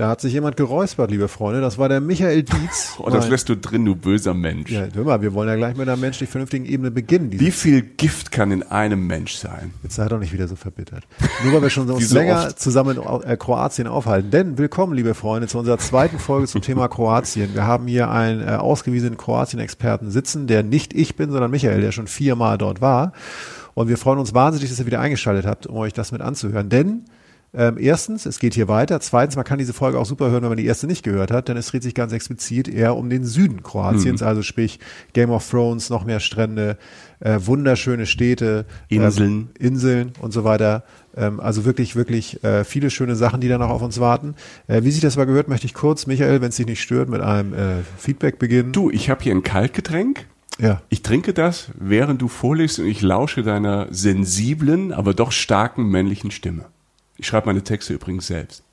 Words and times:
Da 0.00 0.08
hat 0.08 0.22
sich 0.22 0.32
jemand 0.32 0.56
geräuspert, 0.56 1.10
liebe 1.10 1.28
Freunde. 1.28 1.60
Das 1.60 1.76
war 1.76 1.90
der 1.90 2.00
Michael 2.00 2.42
Dietz. 2.42 2.94
Oh, 3.00 3.10
das 3.10 3.28
lässt 3.28 3.50
du 3.50 3.56
drin, 3.56 3.84
du 3.84 3.94
böser 3.94 4.32
Mensch. 4.32 4.70
Ja, 4.70 4.86
hör 4.94 5.04
mal, 5.04 5.20
wir 5.20 5.34
wollen 5.34 5.48
ja 5.48 5.56
gleich 5.56 5.76
mit 5.76 5.88
einer 5.88 5.98
menschlich 5.98 6.30
vernünftigen 6.30 6.64
Ebene 6.64 6.90
beginnen. 6.90 7.30
Wie 7.32 7.50
viel 7.50 7.82
Gift 7.82 8.30
kann 8.30 8.50
in 8.50 8.62
einem 8.62 9.06
Mensch 9.06 9.34
sein? 9.34 9.74
Jetzt 9.82 9.96
sei 9.96 10.08
doch 10.08 10.18
nicht 10.18 10.32
wieder 10.32 10.48
so 10.48 10.56
verbittert. 10.56 11.06
Nur 11.44 11.52
weil 11.52 11.62
wir 11.62 11.70
schon 11.70 11.90
uns 11.90 12.08
so 12.08 12.14
länger 12.14 12.46
oft. 12.46 12.58
zusammen 12.58 12.96
in 12.96 13.30
äh, 13.30 13.36
Kroatien 13.36 13.86
aufhalten. 13.86 14.30
Denn 14.30 14.56
willkommen, 14.56 14.94
liebe 14.94 15.12
Freunde, 15.12 15.48
zu 15.48 15.58
unserer 15.58 15.76
zweiten 15.76 16.18
Folge 16.18 16.46
zum 16.46 16.62
Thema 16.62 16.88
Kroatien. 16.88 17.52
Wir 17.52 17.66
haben 17.66 17.86
hier 17.86 18.10
einen 18.10 18.40
äh, 18.40 18.52
ausgewiesenen 18.52 19.18
Kroatien-Experten 19.18 20.10
sitzen, 20.10 20.46
der 20.46 20.62
nicht 20.62 20.94
ich 20.94 21.16
bin, 21.16 21.30
sondern 21.30 21.50
Michael, 21.50 21.82
der 21.82 21.92
schon 21.92 22.06
viermal 22.06 22.56
dort 22.56 22.80
war. 22.80 23.12
Und 23.74 23.88
wir 23.88 23.98
freuen 23.98 24.18
uns 24.18 24.32
wahnsinnig, 24.32 24.70
dass 24.70 24.78
ihr 24.78 24.86
wieder 24.86 25.00
eingeschaltet 25.00 25.44
habt, 25.44 25.66
um 25.66 25.76
euch 25.76 25.92
das 25.92 26.10
mit 26.10 26.22
anzuhören. 26.22 26.70
Denn 26.70 27.04
ähm, 27.52 27.78
erstens, 27.80 28.26
es 28.26 28.38
geht 28.38 28.54
hier 28.54 28.68
weiter. 28.68 29.00
Zweitens, 29.00 29.34
man 29.34 29.44
kann 29.44 29.58
diese 29.58 29.72
Folge 29.72 29.98
auch 29.98 30.06
super 30.06 30.30
hören, 30.30 30.42
wenn 30.42 30.50
man 30.50 30.58
die 30.58 30.66
erste 30.66 30.86
nicht 30.86 31.02
gehört 31.02 31.32
hat, 31.32 31.48
denn 31.48 31.56
es 31.56 31.66
dreht 31.66 31.82
sich 31.82 31.94
ganz 31.94 32.12
explizit 32.12 32.68
eher 32.68 32.96
um 32.96 33.10
den 33.10 33.24
Süden 33.24 33.62
Kroatiens, 33.62 34.20
mhm. 34.20 34.26
also 34.26 34.42
sprich 34.42 34.78
Game 35.14 35.30
of 35.30 35.48
Thrones, 35.48 35.90
noch 35.90 36.04
mehr 36.04 36.20
Strände, 36.20 36.78
äh, 37.18 37.40
wunderschöne 37.42 38.06
Städte, 38.06 38.66
Inseln, 38.88 39.50
äh, 39.58 39.66
Inseln 39.66 40.12
und 40.20 40.32
so 40.32 40.44
weiter. 40.44 40.84
Ähm, 41.16 41.40
also 41.40 41.64
wirklich, 41.64 41.96
wirklich 41.96 42.42
äh, 42.44 42.62
viele 42.62 42.88
schöne 42.88 43.16
Sachen, 43.16 43.40
die 43.40 43.48
da 43.48 43.58
noch 43.58 43.70
auf 43.70 43.82
uns 43.82 43.98
warten. 43.98 44.36
Äh, 44.68 44.84
wie 44.84 44.92
sich 44.92 45.00
das 45.00 45.16
mal 45.16 45.26
gehört, 45.26 45.48
möchte 45.48 45.66
ich 45.66 45.74
kurz, 45.74 46.06
Michael, 46.06 46.40
wenn 46.40 46.50
es 46.50 46.56
dich 46.56 46.66
nicht 46.66 46.80
stört, 46.80 47.08
mit 47.08 47.20
einem 47.20 47.52
äh, 47.52 47.82
Feedback 47.98 48.38
beginnen. 48.38 48.72
Du, 48.72 48.90
ich 48.90 49.10
habe 49.10 49.24
hier 49.24 49.34
ein 49.34 49.42
Kaltgetränk. 49.42 50.26
Ja. 50.60 50.82
Ich 50.88 51.02
trinke 51.02 51.32
das, 51.32 51.70
während 51.78 52.22
du 52.22 52.28
vorliest 52.28 52.78
und 52.78 52.86
ich 52.86 53.02
lausche 53.02 53.42
deiner 53.42 53.88
sensiblen, 53.90 54.92
aber 54.92 55.14
doch 55.14 55.32
starken 55.32 55.88
männlichen 55.88 56.30
Stimme. 56.30 56.66
Ich 57.20 57.26
schreibe 57.26 57.48
meine 57.48 57.62
Texte 57.62 57.92
übrigens 57.92 58.28
selbst. 58.28 58.64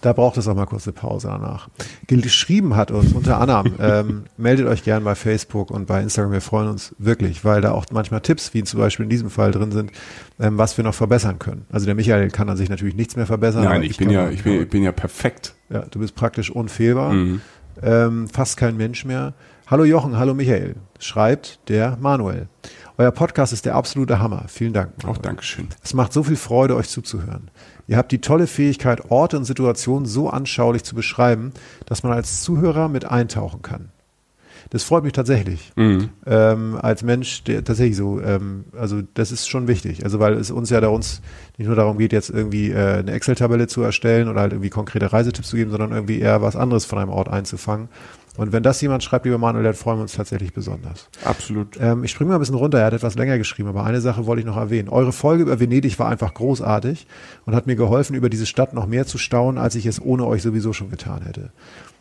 Da 0.00 0.14
braucht 0.14 0.38
es 0.38 0.48
auch 0.48 0.54
mal 0.54 0.64
kurz 0.64 0.86
eine 0.86 0.94
Pause 0.94 1.28
danach. 1.28 1.68
Geschrieben 2.06 2.76
hat 2.76 2.90
uns 2.90 3.12
unter 3.12 3.38
anderem, 3.38 3.74
ähm, 3.78 4.24
meldet 4.38 4.66
euch 4.68 4.84
gern 4.84 5.04
bei 5.04 5.14
Facebook 5.14 5.70
und 5.70 5.86
bei 5.86 6.00
Instagram. 6.00 6.32
Wir 6.32 6.40
freuen 6.40 6.68
uns 6.68 6.94
wirklich, 6.96 7.44
weil 7.44 7.60
da 7.60 7.72
auch 7.72 7.84
manchmal 7.92 8.22
Tipps, 8.22 8.54
wie 8.54 8.64
zum 8.64 8.80
Beispiel 8.80 9.04
in 9.04 9.10
diesem 9.10 9.28
Fall 9.28 9.50
drin 9.50 9.70
sind, 9.70 9.92
ähm, 10.40 10.56
was 10.56 10.78
wir 10.78 10.84
noch 10.84 10.94
verbessern 10.94 11.38
können. 11.38 11.66
Also 11.70 11.84
der 11.84 11.94
Michael 11.94 12.30
kann 12.30 12.48
an 12.48 12.56
sich 12.56 12.70
natürlich 12.70 12.96
nichts 12.96 13.16
mehr 13.16 13.26
verbessern. 13.26 13.64
Nein, 13.64 13.82
ich, 13.82 13.90
ich 13.90 13.96
bin 13.98 14.08
ja, 14.08 14.30
ich 14.30 14.44
bin, 14.44 14.62
ich 14.62 14.70
bin 14.70 14.82
ja 14.82 14.92
perfekt. 14.92 15.54
Ja, 15.68 15.80
du 15.80 15.98
bist 15.98 16.14
praktisch 16.14 16.50
unfehlbar. 16.50 17.12
Mhm. 17.12 17.42
Ähm, 17.82 18.28
fast 18.28 18.56
kein 18.56 18.78
Mensch 18.78 19.04
mehr. 19.04 19.34
Hallo 19.72 19.84
Jochen, 19.84 20.18
hallo 20.18 20.34
Michael, 20.34 20.74
schreibt 20.98 21.60
der 21.68 21.96
Manuel. 22.00 22.48
Euer 22.98 23.10
Podcast 23.10 23.52
ist 23.52 23.64
der 23.64 23.74
absolute 23.74 24.18
Hammer. 24.18 24.44
Vielen 24.48 24.74
Dank. 24.74 24.92
Auch 25.06 25.18
Dankeschön. 25.18 25.68
Es 25.82 25.94
macht 25.94 26.12
so 26.12 26.22
viel 26.22 26.36
Freude, 26.36 26.76
euch 26.76 26.88
zuzuhören. 26.88 27.50
Ihr 27.86 27.96
habt 27.96 28.12
die 28.12 28.20
tolle 28.20 28.46
Fähigkeit, 28.46 29.10
Orte 29.10 29.38
und 29.38 29.44
Situationen 29.44 30.06
so 30.06 30.28
anschaulich 30.28 30.84
zu 30.84 30.94
beschreiben, 30.94 31.52
dass 31.86 32.02
man 32.02 32.12
als 32.12 32.42
Zuhörer 32.42 32.88
mit 32.88 33.04
eintauchen 33.06 33.62
kann. 33.62 33.88
Das 34.70 34.84
freut 34.84 35.04
mich 35.04 35.12
tatsächlich. 35.12 35.72
Mhm. 35.76 36.10
Ähm, 36.24 36.78
als 36.80 37.02
Mensch, 37.02 37.44
der 37.44 37.64
tatsächlich 37.64 37.96
so, 37.96 38.20
ähm, 38.20 38.64
also 38.78 39.02
das 39.14 39.32
ist 39.32 39.48
schon 39.48 39.68
wichtig. 39.68 40.04
Also 40.04 40.20
weil 40.20 40.34
es 40.34 40.50
uns 40.50 40.70
ja 40.70 40.80
da 40.80 40.88
uns 40.88 41.20
nicht 41.58 41.66
nur 41.66 41.76
darum 41.76 41.98
geht, 41.98 42.12
jetzt 42.12 42.30
irgendwie 42.30 42.70
äh, 42.70 42.98
eine 42.98 43.12
Excel-Tabelle 43.12 43.66
zu 43.66 43.82
erstellen 43.82 44.28
oder 44.28 44.40
halt 44.40 44.52
irgendwie 44.52 44.70
konkrete 44.70 45.12
Reisetipps 45.12 45.48
zu 45.48 45.56
geben, 45.56 45.70
sondern 45.70 45.92
irgendwie 45.92 46.20
eher 46.20 46.42
was 46.42 46.56
anderes 46.56 46.84
von 46.84 46.98
einem 46.98 47.10
Ort 47.10 47.28
einzufangen. 47.28 47.88
Und 48.38 48.52
wenn 48.52 48.62
das 48.62 48.80
jemand 48.80 49.04
schreibt, 49.04 49.26
lieber 49.26 49.36
Manuel, 49.36 49.64
dann 49.64 49.74
freuen 49.74 49.98
wir 49.98 50.02
uns 50.02 50.14
tatsächlich 50.14 50.54
besonders. 50.54 51.08
Absolut. 51.24 51.78
Ähm, 51.78 52.02
ich 52.02 52.10
springe 52.10 52.30
mal 52.30 52.36
ein 52.36 52.40
bisschen 52.40 52.54
runter, 52.54 52.78
er 52.78 52.86
hat 52.86 52.94
etwas 52.94 53.14
länger 53.14 53.36
geschrieben, 53.36 53.68
aber 53.68 53.84
eine 53.84 54.00
Sache 54.00 54.24
wollte 54.24 54.40
ich 54.40 54.46
noch 54.46 54.56
erwähnen. 54.56 54.88
Eure 54.88 55.12
Folge 55.12 55.42
über 55.42 55.60
Venedig 55.60 55.98
war 55.98 56.08
einfach 56.08 56.32
großartig 56.32 57.06
und 57.44 57.54
hat 57.54 57.66
mir 57.66 57.76
geholfen, 57.76 58.16
über 58.16 58.30
diese 58.30 58.46
Stadt 58.46 58.72
noch 58.72 58.86
mehr 58.86 59.06
zu 59.06 59.18
staunen, 59.18 59.60
als 59.60 59.74
ich 59.74 59.84
es 59.84 60.00
ohne 60.00 60.26
euch 60.26 60.42
sowieso 60.42 60.72
schon 60.72 60.88
getan 60.88 61.22
hätte. 61.22 61.50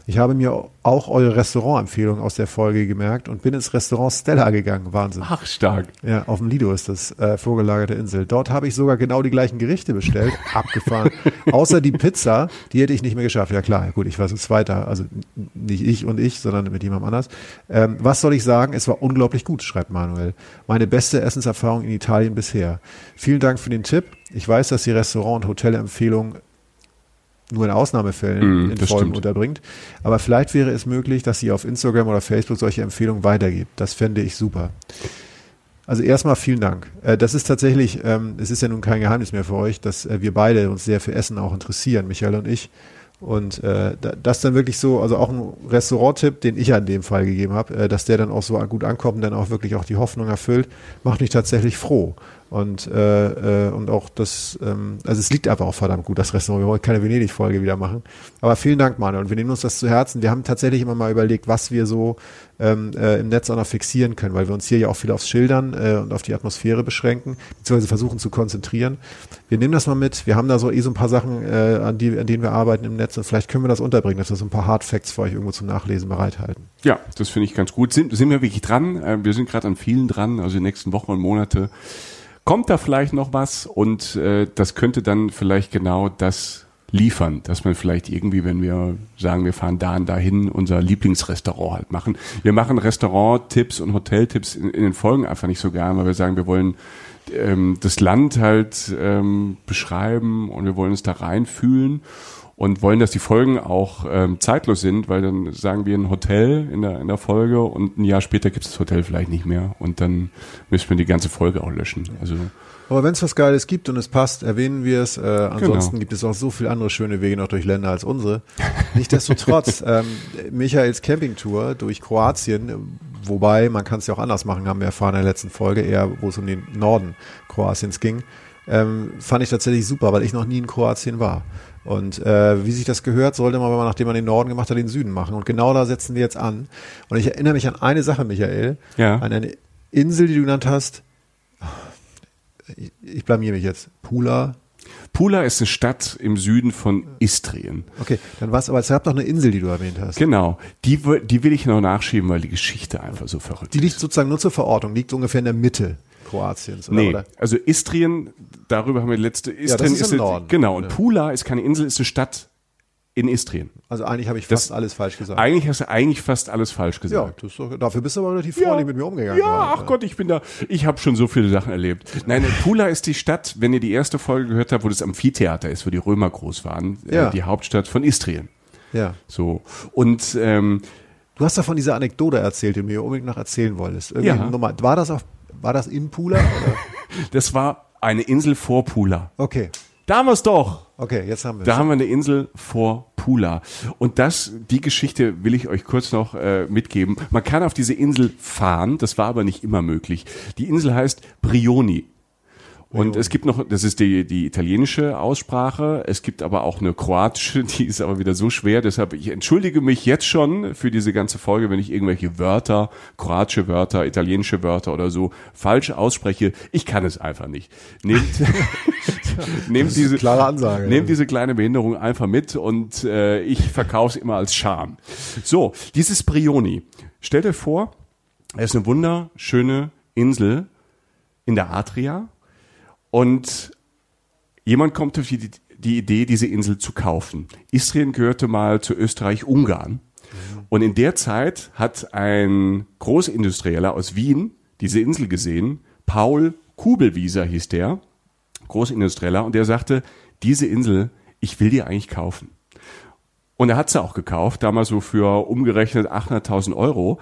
Ich 0.08 0.18
habe 0.18 0.34
mir 0.34 0.70
auch 0.84 1.08
eure 1.08 1.36
Restaurantempfehlung 1.36 2.20
aus 2.20 2.36
der 2.36 2.48
Folge 2.48 2.88
gemerkt 2.88 3.30
und 3.30 3.42
bin 3.44 3.54
ins 3.54 3.74
Restaurant 3.74 4.12
Stella 4.12 4.50
gegangen. 4.50 4.88
Wahnsinn. 4.92 5.24
Ach, 5.26 5.46
stark. 5.46 5.88
Ja, 6.02 6.24
auf 6.28 6.40
dem 6.40 6.50
Lido 6.50 6.72
ist 6.74 6.90
das 6.90 7.18
äh, 7.20 7.38
vorgelagerte 7.38 7.94
Insel. 7.94 8.26
Dort 8.26 8.50
habe 8.50 8.68
ich 8.68 8.76
sogar 8.76 8.98
genau 8.98 9.22
die 9.22 9.30
gleichen 9.30 9.60
Gerichte 9.60 9.94
bestellt. 9.94 10.34
Abgefahren. 10.54 11.12
Außer 11.52 11.82
die 11.82 11.92
Pizza, 11.92 12.50
die 12.74 12.82
hätte 12.82 12.94
ich 12.94 13.04
nicht 13.04 13.16
mehr 13.16 13.24
geschafft. 13.24 13.52
Ja 13.52 13.62
klar, 13.62 13.92
gut, 13.94 14.08
ich 14.08 14.18
war 14.18 14.28
so 14.28 14.36
Zweiter. 14.36 14.88
Also 14.88 15.06
nicht 15.54 15.86
ich 15.86 16.06
und 16.06 16.20
ich, 16.20 16.40
sondern 16.40 16.72
mit 16.72 16.84
jemandem 16.84 17.06
anders. 17.06 17.30
Ähm, 17.70 17.98
was 18.00 18.22
soll 18.22 18.34
ich 18.34 18.44
sagen? 18.44 18.74
Es 18.74 18.88
war 18.88 19.02
unglaublich 19.02 19.46
gut, 19.46 19.62
schreibt 19.62 19.92
Manuel. 19.92 20.34
Meine 20.68 20.88
beste 20.88 21.22
Essenserfahrung 21.22 21.84
in 21.84 21.92
Italien 21.92 22.34
bisher. 22.34 22.80
Vielen 23.16 23.40
Dank 23.40 23.60
für 23.60 23.70
den 23.70 23.84
Tipp. 23.84 24.06
Ich 24.34 24.48
weiß, 24.48 24.70
dass 24.70 24.84
die 24.84 24.92
Restaurant- 24.92 25.44
und 25.44 25.50
Hotelempfehlung 25.50 26.36
nur 27.52 27.66
in 27.66 27.72
Ausnahmefällen 27.72 28.68
mm, 28.68 28.72
in 28.72 28.78
Folgen 28.78 29.06
stimmt. 29.06 29.18
unterbringt. 29.18 29.62
Aber 30.04 30.20
vielleicht 30.20 30.54
wäre 30.54 30.72
es 30.72 30.86
möglich, 30.86 31.24
dass 31.24 31.40
sie 31.40 31.52
auf 31.52 31.66
Instagram 31.66 32.08
oder 32.08 32.22
Facebook 32.22 32.58
solche 32.58 32.82
Empfehlungen 32.82 33.24
weitergibt. 33.24 33.72
Das 33.76 33.94
fände 33.94 34.22
ich 34.22 34.36
super. 34.36 34.72
Also 35.92 36.04
erstmal 36.04 36.36
vielen 36.36 36.62
Dank. 36.62 36.90
Äh, 37.02 37.18
das 37.18 37.34
ist 37.34 37.48
tatsächlich, 37.48 38.00
ähm, 38.04 38.36
es 38.38 38.52
ist 38.52 38.62
ja 38.62 38.68
nun 38.68 38.82
kein 38.82 39.02
Geheimnis 39.02 39.34
mehr 39.34 39.44
für 39.44 39.56
euch, 39.56 39.82
dass 39.82 40.06
äh, 40.06 40.22
wir 40.22 40.34
beide 40.34 40.70
uns 40.70 40.86
sehr 40.86 41.02
für 41.02 41.14
Essen 41.14 41.38
auch 41.38 41.54
interessieren, 41.54 42.08
Michael 42.08 42.36
und 42.36 42.48
ich. 42.48 42.70
Und 43.20 43.64
äh, 43.64 43.96
das 44.24 44.42
dann 44.42 44.54
wirklich 44.54 44.80
so, 44.80 45.00
also 45.00 45.18
auch 45.18 45.30
ein 45.30 45.54
Restaurant-Tipp, 45.70 46.42
den 46.42 46.58
ich 46.58 46.70
ja 46.70 46.78
in 46.78 46.86
dem 46.86 47.04
Fall 47.04 47.26
gegeben 47.26 47.54
habe, 47.54 47.88
dass 47.88 48.06
der 48.06 48.18
dann 48.18 48.32
auch 48.32 48.42
so 48.42 48.58
gut 48.68 48.84
ankommt 48.84 49.18
und 49.18 49.22
dann 49.22 49.34
auch 49.34 49.52
wirklich 49.52 49.76
auch 49.76 49.86
die 49.86 49.96
Hoffnung 49.96 50.28
erfüllt, 50.28 50.68
macht 51.04 51.22
mich 51.22 51.30
tatsächlich 51.30 51.78
froh. 51.78 52.16
Und, 52.52 52.86
äh, 52.88 53.68
äh, 53.68 53.72
und 53.72 53.90
auch 53.90 54.10
das, 54.10 54.60
ähm, 54.62 54.98
also 55.06 55.22
es 55.22 55.30
liegt 55.30 55.48
einfach 55.48 55.66
auch 55.66 55.74
verdammt 55.74 56.04
gut, 56.04 56.20
das 56.20 56.34
Restaurant. 56.34 56.62
Wir 56.62 56.68
wollen 56.68 56.82
keine 56.82 57.02
Venedig-Folge 57.02 57.62
wieder 57.62 57.78
machen. 57.78 58.04
Aber 58.42 58.58
vielen 58.58 58.78
Dank, 58.78 59.00
Manuel. 59.00 59.24
Und 59.24 59.30
wir 59.30 59.38
nehmen 59.38 59.52
uns 59.52 59.62
das 59.62 59.80
zu 59.80 59.88
Herzen. 59.88 60.22
Wir 60.22 60.32
haben 60.32 60.44
tatsächlich 60.44 60.82
immer 60.82 60.94
mal 60.94 61.10
überlegt, 61.10 61.48
was 61.48 61.72
wir 61.72 61.86
so 61.86 62.18
ähm, 62.60 62.92
äh, 62.98 63.22
im 63.22 63.30
Netz 63.30 63.50
auch 63.50 63.56
noch 63.56 63.66
fixieren 63.66 64.18
können, 64.18 64.36
weil 64.36 64.50
wir 64.50 64.54
uns 64.54 64.68
hier 64.68 64.80
ja 64.80 64.90
auch 64.90 64.98
viel 64.98 65.12
aufs 65.12 65.30
Schildern 65.30 65.74
äh, 65.74 65.96
und 65.96 66.12
auf 66.12 66.24
die 66.24 66.34
Atmosphäre 66.34 66.84
beschränken, 66.84 67.38
beziehungsweise 67.60 67.88
versuchen 67.88 68.20
zu 68.20 68.30
konzentrieren. 68.30 68.98
Wir 69.48 69.58
nehmen 69.58 69.72
das 69.72 69.88
mal 69.88 69.96
mit. 69.96 70.28
Wir 70.28 70.36
haben 70.36 70.50
da 70.50 70.60
so 70.60 70.72
eh 70.72 70.82
so 70.82 70.90
ein 70.90 70.94
paar 70.94 71.08
Sachen, 71.08 71.46
äh, 71.46 71.80
an, 71.82 71.98
die, 72.00 72.20
an 72.20 72.28
denen 72.28 72.44
wir 72.44 72.52
arbeiten 72.52 72.84
im 72.84 72.98
Netz 72.98 73.16
und 73.16 73.24
vielleicht 73.24 73.48
können 73.48 73.64
wir 73.64 73.70
das 73.70 73.80
unterbringen, 73.80 74.18
dass 74.18 74.30
wir 74.30 74.36
so 74.36 74.44
ein 74.44 74.50
paar 74.50 74.68
Hard 74.68 74.84
Facts 74.84 75.14
für 75.14 75.22
euch 75.22 75.32
irgendwo 75.32 75.52
zum 75.52 75.68
Nachlesen 75.68 76.10
bereithalten. 76.10 76.66
Ja, 76.84 77.00
das 77.16 77.30
finde 77.30 77.46
ich 77.46 77.54
ganz 77.54 77.72
gut. 77.72 77.94
Sind, 77.94 78.14
sind 78.14 78.30
wir 78.30 78.42
wirklich 78.42 78.62
dran? 78.62 79.02
Äh, 79.02 79.20
wir 79.24 79.34
sind 79.34 79.48
gerade 79.48 79.70
an 79.70 79.78
vielen 79.78 80.10
dran, 80.10 80.42
also 80.42 80.58
die 80.58 80.64
nächsten 80.64 80.92
Wochen 80.92 81.14
und 81.14 81.20
Monate 81.22 81.70
kommt 82.46 82.70
da 82.70 82.78
vielleicht 82.78 83.14
noch 83.14 83.34
was 83.34 83.66
und 83.66 84.16
äh, 84.16 84.48
das 84.54 84.76
könnte 84.76 85.02
dann 85.02 85.30
vielleicht 85.30 85.72
genau 85.72 86.10
das 86.10 86.66
liefern, 86.92 87.42
dass 87.44 87.64
man 87.64 87.74
vielleicht 87.74 88.10
irgendwie, 88.10 88.44
wenn 88.44 88.62
wir 88.62 88.98
sagen, 89.18 89.46
wir 89.46 89.54
fahren 89.54 89.80
da 89.80 89.96
und 89.96 90.10
dahin, 90.10 90.50
unser 90.50 90.82
Lieblingsrestaurant 90.82 91.76
halt 91.76 91.92
machen. 91.92 92.18
Wir 92.44 92.52
machen 92.52 92.78
Restaurant-Tipps 92.78 93.80
und 93.80 93.94
Hoteltipps 93.94 94.56
in, 94.56 94.70
in 94.72 94.84
den 94.84 94.94
Folgen 94.94 95.26
einfach 95.26 95.48
nicht 95.48 95.60
so 95.60 95.72
gern, 95.72 95.98
weil 95.98 96.06
wir 96.06 96.14
sagen, 96.14 96.36
wir 96.36 96.48
wollen 96.48 96.76
ähm, 97.34 97.78
das 97.80 98.00
Land 98.00 98.40
halt 98.40 98.94
ähm, 99.00 99.58
beschreiben 99.66 100.50
und 100.50 100.66
wir 100.66 100.76
wollen 100.76 100.92
uns 100.92 101.04
da 101.04 101.14
reinfühlen 101.14 102.02
und 102.62 102.84
wollen, 102.84 103.00
dass 103.00 103.10
die 103.10 103.18
Folgen 103.18 103.58
auch 103.58 104.06
ähm, 104.08 104.40
zeitlos 104.40 104.82
sind, 104.82 105.10
weil 105.10 105.24
dann 105.24 105.52
sagen 105.52 105.88
wir 105.88 105.98
ein 105.98 106.12
Hotel 106.12 106.70
in 106.72 106.84
der, 106.84 107.02
in 107.02 107.08
der 107.08 107.18
Folge 107.18 107.60
und 107.60 107.98
ein 107.98 108.04
Jahr 108.04 108.22
später 108.22 108.52
gibt 108.52 108.66
es 108.66 108.74
das 108.74 108.80
Hotel 108.80 109.02
vielleicht 109.02 109.32
nicht 109.32 109.48
mehr 109.48 109.76
und 109.80 110.00
dann 110.00 110.30
müssen 110.70 110.88
wir 110.92 110.96
die 110.96 111.08
ganze 111.08 111.28
Folge 111.28 111.64
auch 111.64 111.72
löschen. 111.72 112.08
Also 112.22 112.36
Aber 112.88 113.04
wenn 113.04 113.14
es 113.14 113.24
was 113.24 113.34
Geiles 113.34 113.66
gibt 113.66 113.90
und 113.90 113.98
es 113.98 114.10
passt, 114.10 114.44
erwähnen 114.44 114.84
wir 114.84 115.02
es. 115.02 115.18
Äh, 115.18 115.22
ansonsten 115.22 115.98
gibt 115.98 116.14
es 116.14 116.24
auch 116.24 116.36
so 116.36 116.52
viele 116.52 116.70
andere 116.70 116.92
schöne 116.92 117.20
Wege 117.20 117.36
noch 117.36 117.48
durch 117.48 117.66
Länder 117.66 117.90
als 117.90 118.04
unsere. 118.04 118.44
Nichtsdestotrotz, 118.94 119.84
ähm, 119.88 120.06
Michaels 120.52 121.02
Campingtour 121.02 121.74
durch 121.74 122.00
Kroatien, 122.00 123.00
wobei 123.24 123.70
man 123.70 123.84
kann 123.86 123.98
es 123.98 124.06
ja 124.06 124.14
auch 124.14 124.20
anders 124.20 124.46
machen, 124.46 124.68
haben 124.68 124.82
wir 124.82 124.86
erfahren 124.86 125.16
in 125.16 125.24
der 125.24 125.32
letzten 125.32 125.50
Folge, 125.50 125.82
eher 125.82 126.12
wo 126.22 126.30
es 126.30 126.38
um 126.38 126.46
den 126.46 126.62
Norden 126.76 127.16
Kroatiens 127.48 128.00
ging, 128.00 128.22
ähm, 128.68 129.14
fand 129.20 129.44
ich 129.44 129.50
tatsächlich 129.50 129.88
super, 129.88 130.14
weil 130.14 130.22
ich 130.22 130.34
noch 130.34 130.46
nie 130.46 130.60
in 130.60 130.68
Kroatien 130.68 131.20
war. 131.20 131.44
Und 131.84 132.20
äh, 132.26 132.64
wie 132.66 132.72
sich 132.72 132.86
das 132.86 133.02
gehört, 133.02 133.36
sollte 133.36 133.58
man, 133.58 133.72
aber 133.72 133.84
nachdem 133.86 134.06
man 134.08 134.16
den 134.16 134.26
Norden 134.26 134.50
gemacht 134.50 134.70
hat, 134.70 134.78
den 134.78 134.88
Süden 134.88 135.12
machen. 135.12 135.34
Und 135.34 135.46
genau 135.46 135.74
da 135.74 135.86
setzen 135.86 136.14
wir 136.16 136.22
jetzt 136.22 136.38
an. 136.38 136.68
Und 137.10 137.18
ich 137.18 137.28
erinnere 137.28 137.54
mich 137.54 137.68
an 137.68 137.76
eine 137.82 138.04
Sache, 138.04 138.24
Michael, 138.24 138.78
Ja. 138.98 139.16
an 139.16 139.34
eine 139.34 139.54
Insel, 139.90 140.28
die 140.28 140.36
du 140.36 140.42
genannt 140.42 140.66
hast. 140.68 141.02
Ich, 142.76 142.92
ich 143.02 143.26
blamier 143.26 143.52
mich 143.52 143.64
jetzt. 143.64 143.90
Pula. 144.02 144.56
Pula 145.14 145.42
ist 145.44 145.60
eine 145.60 145.68
Stadt 145.68 146.18
im 146.20 146.38
Süden 146.38 146.72
von 146.72 147.04
Istrien. 147.20 147.84
Okay, 148.00 148.18
dann 148.40 148.52
was, 148.52 148.70
aber 148.70 148.80
es 148.80 148.88
gab 148.88 149.04
doch 149.04 149.12
eine 149.12 149.24
Insel, 149.24 149.52
die 149.52 149.60
du 149.60 149.68
erwähnt 149.68 149.98
hast. 150.00 150.18
Genau, 150.18 150.58
die, 150.86 150.98
die 151.24 151.44
will 151.44 151.52
ich 151.54 151.66
noch 151.66 151.82
nachschieben, 151.82 152.30
weil 152.30 152.42
die 152.42 152.48
Geschichte 152.50 153.02
einfach 153.02 153.28
so 153.28 153.40
verrückt 153.40 153.74
Die 153.74 153.80
liegt 153.80 153.96
ist. 153.96 154.00
sozusagen 154.00 154.30
nur 154.30 154.40
zur 154.40 154.52
Verortung, 154.52 154.96
liegt 154.96 155.12
ungefähr 155.14 155.40
in 155.40 155.46
der 155.46 155.54
Mitte 155.54 155.98
Kroatiens, 156.32 156.90
oder? 156.90 156.98
Nee, 156.98 157.10
oder? 157.10 157.26
also 157.38 157.58
Istrien, 157.58 158.32
darüber 158.68 159.02
haben 159.02 159.10
wir 159.10 159.18
die 159.18 159.24
letzte. 159.24 159.52
Istrien 159.52 159.94
ist 159.94 160.02
im 160.02 160.08
eine- 160.08 160.18
Norden. 160.18 160.46
Genau, 160.48 160.78
und 160.78 160.84
Ja. 160.84 160.90
Pula 160.90 161.32
ist 161.32 161.46
keine 161.46 161.62
Insel, 161.62 161.86
ist 161.86 162.00
eine 162.00 162.06
Stadt 162.06 162.48
in 163.14 163.28
Istrien. 163.28 163.70
Also 163.90 164.06
eigentlich 164.06 164.30
habe 164.30 164.40
ich 164.40 164.48
Das- 164.48 164.62
fast 164.68 164.72
alles 164.72 164.94
falsch 164.94 165.18
gesagt. 165.18 165.38
Eigentlich 165.38 165.68
hast 165.68 165.82
du 165.82 165.90
eigentlich 165.90 166.22
fast 166.22 166.50
alles 166.50 166.72
falsch 166.72 166.96
ja, 166.98 167.02
gesagt. 167.02 167.44
das 167.44 167.52
ist 167.52 167.60
doch, 167.60 167.78
dafür 167.78 168.00
bist 168.02 168.16
du 168.16 168.22
aber 168.22 168.32
relativ 168.32 168.56
freundlich 168.56 168.88
mit 168.88 168.96
mir 168.96 169.06
umgegangen. 169.06 169.38
Ja, 169.40 169.48
gerade. 169.48 169.82
ach 169.82 169.86
Gott, 169.86 170.04
ich 170.06 170.16
bin 170.16 170.30
da. 170.30 170.42
Ich 170.70 170.86
habe 170.86 170.98
schon 170.98 171.18
so 171.18 171.28
viele 171.28 171.50
Sachen 171.50 171.74
erlebt. 171.74 172.10
Nein, 172.26 172.46
Pula 172.64 172.88
ist 172.88 173.06
die 173.08 173.14
Stadt, 173.14 173.56
wenn 173.60 173.74
ihr 173.74 173.82
die 173.82 173.92
erste 173.92 174.18
Folge 174.18 174.48
gehört 174.50 174.72
habt, 174.72 174.86
wo 174.86 174.90
das 174.90 175.02
Amphitheater 175.02 175.70
ist, 175.70 175.86
wo 175.86 175.90
die 175.90 175.98
Römer 175.98 176.30
groß 176.30 176.64
waren, 176.64 177.00
Ja. 177.12 177.28
äh, 177.28 177.32
die 177.32 177.44
Hauptstadt 177.44 177.88
von 177.90 178.04
Istrien. 178.06 178.48
Ja. 178.94 179.14
So. 179.28 179.62
Und 179.92 180.38
ähm, 180.40 180.82
Du 181.36 181.46
hast 181.46 181.58
davon 181.58 181.76
diese 181.76 181.96
Anekdote 181.96 182.38
erzählt, 182.38 182.76
die 182.76 182.82
du 182.82 182.86
mir 182.86 183.02
unbedingt 183.04 183.26
noch 183.26 183.38
erzählen 183.38 183.76
wolltest. 183.78 184.12
Irgendwie 184.12 184.28
Ja. 184.28 184.36
Nummer, 184.36 184.76
war 184.82 184.96
das 184.96 185.10
auf, 185.10 185.26
war 185.62 185.74
das 185.74 185.88
in 185.88 186.10
Pula? 186.10 186.40
Das 187.32 187.54
war 187.54 187.88
eine 188.00 188.22
Insel 188.22 188.56
vor 188.56 188.86
Pula. 188.86 189.32
Okay. 189.36 189.70
Da 190.06 190.18
haben 190.18 190.28
wir 190.28 190.32
es 190.32 190.44
doch. 190.44 190.88
Okay, 190.96 191.26
jetzt 191.28 191.44
haben 191.44 191.60
wir 191.60 191.66
Da 191.66 191.74
es. 191.74 191.78
haben 191.78 191.88
wir 191.88 191.94
eine 191.94 192.06
Insel 192.06 192.50
vor 192.56 193.12
Pula. 193.18 193.62
Und 194.00 194.18
das, 194.18 194.54
die 194.70 194.80
Geschichte 194.80 195.44
will 195.44 195.54
ich 195.54 195.68
euch 195.68 195.84
kurz 195.84 196.12
noch 196.14 196.36
äh, 196.36 196.68
mitgeben. 196.68 197.18
Man 197.30 197.44
kann 197.44 197.64
auf 197.64 197.74
diese 197.74 197.94
Insel 197.94 198.32
fahren, 198.40 198.98
das 198.98 199.18
war 199.18 199.28
aber 199.28 199.44
nicht 199.44 199.62
immer 199.64 199.82
möglich. 199.82 200.26
Die 200.58 200.70
Insel 200.70 200.96
heißt 200.96 201.22
Brioni. 201.42 202.06
Und 202.94 203.16
es 203.16 203.30
gibt 203.30 203.46
noch, 203.46 203.66
das 203.68 203.86
ist 203.86 204.02
die, 204.02 204.26
die 204.26 204.46
italienische 204.46 205.18
Aussprache, 205.18 206.04
es 206.08 206.24
gibt 206.24 206.42
aber 206.42 206.64
auch 206.64 206.82
eine 206.82 206.94
kroatische, 206.94 207.64
die 207.78 207.86
ist 207.86 208.02
aber 208.02 208.20
wieder 208.20 208.34
so 208.34 208.50
schwer, 208.50 208.82
deshalb 208.82 209.14
ich 209.14 209.30
entschuldige 209.30 209.80
mich 209.80 210.06
jetzt 210.06 210.26
schon 210.26 210.76
für 210.76 210.92
diese 210.92 211.14
ganze 211.14 211.38
Folge, 211.38 211.70
wenn 211.70 211.80
ich 211.80 211.90
irgendwelche 211.90 212.38
Wörter, 212.38 212.90
kroatische 213.18 213.70
Wörter, 213.70 214.06
italienische 214.06 214.62
Wörter 214.62 214.94
oder 214.94 215.10
so 215.10 215.32
falsch 215.54 215.92
ausspreche. 215.92 216.52
Ich 216.74 216.86
kann 216.86 217.06
es 217.06 217.18
einfach 217.18 217.48
nicht. 217.48 217.72
Nehmt, 218.04 218.24
nehmt 219.70 219.96
diese, 219.96 220.18
klare 220.18 220.44
Ansage. 220.44 220.88
Nehmt 220.88 221.08
diese 221.08 221.26
kleine 221.26 221.56
Behinderung 221.56 221.96
einfach 221.96 222.28
mit 222.28 222.58
und 222.58 223.06
äh, 223.06 223.42
ich 223.42 223.70
verkaufe 223.70 224.18
es 224.18 224.22
immer 224.22 224.36
als 224.36 224.54
Charme. 224.54 224.98
So, 225.44 225.72
dieses 225.96 226.24
Brioni. 226.24 226.84
Stellt 227.22 227.46
euch 227.46 227.56
vor, 227.56 227.92
es 228.58 228.72
ist 228.72 228.76
eine 228.76 228.86
wunderschöne 228.86 229.92
Insel 230.14 230.66
in 231.46 231.56
der 231.56 231.72
Adria 231.72 232.28
und 233.12 233.72
jemand 234.66 234.94
kommt 234.94 235.20
auf 235.20 235.28
die, 235.28 235.52
die 235.78 235.98
Idee, 235.98 236.26
diese 236.26 236.48
Insel 236.48 236.78
zu 236.78 236.94
kaufen. 236.94 237.48
Istrien 237.72 238.12
gehörte 238.12 238.48
mal 238.48 238.82
zu 238.82 238.94
Österreich-Ungarn. 238.94 240.00
Und 240.70 240.82
in 240.82 240.96
der 240.96 241.16
Zeit 241.16 241.72
hat 241.74 242.14
ein 242.14 242.88
Großindustrieller 243.00 243.94
aus 243.94 244.16
Wien 244.16 244.56
diese 244.80 245.00
Insel 245.00 245.28
gesehen. 245.28 245.82
Paul 246.06 246.54
Kubelwieser 246.76 247.46
hieß 247.46 247.68
der. 247.70 248.00
Großindustrieller. 248.68 249.44
Und 249.44 249.54
der 249.54 249.66
sagte, 249.66 250.02
diese 250.44 250.66
Insel, 250.66 251.12
ich 251.40 251.60
will 251.60 251.70
die 251.70 251.84
eigentlich 251.84 252.08
kaufen. 252.08 252.52
Und 253.58 253.70
er 253.70 253.78
hat 253.78 253.90
sie 253.90 254.02
auch 254.02 254.14
gekauft, 254.14 254.64
damals 254.64 254.88
so 254.88 255.02
für 255.02 255.48
umgerechnet 255.48 256.12
800.000 256.12 256.76
Euro. 256.76 257.20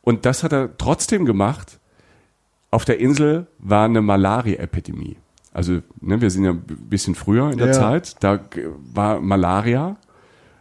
Und 0.00 0.24
das 0.24 0.42
hat 0.42 0.52
er 0.52 0.76
trotzdem 0.78 1.24
gemacht. 1.24 1.80
Auf 2.70 2.84
der 2.84 2.98
Insel 3.00 3.48
war 3.58 3.84
eine 3.84 4.00
Malaria-Epidemie. 4.00 5.16
Also 5.54 5.80
ne, 6.00 6.20
wir 6.20 6.30
sind 6.30 6.44
ja 6.44 6.50
ein 6.50 6.62
bisschen 6.66 7.14
früher 7.14 7.50
in 7.50 7.58
der 7.58 7.68
Ja. 7.68 7.72
Zeit. 7.72 8.16
Da 8.20 8.40
war 8.92 9.20
Malaria, 9.20 9.96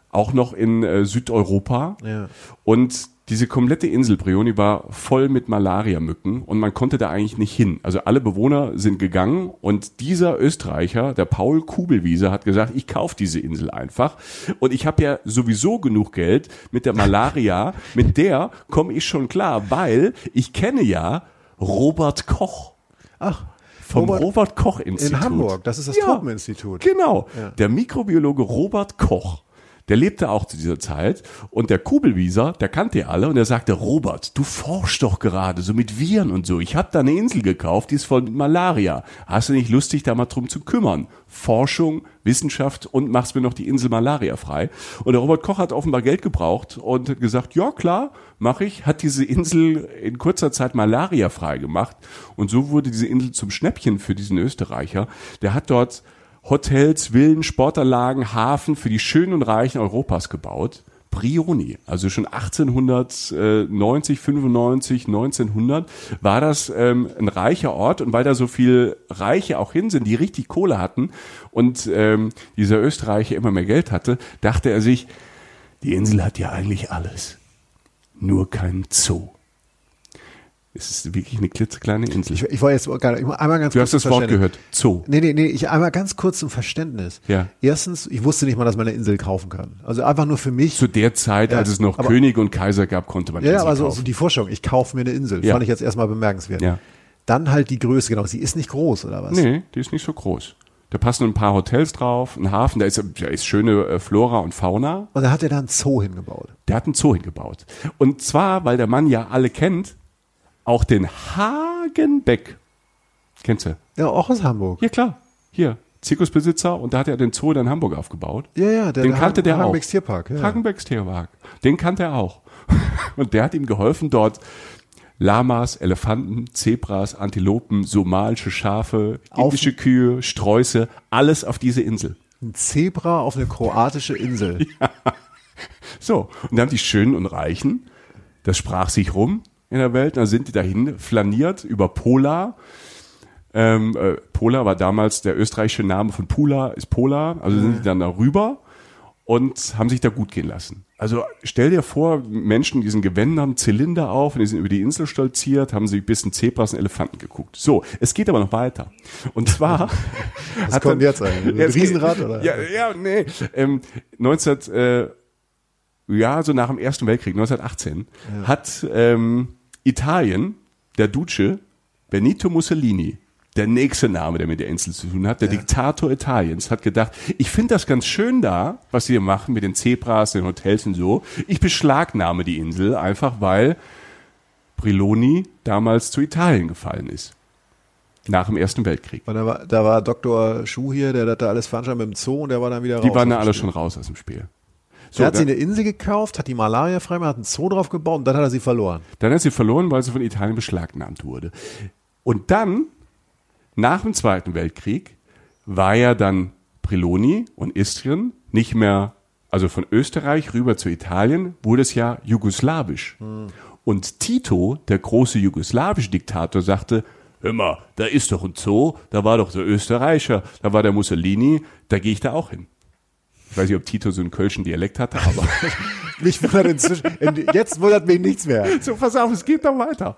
auch 0.09 0.31
noch 0.33 0.53
in 0.53 0.83
äh, 0.83 1.03
Südeuropa. 1.05 1.97
Ja. 2.05 2.29
Und 2.63 3.11
diese 3.29 3.47
komplette 3.47 3.87
Insel 3.87 4.17
Brioni 4.17 4.57
war 4.57 4.91
voll 4.91 5.29
mit 5.29 5.47
Malariamücken 5.47 6.41
und 6.41 6.59
man 6.59 6.73
konnte 6.73 6.97
da 6.97 7.09
eigentlich 7.09 7.37
nicht 7.37 7.55
hin. 7.55 7.79
Also 7.81 7.99
alle 7.99 8.19
Bewohner 8.19 8.77
sind 8.77 8.99
gegangen 8.99 9.49
und 9.61 10.01
dieser 10.01 10.39
Österreicher, 10.39 11.13
der 11.13 11.23
Paul 11.23 11.61
Kubelwieser, 11.61 12.31
hat 12.31 12.43
gesagt, 12.43 12.73
ich 12.75 12.85
kaufe 12.85 13.15
diese 13.17 13.39
Insel 13.39 13.71
einfach 13.71 14.17
und 14.59 14.73
ich 14.73 14.85
habe 14.85 15.01
ja 15.01 15.19
sowieso 15.23 15.79
genug 15.79 16.11
Geld 16.11 16.49
mit 16.71 16.85
der 16.85 16.93
Malaria, 16.93 17.73
mit 17.95 18.17
der 18.17 18.51
komme 18.69 18.91
ich 18.91 19.05
schon 19.05 19.29
klar, 19.29 19.71
weil 19.71 20.13
ich 20.33 20.51
kenne 20.51 20.83
ja 20.83 21.23
Robert 21.59 22.27
Koch 22.27 22.73
Ach, 23.19 23.45
vom 23.93 24.01
Robert- 24.09 24.21
Robert, 24.21 24.55
Koch 24.55 24.79
Institut. 24.79 25.11
in 25.17 25.23
Hamburg. 25.23 25.63
Das 25.63 25.77
ist 25.77 25.87
das 25.87 25.95
Ja. 25.97 26.05
Tropeninstitut. 26.05 26.81
Genau. 26.81 27.27
Ja. 27.37 27.51
Der 27.51 27.69
Mikrobiologe 27.69 28.41
Robert 28.41 28.97
Koch, 28.97 29.43
der 29.89 29.97
lebte 29.97 30.29
auch 30.29 30.45
zu 30.45 30.57
dieser 30.57 30.79
Zeit 30.79 31.23
und 31.49 31.69
der 31.69 31.79
Kubelwieser, 31.79 32.53
der 32.53 32.69
kannte 32.69 33.07
alle 33.07 33.27
und 33.27 33.37
er 33.37 33.45
sagte, 33.45 33.73
Robert, 33.73 34.37
du 34.37 34.43
forschst 34.43 35.03
doch 35.03 35.19
gerade 35.19 35.61
so 35.61 35.73
mit 35.73 35.99
Viren 35.99 36.31
und 36.31 36.45
so. 36.45 36.59
Ich 36.59 36.75
habe 36.75 36.89
da 36.91 37.01
eine 37.01 37.13
Insel 37.13 37.41
gekauft, 37.41 37.91
die 37.91 37.95
ist 37.95 38.05
voll 38.05 38.21
mit 38.21 38.33
Malaria. 38.33 39.03
Hast 39.27 39.49
du 39.49 39.53
nicht 39.53 39.69
Lust, 39.69 39.91
dich 39.93 40.03
da 40.03 40.15
mal 40.15 40.25
drum 40.25 40.47
zu 40.47 40.61
kümmern? 40.61 41.07
Forschung, 41.27 42.03
Wissenschaft 42.23 42.85
und 42.85 43.09
machst 43.09 43.35
mir 43.35 43.41
noch 43.41 43.53
die 43.53 43.67
Insel 43.67 43.89
Malaria 43.89 44.37
frei. 44.37 44.69
Und 45.03 45.13
der 45.13 45.21
Robert 45.21 45.43
Koch 45.43 45.57
hat 45.57 45.73
offenbar 45.73 46.01
Geld 46.01 46.21
gebraucht 46.21 46.77
und 46.77 47.09
hat 47.09 47.19
gesagt, 47.19 47.55
ja 47.55 47.71
klar, 47.71 48.11
mache 48.39 48.65
ich. 48.65 48.85
Hat 48.85 49.01
diese 49.01 49.25
Insel 49.25 49.89
in 50.01 50.17
kurzer 50.17 50.51
Zeit 50.51 50.75
Malaria 50.75 51.29
frei 51.29 51.57
gemacht 51.57 51.97
und 52.35 52.49
so 52.49 52.69
wurde 52.69 52.91
diese 52.91 53.07
Insel 53.07 53.31
zum 53.31 53.49
Schnäppchen 53.49 53.99
für 53.99 54.15
diesen 54.15 54.37
Österreicher. 54.37 55.07
Der 55.41 55.53
hat 55.53 55.69
dort 55.69 56.03
Hotels, 56.43 57.07
Villen, 57.07 57.43
Sportanlagen, 57.43 58.33
Hafen 58.33 58.75
für 58.75 58.89
die 58.89 58.99
Schönen 58.99 59.33
und 59.33 59.43
Reichen 59.43 59.79
Europas 59.79 60.29
gebaut. 60.29 60.83
Brioni, 61.13 61.77
also 61.85 62.09
schon 62.09 62.25
1890, 62.25 64.19
95, 64.19 65.05
1900 65.05 65.87
war 66.21 66.41
das 66.41 66.73
ähm, 66.75 67.07
ein 67.19 67.27
reicher 67.27 67.71
Ort 67.71 68.01
und 68.01 68.13
weil 68.13 68.23
da 68.23 68.33
so 68.33 68.47
viel 68.47 68.97
Reiche 69.11 69.59
auch 69.59 69.73
hin 69.73 69.91
sind, 69.91 70.07
die 70.07 70.15
richtig 70.15 70.47
Kohle 70.47 70.79
hatten 70.79 71.11
und 71.51 71.87
ähm, 71.93 72.29
dieser 72.57 72.81
Österreicher 72.81 73.35
immer 73.35 73.51
mehr 73.51 73.65
Geld 73.65 73.91
hatte, 73.91 74.17
dachte 74.41 74.71
er 74.71 74.81
sich, 74.81 75.05
die 75.83 75.93
Insel 75.93 76.23
hat 76.23 76.39
ja 76.39 76.49
eigentlich 76.51 76.89
alles, 76.91 77.37
nur 78.19 78.49
kein 78.49 78.85
Zoo. 78.89 79.29
Es 80.75 80.89
ist 80.89 81.13
wirklich 81.13 81.37
eine 81.37 81.49
klitzekleine 81.49 82.07
Insel. 82.07 82.33
Ich, 82.33 82.43
ich 82.43 82.59
wollte 82.61 82.73
jetzt 82.73 83.01
gerade 83.01 83.19
ich 83.19 83.27
einmal 83.27 83.59
ganz 83.59 83.73
du 83.73 83.79
kurz 83.79 83.93
hast 83.93 84.05
das 84.05 84.11
Wort 84.11 84.27
gehört, 84.27 84.57
Zoo. 84.71 85.03
Nee, 85.05 85.21
nee, 85.21 85.33
nee, 85.33 85.45
ich 85.45 85.69
einmal 85.69 85.91
ganz 85.91 86.15
kurz 86.15 86.39
zum 86.39 86.49
Verständnis. 86.49 87.21
Ja. 87.27 87.47
Erstens, 87.61 88.07
ich 88.07 88.23
wusste 88.23 88.47
nicht 88.47 88.57
mal, 88.57 88.65
dass 88.65 88.75
man 88.75 88.87
eine 88.87 88.95
Insel 88.97 89.17
kaufen 89.17 89.49
kann. 89.49 89.73
Also 89.83 90.01
einfach 90.03 90.25
nur 90.25 90.39
für 90.39 90.49
mich. 90.51 90.75
Zu 90.77 90.87
der 90.87 91.13
Zeit, 91.13 91.51
Ja, 91.51 91.59
als 91.59 91.69
es 91.69 91.79
noch 91.79 91.99
aber- 91.99 92.07
Könige 92.07 92.41
und 92.41 92.51
Kaiser 92.51 92.87
gab, 92.87 93.05
konnte 93.05 93.33
man 93.33 93.43
ja, 93.43 93.49
ja, 93.51 93.55
Insel 93.57 93.67
aber 93.67 93.75
so, 93.75 93.83
kaufen. 93.83 93.95
so 93.97 94.01
die 94.03 94.13
Vorstellung, 94.13 94.49
ich 94.49 94.63
kaufe 94.63 94.95
mir 94.97 95.01
eine 95.01 95.11
Insel, 95.11 95.45
Ja. 95.45 95.51
fand 95.53 95.61
ich 95.61 95.69
jetzt 95.69 95.83
erstmal 95.83 96.07
bemerkenswert. 96.07 96.61
Ja. 96.63 96.79
Dann 97.27 97.51
halt 97.51 97.69
die 97.69 97.77
Größe, 97.77 98.09
genau. 98.09 98.25
Sie 98.25 98.39
ist 98.39 98.55
nicht 98.55 98.69
groß, 98.69 99.05
oder 99.05 99.21
was? 99.23 99.33
Nee, 99.33 99.61
die 99.75 99.79
ist 99.79 99.91
nicht 99.91 100.03
so 100.03 100.11
groß. 100.11 100.55
Da 100.89 100.97
passen 100.97 101.23
ein 101.25 101.33
paar 101.35 101.53
Hotels 101.53 101.91
drauf, 101.91 102.35
ein 102.35 102.51
Hafen, 102.51 102.79
da 102.79 102.85
ist, 102.87 103.01
da 103.19 103.27
ist 103.27 103.45
schöne 103.45 103.85
äh, 103.85 103.99
Flora 103.99 104.39
und 104.39 104.53
Fauna. 104.55 105.07
Und 105.13 105.21
dann 105.23 105.31
hat 105.31 105.43
er 105.43 105.49
da 105.49 105.59
einen 105.59 105.67
Zoo 105.67 106.01
hingebaut. 106.01 106.49
Der 106.67 106.75
hat 106.75 106.85
einen 106.85 106.93
Zoo 106.95 107.13
hingebaut. 107.13 107.65
Und 107.99 108.21
zwar, 108.23 108.65
weil 108.65 108.77
der 108.77 108.87
Mann 108.87 109.05
ja 109.07 109.27
alle 109.29 109.49
kennt, 109.51 109.95
auch 110.65 110.83
den 110.83 111.07
Hagenbeck. 111.35 112.57
Kennst 113.43 113.65
du? 113.65 113.75
Ja, 113.97 114.07
auch 114.07 114.29
aus 114.29 114.43
Hamburg. 114.43 114.81
Ja, 114.81 114.89
klar. 114.89 115.17
Hier. 115.51 115.77
Zirkusbesitzer 116.01 116.77
und 116.79 116.93
da 116.93 116.99
hat 116.99 117.07
er 117.07 117.15
den 117.17 117.31
Zoo 117.31 117.51
in 117.53 117.69
Hamburg 117.69 117.95
aufgebaut. 117.97 118.49
Ja, 118.55 118.69
ja, 118.69 118.91
der, 118.91 119.03
Den 119.03 119.13
kannte 119.15 119.41
der 119.41 119.55
auch. 119.55 119.59
Hagenbecks 119.61 119.87
Tierpark. 119.87 120.29
Ja. 120.29 120.41
Hagenbecks 120.41 120.83
Tierpark. 120.83 121.29
Den 121.63 121.77
kannte 121.77 122.03
er 122.03 122.15
auch. 122.15 122.41
Und 123.15 123.33
der 123.33 123.43
hat 123.43 123.53
ihm 123.53 123.65
geholfen, 123.65 124.09
dort 124.09 124.39
Lamas, 125.19 125.75
Elefanten, 125.77 126.47
Zebras, 126.53 127.15
Antilopen, 127.15 127.83
somalische 127.83 128.51
Schafe, 128.51 129.19
Auf- 129.29 129.45
indische 129.45 129.73
Kühe, 129.73 130.21
Sträuße, 130.21 130.89
alles 131.09 131.45
auf 131.45 131.57
diese 131.59 131.81
Insel. 131.81 132.17
Ein 132.41 132.53
Zebra 132.53 133.19
auf 133.21 133.37
eine 133.37 133.45
kroatische 133.45 134.17
Insel. 134.17 134.67
So, 135.99 136.29
und 136.49 136.57
dann 136.57 136.67
die 136.67 136.77
Schönen 136.79 137.15
und 137.15 137.27
Reichen, 137.27 137.85
das 138.43 138.57
sprach 138.57 138.89
sich 138.89 139.13
rum 139.13 139.43
in 139.73 139.79
der 139.79 139.93
Welt, 139.93 140.17
dann 140.17 140.27
sind 140.27 140.47
die 140.47 140.51
dahin 140.51 140.97
flaniert 140.99 141.63
über 141.63 141.89
Pola. 141.89 142.55
Ähm, 143.53 143.95
äh, 143.97 144.13
Pola 144.33 144.65
war 144.65 144.75
damals 144.75 145.21
der 145.21 145.37
österreichische 145.37 145.83
Name 145.83 146.11
von 146.11 146.27
Pula, 146.27 146.69
ist 146.69 146.89
Pola, 146.89 147.37
also 147.41 147.59
sind 147.59 147.79
die 147.79 147.83
dann 147.83 147.99
da 147.99 148.07
rüber 148.07 148.59
und 149.25 149.75
haben 149.77 149.89
sich 149.89 150.01
da 150.01 150.09
gut 150.09 150.31
gehen 150.31 150.47
lassen. 150.47 150.85
Also 150.97 151.23
stell 151.43 151.69
dir 151.69 151.81
vor, 151.83 152.23
Menschen 152.27 152.77
in 152.77 152.81
diesen 152.83 153.01
Gewändern, 153.01 153.55
Zylinder 153.57 154.09
auf 154.09 154.35
und 154.35 154.39
die 154.41 154.47
sind 154.47 154.59
über 154.59 154.69
die 154.69 154.81
Insel 154.81 155.05
stolziert, 155.07 155.71
haben 155.73 155.87
sich 155.87 156.05
bis 156.05 156.23
in 156.23 156.31
Zebras 156.31 156.73
und 156.73 156.79
Elefanten 156.79 157.17
geguckt. 157.19 157.55
So, 157.55 157.83
es 157.99 158.13
geht 158.13 158.27
aber 158.29 158.39
noch 158.39 158.51
weiter. 158.51 158.91
Und 159.33 159.49
zwar 159.49 159.89
Was 160.69 160.81
kommt 160.81 161.01
jetzt 161.01 161.21
eigentlich? 161.21 161.53
Ein 161.55 161.57
Ja, 161.59 161.65
geht- 161.67 161.75
Riesenrad, 161.75 162.19
oder? 162.21 162.43
Ja, 162.43 162.53
ja, 162.61 162.93
nee. 162.93 163.25
Ähm, 163.53 163.81
19, 164.17 164.57
äh, 164.73 165.07
ja, 166.07 166.41
so 166.43 166.53
nach 166.53 166.67
dem 166.67 166.79
Ersten 166.79 167.05
Weltkrieg, 167.07 167.33
1918, 167.35 168.07
hat 168.45 168.85
ähm, 168.93 169.55
Italien, 169.83 170.55
der 170.97 171.07
Duce, 171.07 171.59
Benito 172.09 172.49
Mussolini, 172.49 173.17
der 173.55 173.67
nächste 173.67 174.09
Name, 174.09 174.39
der 174.39 174.47
mit 174.47 174.59
der 174.59 174.67
Insel 174.67 174.93
zu 174.93 175.07
tun 175.07 175.27
hat, 175.27 175.41
der 175.41 175.47
Diktator 175.47 176.09
Italiens, 176.09 176.71
hat 176.71 176.81
gedacht, 176.81 177.11
ich 177.37 177.51
finde 177.51 177.75
das 177.75 177.85
ganz 177.85 178.05
schön 178.05 178.41
da, 178.41 178.79
was 178.91 179.05
sie 179.05 179.13
hier 179.13 179.21
machen 179.21 179.53
mit 179.53 179.63
den 179.63 179.75
Zebras, 179.75 180.31
den 180.31 180.43
Hotels 180.43 180.85
und 180.85 180.95
so. 180.95 181.23
Ich 181.47 181.59
beschlagnahme 181.59 182.43
die 182.43 182.57
Insel 182.57 182.95
einfach, 182.95 183.35
weil 183.39 183.77
Briloni 184.77 185.43
damals 185.63 186.11
zu 186.11 186.21
Italien 186.21 186.67
gefallen 186.67 187.07
ist. 187.07 187.33
Nach 188.27 188.47
dem 188.47 188.57
Ersten 188.57 188.85
Weltkrieg. 188.85 189.23
Da 189.25 189.45
war, 189.45 189.65
da 189.65 189.83
war 189.83 190.01
Dr. 190.01 190.65
Schuh 190.65 190.93
hier, 190.93 191.11
der 191.11 191.27
hat 191.27 191.41
da 191.41 191.49
alles 191.49 191.67
veranstaltet 191.67 192.07
mit 192.07 192.15
dem 192.15 192.17
Zoo 192.17 192.43
und 192.43 192.49
der 192.49 192.61
war 192.61 192.69
dann 192.69 192.81
wieder 192.81 192.97
raus. 192.97 193.05
Die 193.05 193.13
waren 193.13 193.29
da 193.29 193.37
alle 193.37 193.53
schon 193.53 193.69
raus 193.69 193.97
aus 193.97 194.07
dem 194.07 194.15
Spiel. 194.15 194.47
Der 195.19 195.27
hat 195.27 195.33
da- 195.35 195.39
sich 195.39 195.47
eine 195.47 195.55
Insel 195.57 195.83
gekauft, 195.83 196.39
hat 196.39 196.47
die 196.47 196.53
Malaria 196.53 196.99
frei 196.99 197.19
hat 197.19 197.35
einen 197.35 197.43
Zoo 197.43 197.69
drauf 197.69 197.89
gebaut 197.89 198.19
und 198.19 198.25
dann 198.25 198.35
hat 198.35 198.43
er 198.43 198.49
sie 198.49 198.59
verloren. 198.59 199.01
Dann 199.19 199.31
hat 199.33 199.41
sie 199.41 199.51
verloren, 199.51 199.91
weil 199.91 200.01
sie 200.03 200.11
von 200.11 200.21
Italien 200.21 200.55
beschlagnahmt 200.55 201.23
wurde. 201.25 201.51
Und 202.23 202.51
dann, 202.51 202.85
nach 203.75 204.01
dem 204.01 204.13
Zweiten 204.13 204.53
Weltkrieg, 204.53 205.17
war 205.65 205.95
ja 205.95 206.13
dann 206.15 206.51
Briloni 206.81 207.45
und 207.55 207.75
Istrien 207.75 208.33
nicht 208.51 208.75
mehr, 208.75 209.13
also 209.49 209.69
von 209.69 209.85
Österreich 209.91 210.53
rüber 210.53 210.77
zu 210.77 210.89
Italien, 210.89 211.55
wurde 211.63 211.81
es 211.81 211.93
ja 211.95 212.17
jugoslawisch. 212.23 213.17
Und 213.85 214.19
Tito, 214.19 214.77
der 214.87 214.99
große 214.99 215.39
jugoslawische 215.39 216.09
Diktator, 216.09 216.61
sagte, 216.61 217.03
hör 217.41 217.53
mal, 217.53 217.77
da 217.97 218.05
ist 218.05 218.31
doch 218.31 218.43
ein 218.43 218.53
Zoo, 218.55 218.93
da 219.09 219.23
war 219.23 219.37
doch 219.37 219.51
der 219.51 219.65
Österreicher, 219.65 220.43
da 220.61 220.71
war 220.73 220.83
der 220.83 220.91
Mussolini, 220.93 221.61
da 221.89 221.99
gehe 221.99 222.13
ich 222.13 222.19
da 222.21 222.31
auch 222.33 222.49
hin. 222.51 222.67
Ich 223.53 223.57
weiß 223.57 223.69
nicht, 223.69 223.77
ob 223.77 223.85
Tito 223.85 224.09
so 224.09 224.21
einen 224.21 224.31
kölschen 224.31 224.63
Dialekt 224.63 224.97
hatte, 224.97 225.19
aber 225.19 225.47
Mich 226.19 226.41
wundert 226.41 226.65
inzwischen, 226.65 227.05
in- 227.19 227.45
jetzt 227.53 227.79
wundert 227.79 228.07
mich 228.07 228.19
nichts 228.19 228.45
mehr. 228.47 228.65
So, 228.81 228.95
pass 228.95 229.15
auf, 229.15 229.31
es 229.31 229.45
geht 229.45 229.63
noch 229.63 229.77
weiter. 229.77 230.15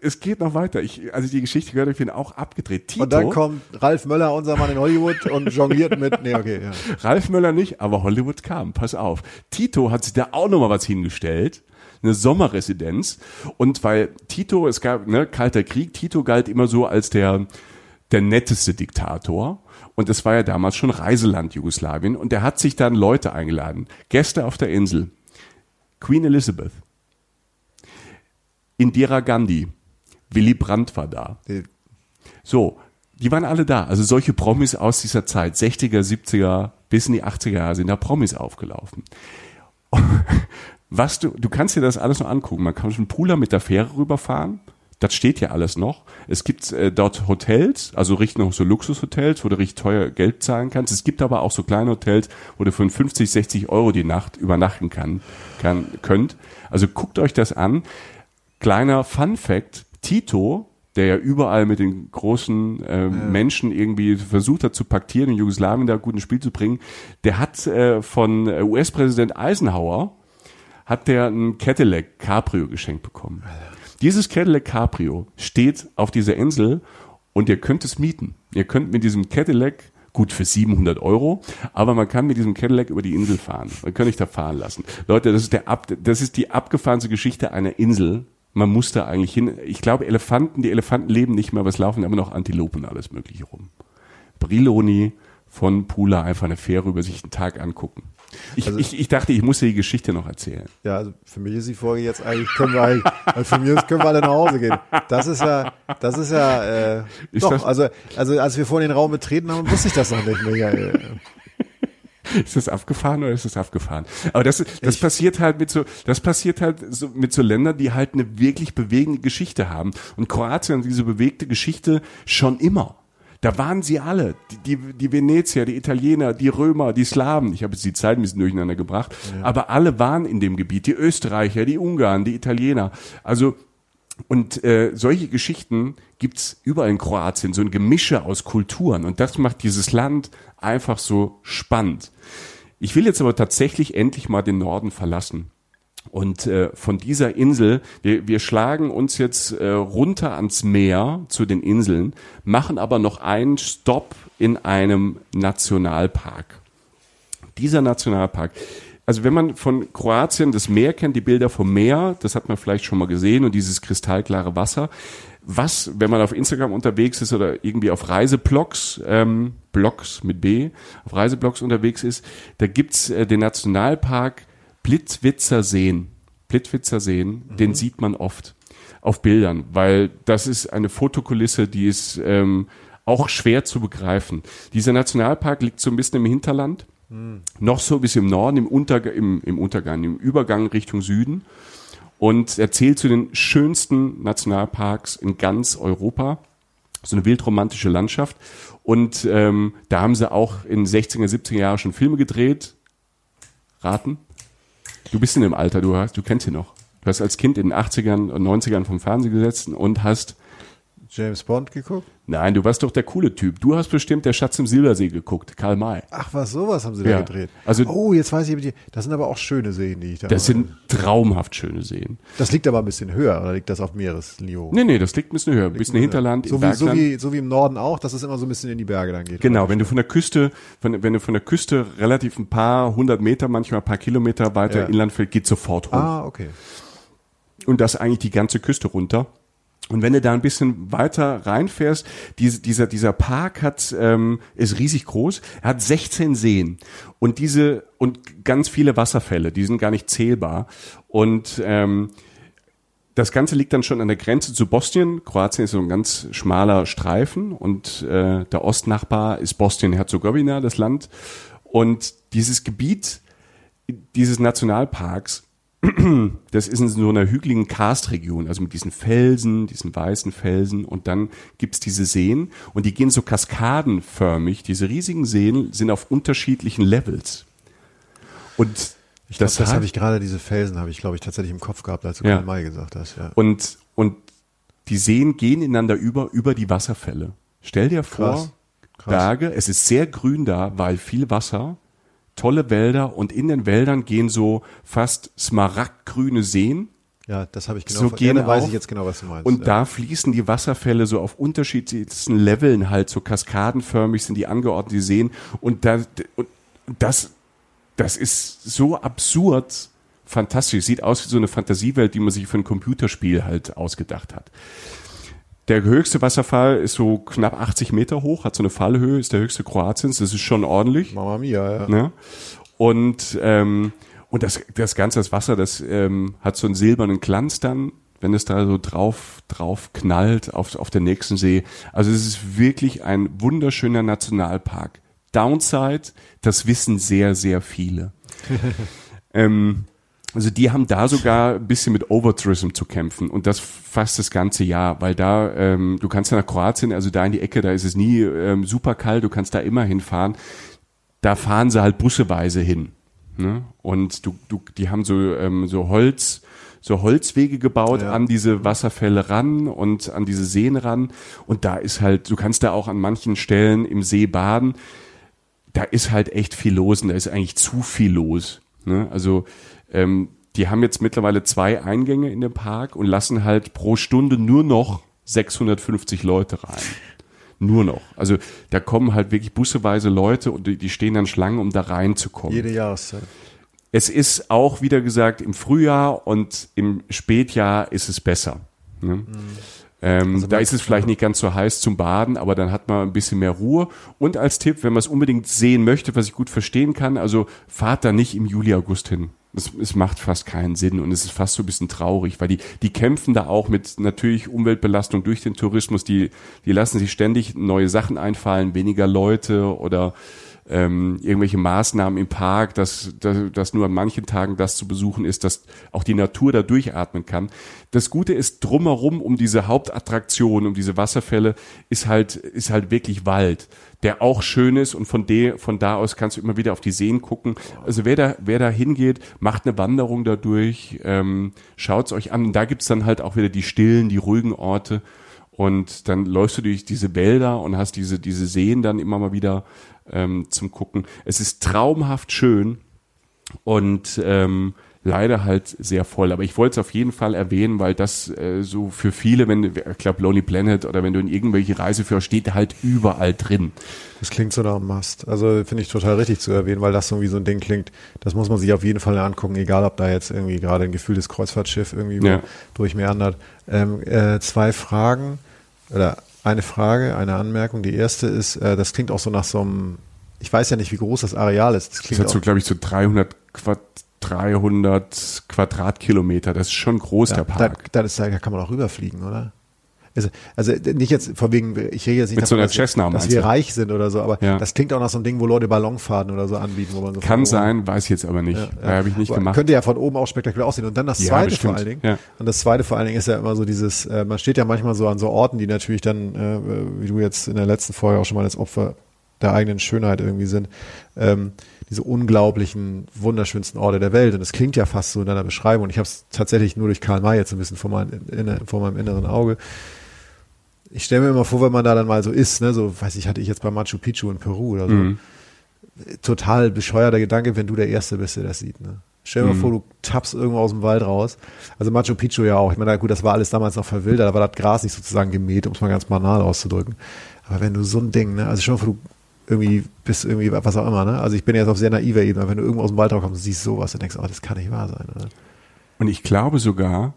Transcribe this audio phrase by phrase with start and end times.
[0.00, 0.82] Es geht noch weiter.
[0.82, 2.88] Ich, also die Geschichte gehört, ich bin auch abgedreht.
[2.88, 6.60] Tito, Und dann kommt Ralf Möller, unser Mann in Hollywood, und jongliert mit, nee, okay,
[6.62, 6.70] ja.
[7.02, 8.72] Ralf Möller nicht, aber Hollywood kam.
[8.72, 9.22] Pass auf.
[9.50, 11.62] Tito hat sich da auch nochmal was hingestellt.
[12.02, 13.18] Eine Sommerresidenz.
[13.58, 17.46] Und weil Tito, es gab, ne, Kalter Krieg, Tito galt immer so als der,
[18.10, 19.62] der netteste Diktator.
[20.02, 22.16] Und es war ja damals schon Reiseland Jugoslawien.
[22.16, 23.86] Und er hat sich dann Leute eingeladen.
[24.08, 25.12] Gäste auf der Insel.
[26.00, 26.72] Queen Elizabeth.
[28.78, 29.68] Indira Gandhi.
[30.30, 31.38] Willy Brandt war da.
[32.42, 32.80] So,
[33.12, 33.84] die waren alle da.
[33.84, 37.94] Also solche Promis aus dieser Zeit, 60er, 70er bis in die 80er Jahre sind da
[37.94, 39.04] Promis aufgelaufen.
[40.90, 42.64] Was du, du kannst dir das alles noch angucken.
[42.64, 44.58] Man kann schon Pula mit der Fähre rüberfahren.
[45.02, 46.04] Das steht ja alles noch.
[46.28, 50.44] Es gibt äh, dort Hotels, also richtig noch so Luxushotels, wo du richtig teuer Geld
[50.44, 50.92] zahlen kannst.
[50.92, 54.36] Es gibt aber auch so kleine Hotels, wo du für 50, 60 Euro die Nacht
[54.36, 55.20] übernachten kann,
[55.60, 56.36] kann, könnt.
[56.70, 57.82] Also guckt euch das an.
[58.60, 64.76] Kleiner Fun Fact, Tito, der ja überall mit den großen äh, Menschen irgendwie versucht hat
[64.76, 66.78] zu paktieren und Jugoslawien da gut ins Spiel zu bringen,
[67.24, 70.16] der hat äh, von äh, US-Präsident Eisenhower
[70.86, 73.42] hat der ein Cadillac Cabrio geschenkt bekommen.
[74.02, 76.80] Dieses Cadillac Cabrio steht auf dieser Insel
[77.32, 78.34] und ihr könnt es mieten.
[78.52, 81.40] Ihr könnt mit diesem Cadillac gut für 700 Euro,
[81.72, 83.70] aber man kann mit diesem Cadillac über die Insel fahren.
[83.84, 84.82] Man kann euch da fahren lassen.
[85.06, 88.26] Leute, das ist der ab, das ist die abgefahrenste Geschichte einer Insel.
[88.54, 89.56] Man muss da eigentlich hin.
[89.64, 92.90] Ich glaube, Elefanten, die Elefanten leben nicht mehr, aber es laufen immer noch Antilopen und
[92.90, 93.68] alles mögliche rum.
[94.40, 95.12] Briloni
[95.46, 98.02] von Pula einfach eine Fähre über sich einen Tag angucken.
[98.56, 100.66] Ich, Also- ich, ich dachte, ich muss dir die Geschichte noch erzählen.
[100.82, 103.86] Ja, also für mich ist die Folge jetzt eigentlich, können wir eigentlich, also für mich
[103.86, 104.76] können wir alle nach Hause gehen.
[105.08, 108.96] Das ist ja, das ist ja, äh, Ist doch, also, also als wir vorhin den
[108.96, 111.18] Raum betreten haben, wusste ich das noch nicht, Michael.
[112.44, 114.06] Ist das abgefahren oder ist das abgefahren?
[114.32, 117.92] Aber das, das passiert halt mit so, das passiert halt so mit so Ländern, die
[117.92, 119.90] halt eine wirklich bewegende Geschichte haben.
[120.16, 122.96] Und Kroatien hat diese bewegte Geschichte schon immer.
[123.42, 124.36] Da waren sie alle.
[124.50, 127.52] Die, die, die Venezier, die Italiener, die Römer, die Slawen.
[127.52, 129.14] Ich habe jetzt die Zeit ein bisschen durcheinander gebracht.
[129.42, 130.86] Aber alle waren in dem Gebiet.
[130.86, 132.92] Die Österreicher, die Ungarn, die Italiener.
[133.24, 133.56] Also,
[134.28, 139.04] und äh, solche Geschichten gibt's überall in Kroatien, so ein Gemische aus Kulturen.
[139.04, 142.12] Und das macht dieses Land einfach so spannend.
[142.78, 145.50] Ich will jetzt aber tatsächlich endlich mal den Norden verlassen.
[146.12, 151.46] Und äh, von dieser Insel, wir, wir schlagen uns jetzt äh, runter ans Meer zu
[151.46, 152.12] den Inseln,
[152.44, 156.60] machen aber noch einen Stopp in einem Nationalpark.
[157.56, 158.50] Dieser Nationalpark,
[159.06, 162.58] also wenn man von Kroatien das Meer kennt, die Bilder vom Meer, das hat man
[162.58, 164.90] vielleicht schon mal gesehen und dieses kristallklare Wasser.
[165.40, 170.72] Was, wenn man auf Instagram unterwegs ist oder irgendwie auf Reiseblogs, ähm, Blogs mit B,
[171.06, 172.22] auf Reiseblogs unterwegs ist,
[172.58, 174.42] da gibt's äh, den Nationalpark
[174.82, 176.08] Plitwitzer Seen.
[176.48, 178.54] Plitwitzer Seen, den sieht man oft
[179.00, 182.68] auf Bildern, weil das ist eine Fotokulisse, die ist ähm,
[183.04, 184.42] auch schwer zu begreifen.
[184.72, 186.86] Dieser Nationalpark liegt so ein bisschen im Hinterland,
[187.60, 191.44] noch so bis im Norden, im, Unterg im, im Untergang, im Übergang Richtung Süden
[192.22, 196.38] und er zählt zu den schönsten Nationalparks in ganz Europa.
[197.02, 198.36] So eine wildromantische Landschaft.
[198.84, 202.74] Und ähm, da haben sie auch in 60er, 70er Jahren schon Filme gedreht.
[203.80, 204.18] Raten?
[205.10, 206.74] Du bist in dem Alter, du hast, du kennst ihn noch.
[207.02, 210.36] Du hast als Kind in den 80ern und 90ern vom Fernsehen gesessen und hast
[211.14, 212.08] James Bond geguckt?
[212.26, 213.60] Nein, du warst doch der coole Typ.
[213.60, 216.00] Du hast bestimmt der Schatz im Silbersee geguckt, Karl May.
[216.10, 217.18] Ach, was, sowas haben sie Ja.
[217.18, 217.50] da gedreht.
[217.66, 220.46] Also- oh, jetzt weiß ich, das sind aber auch schöne Seen, die ich da Das
[220.46, 222.18] sind traumhaft schöne Seen.
[222.38, 224.70] Das liegt aber ein bisschen höher, oder liegt das auf Meeresniveau?
[224.72, 227.18] Nee, nee, das liegt ein bisschen höher, ein bisschen Hinterland, so im wie, so, wie,
[227.18, 229.24] so wie im Norden auch, dass es immer so ein bisschen in die Berge dann
[229.24, 229.42] geht.
[229.42, 230.50] Genau, wenn du von der Küste,
[230.80, 234.54] von, wenn du von der Küste relativ ein paar hundert Meter, manchmal ein paar Kilometer
[234.54, 234.86] weiter Ja.
[234.86, 235.92] inland fällt, geht sofort hoch.
[235.92, 236.48] Ah, okay.
[237.66, 239.26] Und das eigentlich die ganze Küste runter.
[239.92, 242.06] Und wenn du da ein bisschen weiter reinfährst,
[242.38, 245.42] diese, dieser, dieser Park hat, ähm, ist riesig groß.
[245.62, 246.78] Er hat 16 Seen
[247.18, 250.66] und diese und ganz viele Wasserfälle, die sind gar nicht zählbar.
[251.08, 252.10] Und ähm,
[253.14, 255.22] das Ganze liegt dann schon an der Grenze zu Bosnien.
[255.24, 261.10] Kroatien ist so ein ganz schmaler Streifen und äh, der Ostnachbar ist Bosnien-Herzegowina, das Land.
[261.62, 263.20] Und dieses Gebiet
[264.14, 265.44] dieses Nationalparks,
[266.52, 271.06] das ist in so einer hügeligen Karstregion, also mit diesen Felsen, diesen weißen Felsen und
[271.08, 274.62] dann gibt's diese Seen und die gehen so kaskadenförmig.
[274.62, 277.46] Diese riesigen Seen sind auf unterschiedlichen Levels.
[278.56, 278.94] Und
[279.28, 281.60] Ich glaube, das, hat- habe ich gerade, diese Felsen habe ich, glaube ich, tatsächlich im
[281.60, 282.40] Kopf gehabt, als du Ja.
[282.42, 283.16] May gesagt hast.
[283.16, 283.32] Ja.
[283.34, 284.14] Und, und
[284.88, 287.32] die Seen gehen ineinander über, über die Wasserfälle.
[287.60, 288.50] Stell dir vor, Krass.
[288.98, 289.10] Krass.
[289.14, 291.76] Berge, es ist sehr grün da, weil viel Wasser,
[292.36, 296.88] tolle Wälder und in den Wäldern gehen so fast smaragdgrüne Seen.
[297.26, 299.46] Ja, das habe ich genau So gehen ja, weiß ich jetzt genau, was du meinst.
[299.46, 299.64] Und ja.
[299.64, 305.00] da fließen die Wasserfälle so auf unterschiedlichsten Leveln halt, so kaskadenförmig sind die angeordnet, die
[305.00, 305.30] Seen.
[305.60, 306.00] Und, da,
[306.36, 306.48] und
[306.98, 307.30] das,
[307.96, 309.90] das ist so absurd
[310.24, 310.84] fantastisch.
[310.84, 314.50] Sieht aus wie so eine Fantasiewelt, die man sich für ein Computerspiel halt ausgedacht hat.
[315.68, 319.40] Der höchste Wasserfall ist so knapp 80 Meter hoch, hat so eine Fallhöhe, ist der
[319.40, 320.18] höchste Kroatiens.
[320.18, 321.14] Das ist schon ordentlich.
[321.14, 321.88] Mama Mia, ja.
[321.88, 322.12] Ne?
[322.78, 323.92] Und, ähm,
[324.28, 328.34] und das, das ganze das Wasser, das ähm, hat so einen silbernen Glanz dann, wenn
[328.34, 331.62] es da so drauf, drauf knallt auf, auf den nächsten See.
[331.92, 335.00] Also es ist wirklich ein wunderschöner Nationalpark.
[335.30, 338.12] Downside, das wissen sehr, sehr viele.
[339.34, 339.84] ähm,
[340.34, 344.30] also die haben da sogar ein bisschen mit Overtourism zu kämpfen und das fast das
[344.30, 347.60] ganze Jahr, weil da, ähm, du kannst ja nach Kroatien, also da in die Ecke,
[347.60, 350.36] da ist es nie ähm, super kalt, du kannst da immer hinfahren.
[351.20, 352.88] Da fahren sie halt busseweise hin.
[353.36, 353.62] Ne?
[353.82, 356.42] Und du, du, die haben so, ähm, so Holz,
[356.80, 358.12] so Holzwege gebaut Ja.
[358.12, 361.12] an diese Wasserfälle ran und an diese Seen ran.
[361.46, 364.74] Und da ist halt, du kannst da auch an manchen Stellen im See baden.
[365.72, 368.60] Da ist halt echt viel los und da ist eigentlich zu viel los.
[368.84, 369.06] Ne?
[369.12, 369.44] Also
[369.92, 374.36] ähm, die haben jetzt mittlerweile zwei Eingänge in dem Park und lassen halt pro Stunde
[374.36, 376.82] nur noch 650 Leute rein.
[377.58, 378.00] Nur noch.
[378.16, 378.38] Also
[378.70, 382.54] da kommen halt wirklich busseweise Leute und die, die stehen dann Schlangen, um da reinzukommen.
[382.54, 383.22] Jede Jahreszeit.
[383.92, 388.60] Es ist auch wieder gesagt, im Frühjahr und im Spätjahr ist es besser.
[389.00, 389.24] Ne?
[390.00, 393.02] Ähm, da ist es vielleicht nicht ganz so heiß zum Baden, aber dann hat man
[393.02, 393.88] ein bisschen mehr Ruhe.
[394.18, 397.46] Und als Tipp, wenn man es unbedingt sehen möchte, was ich gut verstehen kann, also
[397.68, 399.30] fahrt da nicht im Juli, August hin.
[399.54, 402.48] Es, es macht fast keinen Sinn und es ist fast so ein bisschen traurig, weil
[402.48, 406.04] die, die kämpfen da auch mit natürlich Umweltbelastung durch den Tourismus.
[406.04, 406.30] Die,
[406.64, 410.14] die lassen sich ständig neue Sachen einfallen, weniger Leute oder
[410.68, 415.24] ähm, irgendwelche Maßnahmen im Park, dass, dass, dass nur an manchen Tagen das zu besuchen
[415.24, 417.50] ist, dass auch die Natur da durchatmen kann.
[417.90, 421.56] Das Gute ist drumherum um diese Hauptattraktion, um diese Wasserfälle,
[421.90, 423.68] ist halt, ist halt wirklich Wald,
[424.02, 426.80] der auch schön ist und von, de, von da aus kannst du immer wieder auf
[426.80, 427.54] die Seen gucken.
[427.84, 432.46] Also wer da, wer da hingeht, macht eine Wanderung dadurch, ähm, schaut's euch an.
[432.46, 435.02] Und da gibt's dann halt auch wieder die stillen, die ruhigen Orte.
[435.50, 439.32] Und dann läufst du durch diese Wälder und hast diese, diese Seen dann immer mal
[439.32, 439.64] wieder
[440.10, 441.06] ähm, zum Gucken.
[441.24, 442.78] Es ist traumhaft schön
[443.64, 446.30] und ähm, leider halt sehr voll.
[446.32, 449.64] Aber ich wollte es auf jeden Fall erwähnen, weil das äh, so für viele, wenn
[449.64, 453.72] ich glaube Lonely Planet oder wenn du in irgendwelche Reiseführer steht halt überall drin.
[454.20, 455.26] Das klingt so nach einem Must.
[455.26, 457.90] Also finde ich total richtig zu erwähnen, weil das so wie so ein Ding klingt.
[458.20, 460.92] Das muss man sich auf jeden Fall angucken, egal ob da jetzt irgendwie gerade ein
[460.92, 462.40] gefühltes Kreuzfahrtschiff irgendwie Ja.
[462.74, 463.36] durchmeandert.
[463.68, 465.38] Ähm, äh, zwei Fragen
[465.90, 467.82] oder eine Frage, eine Anmerkung.
[467.82, 469.98] Die erste ist, äh, das klingt auch so nach so einem,
[470.38, 471.90] ich weiß ja nicht, wie groß das Areal ist.
[471.90, 473.80] Das Das klingt hat so, glaube ich, so 300 Quad
[474.22, 476.52] 300 Quadratkilometer.
[476.52, 477.92] Das ist schon groß, ja, der da, Park.
[477.92, 479.52] da, ist, da kann man auch rüberfliegen, oder?
[480.14, 483.08] Also, also nicht jetzt von wegen, ich rede jetzt nicht Mit so einer dass, Cessna,
[483.08, 484.58] dass wir reich sind oder so, aber Ja.
[484.58, 487.14] das klingt auch nach so einem Ding, wo Leute Ballonfahrten oder so anbieten, wo man
[487.14, 488.60] so Kann sein, weiß ich jetzt aber nicht.
[488.82, 489.54] Ja, Habe ich nicht Aber gemacht.
[489.54, 490.84] Könnte ja von oben auch spektakulär aussehen.
[490.84, 491.70] Und dann das Ja, zweite bestimmt.
[491.70, 492.00] vor allen Dingen.
[492.04, 492.18] Ja.
[492.38, 494.66] Und das zweite vor allen Dingen ist ja immer so dieses, äh, man steht ja
[494.66, 496.58] manchmal so an so Orten, die natürlich dann, äh,
[497.00, 498.94] wie du jetzt in der letzten Folge auch schon mal als Opfer
[499.42, 500.68] der eigenen Schönheit irgendwie sind,
[501.16, 501.52] ähm,
[501.90, 504.34] diese unglaublichen, wunderschönsten Orte der Welt.
[504.34, 505.84] Und es klingt ja fast so in deiner Beschreibung.
[505.84, 508.60] Und ich habe es tatsächlich nur durch Karl May jetzt ein bisschen vor, mein, inne,
[508.66, 509.56] vor meinem inneren Auge.
[510.90, 513.16] Ich stelle mir immer vor, wenn man da dann mal so ist, ne, so, weiß
[513.16, 515.18] ich, hatte ich jetzt bei Machu Picchu in Peru oder so Mhm.
[516.22, 518.80] total bescheuerter Gedanke, wenn du der Erste bist, der das sieht.
[518.80, 518.96] Ne?
[519.24, 519.54] Stell dir Mhm.
[519.54, 521.38] mal vor, du tappst irgendwo aus dem Wald raus.
[521.78, 522.72] Also Machu Picchu ja auch.
[522.72, 525.30] Ich meine, gut, das war alles damals noch verwildert, da war das Gras nicht sozusagen
[525.30, 526.94] gemäht, um es mal ganz banal auszudrücken.
[527.48, 528.98] Aber wenn du so ein Ding, ne, also schon vor, du
[529.52, 531.20] irgendwie bist irgendwie, was auch immer, ne?
[531.20, 533.36] Also ich bin jetzt auf sehr naiver Ebene, wenn du irgendwo aus dem Wald rauskommst
[533.36, 535.06] und siehst sowas, dann denkst du, oh, das kann nicht wahr sein.
[535.14, 535.28] Oder?
[535.98, 537.14] Und ich glaube sogar,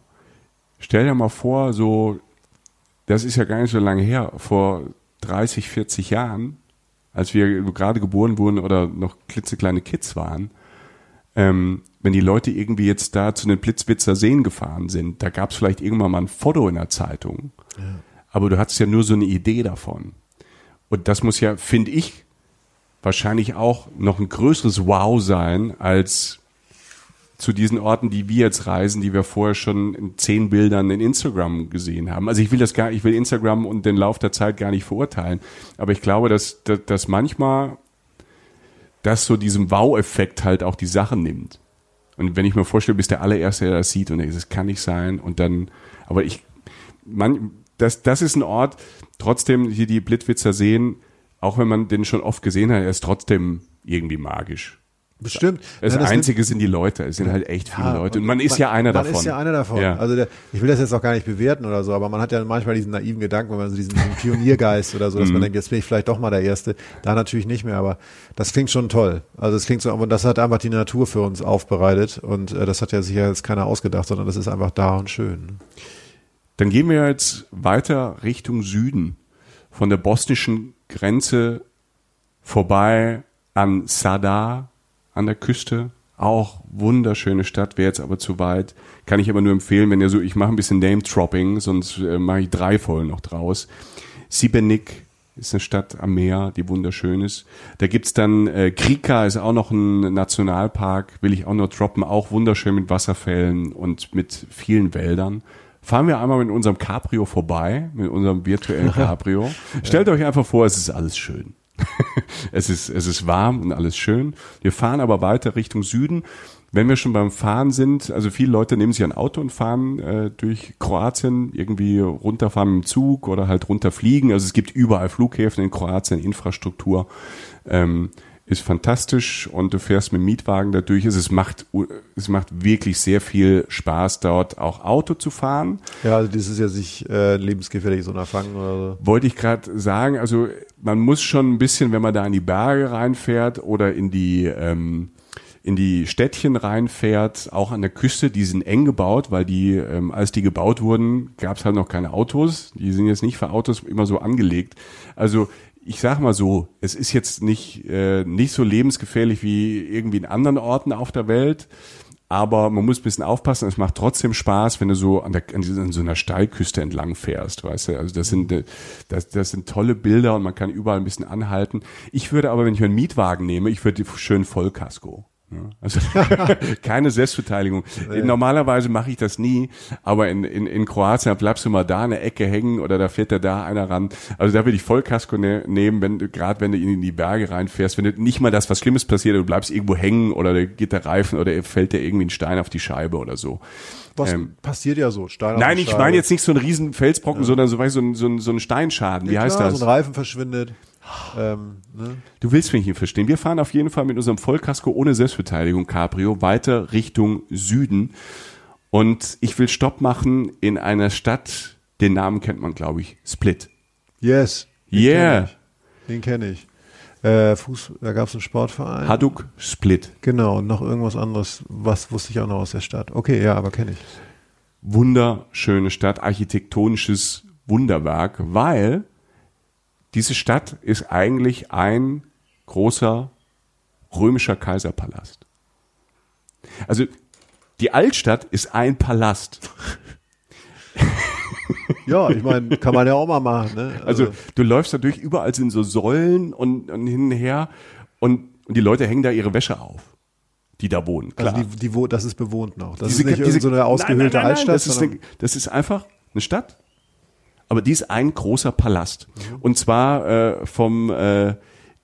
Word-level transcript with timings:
stell 0.80 1.06
dir 1.06 1.16
mal 1.16 1.30
vor, 1.30 1.74
so, 1.74 2.20
das 3.08 3.24
ist 3.24 3.36
ja 3.36 3.46
gar 3.46 3.62
nicht 3.62 3.72
so 3.72 3.80
lange 3.80 4.04
her, 4.04 4.32
vor 4.38 4.84
30, 5.22 5.70
40 5.70 6.12
Jahren, 6.12 6.58
als 7.14 7.34
wir 7.34 7.62
gerade 7.72 8.00
geboren 8.00 8.38
wurden 8.38 8.60
oder 8.60 8.88
noch 8.88 9.18
klitzekleine 9.28 9.82
Kids 9.82 10.16
waren, 10.16 10.52
ähm, 11.36 11.82
wenn 12.02 12.14
die 12.14 12.20
Leute 12.20 12.52
irgendwie 12.52 12.86
jetzt 12.86 13.16
da 13.16 13.34
zu 13.34 13.48
den 13.48 13.60
Blitzwitzer 13.60 14.16
Seen 14.16 14.44
gefahren 14.44 14.90
sind, 14.90 15.24
da 15.24 15.30
gab 15.30 15.52
es 15.52 15.58
vielleicht 15.58 15.82
irgendwann 15.82 16.12
mal 16.12 16.22
ein 16.22 16.28
Foto 16.28 16.68
in 16.70 16.76
der 16.76 16.90
Zeitung. 16.90 17.52
Aber 18.30 18.50
du 18.50 18.58
hattest 18.58 18.80
ja 18.80 18.86
nur 18.86 19.04
so 19.04 19.14
eine 19.14 19.26
Idee 19.26 19.64
davon. 19.64 20.14
Und 20.90 21.08
das 21.08 21.24
muss 21.24 21.40
ja, 21.40 21.58
finde 21.58 21.92
ich, 21.92 22.25
wahrscheinlich 23.06 23.54
auch 23.54 23.88
noch 23.98 24.20
ein 24.20 24.30
größeres 24.30 24.88
Wow 24.88 25.22
sein 25.22 25.80
als 25.80 26.40
zu 27.38 27.54
diesen 27.54 27.78
Orten, 27.78 28.10
die 28.10 28.28
wir 28.30 28.38
jetzt 28.38 28.66
reisen, 28.66 29.02
die 29.02 29.14
wir 29.14 29.24
vorher 29.24 29.54
schon 29.54 29.94
in 29.94 30.18
zehn 30.18 30.50
Bildern 30.50 30.90
in 30.90 31.02
Instagram 31.02 31.70
gesehen 31.70 32.10
haben. 32.10 32.28
Also 32.28 32.42
ich 32.42 32.52
will 32.52 32.58
das 32.58 32.74
gar, 32.74 32.92
ich 32.92 33.04
will 33.04 33.14
Instagram 33.14 33.68
und 33.68 33.86
den 33.86 33.96
Lauf 33.96 34.18
der 34.18 34.32
Zeit 34.32 34.58
gar 34.58 34.72
nicht 34.72 34.86
verurteilen, 34.86 35.40
aber 35.78 35.92
ich 35.92 36.02
glaube, 36.02 36.30
dass, 36.30 36.64
dass, 36.64 36.80
dass 36.86 37.08
manchmal 37.08 37.78
das 39.04 39.26
so 39.26 39.38
diesem 39.38 39.70
Wow-Effekt 39.70 40.44
halt 40.44 40.64
auch 40.64 40.76
die 40.76 40.88
Sachen 40.88 41.22
nimmt. 41.22 41.60
Und 42.18 42.36
wenn 42.36 42.46
ich 42.46 42.56
mir 42.56 42.66
vorstelle, 42.66 42.96
bist 42.96 43.12
der 43.12 43.22
allererste, 43.22 43.66
der 43.66 43.76
das 43.76 43.92
sieht 43.92 44.10
und 44.10 44.18
das 44.18 44.50
kann 44.50 44.66
nicht 44.66 44.82
sein 44.82 45.20
und 45.20 45.40
dann, 45.40 45.70
aber 46.08 46.24
ich, 46.24 46.44
man, 47.06 47.52
das, 47.78 48.02
das 48.02 48.24
ist 48.24 48.36
ein 48.36 48.44
Ort, 48.44 48.78
trotzdem 49.20 49.70
hier 49.70 49.86
die 49.86 50.00
Blitwitzer 50.00 50.54
sehen, 50.54 50.96
auch 51.46 51.58
wenn 51.58 51.68
man 51.68 51.88
den 51.88 52.04
schon 52.06 52.22
oft 52.22 52.42
gesehen 52.44 52.72
hat, 52.72 52.84
er 52.84 52.90
ist 52.90 53.04
trotzdem 53.04 53.62
irgendwie 53.84 54.18
magisch. 54.18 54.80
Bestimmt. 55.18 55.62
Das 55.80 55.94
Nein, 55.94 56.02
nimmt- 56.02 56.12
Einzige 56.12 56.44
sind 56.44 56.60
die 56.60 56.66
Leute. 56.68 57.06
Es 57.06 57.16
sind 57.16 57.32
halt 57.32 57.48
echt 57.48 57.70
viele 57.70 57.88
Ja, 57.88 57.96
Leute. 57.96 58.20
Und 58.20 58.26
man 58.26 58.42
ist 58.42 58.58
ja 58.58 58.70
einer 58.70 58.90
man 58.92 58.96
davon. 58.96 59.12
Man 59.14 59.20
ist 59.22 59.26
ja 59.26 59.38
einer 59.38 59.52
davon. 59.54 59.82
Ja. 59.82 59.96
Also 59.96 60.14
der, 60.18 60.28
ich 60.52 60.60
will 60.62 60.68
das 60.68 60.78
jetzt 60.82 60.92
auch 60.92 61.02
gar 61.02 61.14
nicht 61.14 61.26
bewerten 61.26 61.64
oder 61.66 61.86
so, 61.86 61.94
aber 61.94 62.10
man 62.10 62.20
hat 62.20 62.34
ja 62.34 62.44
manchmal 62.44 62.76
diesen 62.76 62.92
naiven 62.92 63.22
Gedanken, 63.22 63.52
wenn 63.52 63.60
man 63.60 63.70
so 63.70 63.78
diesen, 63.78 63.94
diesen 63.94 64.12
Pioniergeist 64.20 64.94
oder 64.94 65.12
so, 65.12 65.20
dass 65.20 65.30
Mhm. 65.30 65.36
man 65.36 65.42
denkt, 65.44 65.56
jetzt 65.56 65.70
bin 65.70 65.80
ich 65.80 65.86
vielleicht 65.86 66.10
doch 66.10 66.20
mal 66.20 66.32
der 66.32 66.42
Erste. 66.42 66.76
Da 67.02 67.16
natürlich 67.16 67.48
nicht 67.48 67.64
mehr, 67.64 67.78
aber 67.78 67.98
das 68.36 68.52
klingt 68.52 68.70
schon 68.70 68.90
toll. 68.90 69.22
Also 69.38 69.56
es 69.56 69.66
klingt 69.66 69.82
so, 69.82 69.90
aber 69.94 70.06
das 70.06 70.26
hat 70.26 70.38
einfach 70.38 70.58
die 70.58 70.70
Natur 70.70 71.08
für 71.08 71.22
uns 71.22 71.42
aufbereitet 71.42 72.18
und 72.18 72.52
äh, 72.52 72.66
das 72.66 72.82
hat 72.82 72.92
ja 72.92 73.02
sicher 73.02 73.26
jetzt 73.30 73.44
keiner 73.44 73.66
ausgedacht, 73.68 74.10
sondern 74.10 74.28
das 74.28 74.36
ist 74.36 74.50
einfach 74.50 74.72
da 74.72 74.98
und 74.98 75.10
schön. 75.10 75.60
Dann 76.58 76.70
gehen 76.70 76.90
wir 76.90 77.08
jetzt 77.08 77.46
weiter 77.52 78.18
Richtung 78.22 78.64
Süden. 78.64 79.16
Von 79.72 79.90
der 79.90 79.98
bosnischen 79.98 80.74
Grenze 80.90 81.62
vorbei 82.42 83.24
an 83.54 83.88
Sadar 83.88 84.70
an 85.14 85.26
der 85.26 85.36
Küste. 85.36 85.92
Auch 86.18 86.62
wunderschöne 86.72 87.44
Stadt, 87.44 87.78
wäre 87.78 87.88
jetzt 87.88 88.00
aber 88.00 88.18
zu 88.18 88.40
weit. 88.40 88.74
Kann 89.06 89.20
ich 89.20 89.30
aber 89.30 89.42
nur 89.42 89.52
empfehlen, 89.52 89.90
wenn 89.90 90.02
ihr 90.02 90.10
so, 90.10 90.22
ich 90.22 90.36
mache 90.36 90.50
ein 90.50 90.56
bisschen 90.56 90.80
Name-Dropping, 90.80 91.60
sonst 91.60 91.98
äh, 91.98 92.20
mache 92.20 92.42
ich 92.42 92.50
drei 92.50 92.80
Folgen 92.80 93.10
noch 93.10 93.20
draus. 93.20 93.68
Sibenik 94.30 95.06
ist 95.36 95.54
eine 95.54 95.60
Stadt 95.60 96.00
am 96.00 96.14
Meer, 96.14 96.54
die 96.56 96.70
wunderschön 96.70 97.22
ist. 97.22 97.46
Da 97.80 97.88
gibt's 97.88 98.14
dann, 98.14 98.48
äh, 98.48 98.72
Krika 98.72 99.26
ist 99.26 99.36
auch 99.36 99.52
noch 99.52 99.72
ein 99.72 100.14
Nationalpark, 100.14 101.14
will 101.22 101.34
ich 101.34 101.46
auch 101.46 101.54
noch 101.54 101.68
droppen, 101.68 102.04
auch 102.04 102.32
wunderschön 102.32 102.76
mit 102.76 102.90
Wasserfällen 102.90 103.74
und 103.74 104.16
mit 104.16 104.48
vielen 104.50 104.94
Wäldern. 104.94 105.44
Fahren 105.86 106.08
wir 106.08 106.20
einmal 106.20 106.44
mit 106.44 106.50
unserem 106.50 106.80
Cabrio 106.80 107.26
vorbei, 107.26 107.92
mit 107.94 108.10
unserem 108.10 108.44
virtuellen 108.44 108.92
Cabrio. 108.92 109.52
Stellt 109.84 110.10
euch 110.10 110.26
einfach 110.26 110.44
vor, 110.44 110.66
es 110.66 110.78
ist 110.78 110.90
alles 110.90 111.16
schön. 111.16 111.54
es 112.52 112.72
ist, 112.72 112.90
es 112.90 113.06
ist 113.06 113.28
warm 113.28 113.62
und 113.62 113.72
alles 113.72 113.96
schön. 113.96 114.34
Wir 114.62 114.72
fahren 114.72 115.00
aber 115.00 115.22
weiter 115.22 115.56
Richtung 115.56 115.84
Süden. 115.84 116.24
Wenn 116.72 116.90
wir 116.90 116.96
schon 116.96 117.14
beim 117.14 117.30
Fahren 117.30 117.70
sind, 117.70 118.10
also 118.10 118.32
viele 118.32 118.52
Leute 118.52 118.78
nehmen 118.78 118.94
sich 118.94 119.04
ein 119.04 119.12
Auto 119.12 119.40
und 119.40 119.52
fahren 119.52 120.00
äh, 120.00 120.32
durch 120.32 120.74
Kroatien, 120.80 121.52
irgendwie 121.54 122.00
runterfahren 122.00 122.82
dem 122.82 122.86
Zug 122.88 123.28
oder 123.28 123.48
halt 123.48 123.70
runterfliegen. 123.70 124.32
Also 124.32 124.48
es 124.48 124.54
gibt 124.54 124.72
überall 124.72 125.10
Flughäfen 125.10 125.64
in 125.64 125.70
Kroatien, 125.70 126.20
Infrastruktur. 126.20 127.06
Ähm, 127.68 128.10
ist 128.48 128.62
fantastisch 128.62 129.48
und 129.48 129.74
du 129.74 129.80
fährst 129.80 130.12
mit 130.12 130.20
dem 130.20 130.26
Mietwagen 130.26 130.72
da 130.72 130.82
durch. 130.82 131.06
Es 131.06 131.32
macht, 131.32 131.66
es 132.16 132.28
macht 132.28 132.64
wirklich 132.64 133.00
sehr 133.00 133.20
viel 133.20 133.66
Spaß, 133.70 134.20
dort 134.20 134.60
auch 134.60 134.86
Auto 134.86 135.16
zu 135.16 135.32
fahren. 135.32 135.80
Ja, 136.04 136.18
also 136.18 136.32
das 136.32 136.48
ist 136.48 136.60
ja 136.60 136.68
sich 136.68 137.10
äh, 137.10 137.38
lebensgefährlich 137.38 138.04
so 138.04 138.12
ein 138.12 138.18
Erfangen 138.18 138.56
oder 138.56 138.78
so. 138.78 138.98
Wollte 139.02 139.26
ich 139.26 139.36
gerade 139.36 139.80
sagen, 139.80 140.20
also 140.20 140.48
man 140.80 141.00
muss 141.00 141.24
schon 141.24 141.54
ein 141.54 141.58
bisschen, 141.58 141.92
wenn 141.92 142.04
man 142.04 142.14
da 142.14 142.24
in 142.26 142.34
die 142.34 142.40
Berge 142.40 142.92
reinfährt 142.92 143.64
oder 143.64 143.94
in 143.94 144.12
die 144.12 144.46
ähm, 144.46 145.10
in 145.66 145.76
die 145.76 146.06
Städtchen 146.06 146.58
reinfährt, 146.58 147.52
auch 147.52 147.72
an 147.72 147.82
der 147.82 147.90
Küste, 147.90 148.30
die 148.30 148.46
sind 148.46 148.68
eng 148.68 148.86
gebaut, 148.86 149.32
weil 149.32 149.46
die, 149.46 149.76
ähm, 149.76 150.12
als 150.12 150.32
die 150.32 150.44
gebaut 150.44 150.80
wurden, 150.80 151.32
gab 151.38 151.58
es 151.58 151.66
halt 151.66 151.74
noch 151.74 151.88
keine 151.88 152.14
Autos. 152.14 152.72
Die 152.76 152.92
sind 152.92 153.08
jetzt 153.08 153.24
nicht 153.24 153.38
für 153.38 153.50
Autos 153.50 153.80
immer 153.80 154.06
so 154.06 154.20
angelegt. 154.20 154.76
Also 155.16 155.50
ich 155.86 156.00
sag 156.00 156.20
mal 156.20 156.34
so, 156.34 156.68
es 156.82 156.96
ist 156.96 157.14
jetzt 157.14 157.44
nicht, 157.44 157.86
äh, 157.86 158.26
nicht 158.26 158.52
so 158.52 158.64
lebensgefährlich 158.64 159.44
wie 159.44 159.80
irgendwie 159.82 160.18
in 160.18 160.26
anderen 160.26 160.58
Orten 160.58 160.92
auf 160.92 161.12
der 161.12 161.28
Welt. 161.28 161.68
Aber 162.28 162.72
man 162.72 162.84
muss 162.84 163.00
ein 163.00 163.04
bisschen 163.04 163.24
aufpassen, 163.24 163.68
es 163.68 163.78
macht 163.78 163.94
trotzdem 163.94 164.34
Spaß, 164.34 164.82
wenn 164.82 164.88
du 164.88 164.96
so 164.96 165.22
an, 165.22 165.32
der, 165.32 165.44
an, 165.54 165.62
so 165.62 166.02
einer 166.02 166.16
Steilküste 166.16 166.82
entlang 166.82 167.14
fährst, 167.14 167.64
weißt 167.64 167.90
du? 167.90 168.00
Also 168.00 168.16
das 168.16 168.30
sind, 168.30 168.52
äh, 168.52 168.64
das, 169.10 169.30
das 169.30 169.52
sind 169.52 169.70
tolle 169.70 169.94
Bilder 169.94 170.36
und 170.36 170.42
man 170.42 170.56
kann 170.56 170.72
überall 170.72 170.98
ein 170.98 171.04
bisschen 171.04 171.26
anhalten. 171.26 171.82
Ich 172.12 172.34
würde 172.34 172.50
aber, 172.50 172.66
wenn 172.66 172.74
ich 172.74 172.84
einen 172.84 172.96
Mietwagen 172.96 173.46
nehme, 173.46 173.70
ich 173.70 173.86
würde 173.86 174.04
schön 174.16 174.44
Vollkasko. 174.44 175.26
Ja, 175.64 175.70
also 175.82 176.00
keine 176.82 177.12
Selbstbeteiligung. 177.12 177.84
Normalerweise 178.24 178.90
mache 178.90 179.12
ich 179.12 179.18
das 179.18 179.40
nie, 179.40 179.70
aber 180.04 180.30
in, 180.30 180.44
in, 180.44 180.68
in 180.68 180.86
Kroatien 180.86 181.36
bleibst 181.38 181.66
du 181.66 181.70
mal 181.70 181.84
da 181.84 182.06
in 182.06 182.12
der 182.12 182.24
Ecke 182.24 182.46
hängen 182.48 182.80
oder 182.80 182.98
da 182.98 183.08
fährt 183.08 183.32
da 183.32 183.40
da 183.40 183.66
einer 183.66 183.90
ran. 183.90 184.10
Also 184.38 184.54
da 184.58 184.66
würde 184.66 184.76
ich 184.76 184.84
Vollkasko 184.84 185.38
ne 185.38 185.64
nehmen, 185.68 186.02
wenn 186.02 186.20
du 186.20 186.30
gerade 186.30 186.62
wenn 186.62 186.72
du 186.72 186.78
in 186.78 187.02
die 187.02 187.12
Berge 187.12 187.50
reinfährst, 187.50 187.98
wenn 187.98 188.06
du 188.06 188.22
nicht 188.22 188.40
mal 188.42 188.52
das 188.52 188.70
was 188.70 188.80
Schlimmes 188.80 189.06
passiert, 189.06 189.36
du 189.36 189.44
bleibst 189.44 189.72
irgendwo 189.72 189.96
hängen 189.96 190.32
oder 190.32 190.54
da 190.54 190.66
geht 190.66 190.92
der 190.92 191.06
Reifen 191.06 191.40
oder 191.40 191.62
fällt 191.64 191.94
dir 191.94 192.02
irgendwie 192.02 192.26
ein 192.26 192.30
Stein 192.30 192.60
auf 192.60 192.70
die 192.70 192.80
Scheibe 192.80 193.18
oder 193.18 193.38
so. 193.38 193.60
Was 194.18 194.32
Ähm, 194.32 194.56
passiert 194.62 194.98
ja 194.98 195.12
so? 195.12 195.28
Stein 195.28 195.56
auf 195.56 195.60
Nein, 195.60 195.78
ich 195.78 195.98
meine 195.98 196.16
jetzt 196.16 196.32
nicht 196.32 196.42
so 196.42 196.54
einen 196.54 196.62
riesen 196.62 196.94
Felsbrocken, 196.94 197.44
sondern 197.44 197.68
so, 197.68 197.78
weißt, 197.78 197.96
so, 197.96 198.00
ein, 198.00 198.16
so, 198.16 198.28
ein, 198.28 198.40
so 198.40 198.52
ein 198.52 198.60
Steinschaden. 198.62 199.30
Wie 199.30 199.34
Ja, 199.34 199.42
heißt 199.42 199.58
klar, 199.58 199.70
das? 199.72 199.80
So 199.80 199.86
ein 199.86 199.90
Reifen 199.90 200.14
verschwindet. 200.14 200.74
Ähm, 201.38 201.78
ne? 201.94 202.18
Du 202.40 202.52
willst 202.52 202.74
mich 202.74 202.86
nicht 202.86 202.98
verstehen. 202.98 203.28
Wir 203.28 203.38
fahren 203.38 203.60
auf 203.60 203.74
jeden 203.74 203.90
Fall 203.90 204.06
mit 204.06 204.18
unserem 204.18 204.38
Vollkasko 204.38 204.92
ohne 204.92 205.14
Selbstbeteiligung 205.16 205.86
Cabrio 205.86 206.42
weiter 206.42 206.92
Richtung 206.94 207.44
Süden. 207.50 208.12
Und 208.90 209.38
ich 209.42 209.58
will 209.60 209.68
Stopp 209.68 210.02
machen 210.02 210.52
in 210.62 210.78
einer 210.78 211.10
Stadt, 211.10 211.78
den 212.02 212.14
Namen 212.14 212.40
kennt 212.40 212.62
man, 212.62 212.74
glaube 212.74 213.02
ich, 213.02 213.18
Split. 213.26 213.70
Yes. 214.20 214.68
Den 214.92 215.00
Yeah. 215.00 215.42
kenn. 215.42 215.50
Den 216.08 216.22
kenne 216.22 216.52
ich. 216.52 216.68
Äh, 217.24 217.56
Fuß, 217.56 217.94
da 218.02 218.14
gab 218.14 218.28
es 218.28 218.36
einen 218.36 218.42
Sportverein. 218.42 219.08
Haduk 219.08 219.48
Split. 219.58 220.12
Genau, 220.22 220.60
und 220.60 220.68
noch 220.68 220.82
irgendwas 220.82 221.16
anderes, 221.16 221.64
was 221.68 222.12
wusste 222.12 222.32
ich 222.32 222.40
auch 222.40 222.48
noch 222.48 222.60
aus 222.60 222.72
der 222.72 222.82
Stadt. 222.82 223.12
Okay, 223.12 223.44
ja, 223.44 223.56
aber 223.56 223.72
kenne 223.72 223.92
ich. 223.92 223.98
Wunderschöne 224.84 225.90
Stadt, 225.90 226.22
architektonisches 226.22 227.44
Wunderwerk, 227.66 228.38
weil 228.40 229.06
diese 230.16 230.34
Stadt 230.34 230.78
ist 230.82 231.12
eigentlich 231.12 231.72
ein 231.72 232.24
großer 232.66 233.32
römischer 234.16 234.56
Kaiserpalast. 234.56 235.46
Also 236.88 237.06
die 237.80 237.94
Altstadt 237.94 238.46
ist 238.46 238.74
ein 238.74 238.98
Palast. 238.98 239.60
Ja, 242.08 242.30
ich 242.30 242.44
meine, 242.44 242.78
kann 242.78 242.94
man 242.94 243.08
ja 243.08 243.16
auch 243.16 243.28
mal 243.28 243.40
machen. 243.40 243.76
Ne? 243.76 244.02
Also, 244.06 244.28
du 244.54 244.64
läufst 244.64 244.94
dadurch, 244.94 245.18
überall 245.18 245.54
sind 245.56 245.72
so 245.72 245.82
Säulen 245.82 246.54
und, 246.54 246.92
und 246.92 247.08
hin 247.08 247.26
und 247.26 247.32
her 247.32 247.70
und, 248.20 248.50
und 248.68 248.78
die 248.78 248.82
Leute 248.82 249.08
hängen 249.08 249.24
da 249.24 249.32
ihre 249.32 249.54
Wäsche 249.56 249.80
auf, 249.80 250.16
die 250.82 250.88
da 250.90 251.06
wohnen. 251.08 251.36
Klar. 251.36 251.56
Also 251.56 251.68
die, 251.68 251.90
die, 251.90 252.08
das 252.10 252.24
ist 252.24 252.36
bewohnt 252.36 252.78
noch. 252.78 252.98
Das 252.98 253.10
Diese- 253.10 253.24
ist 253.24 253.26
nicht 253.40 253.46
diese- 253.46 253.60
so 253.60 253.70
eine 253.70 253.86
ausgehöhlte 253.86 254.24
nein, 254.24 254.32
nein, 254.34 254.42
nein, 254.44 254.52
Altstadt. 254.52 254.76
Das 254.76 254.88
ist, 254.88 255.02
eine, 255.02 255.20
das 255.40 255.56
ist 255.56 255.68
einfach 255.68 256.06
eine 256.34 256.42
Stadt, 256.42 256.78
aber 257.70 257.82
die 257.82 257.92
ist 257.92 258.10
ein 258.10 258.34
großer 258.34 258.72
Palast. 258.72 259.28
Und 259.62 259.78
zwar 259.78 260.28
äh, 260.28 260.66
vom 260.66 261.10
äh, 261.10 261.56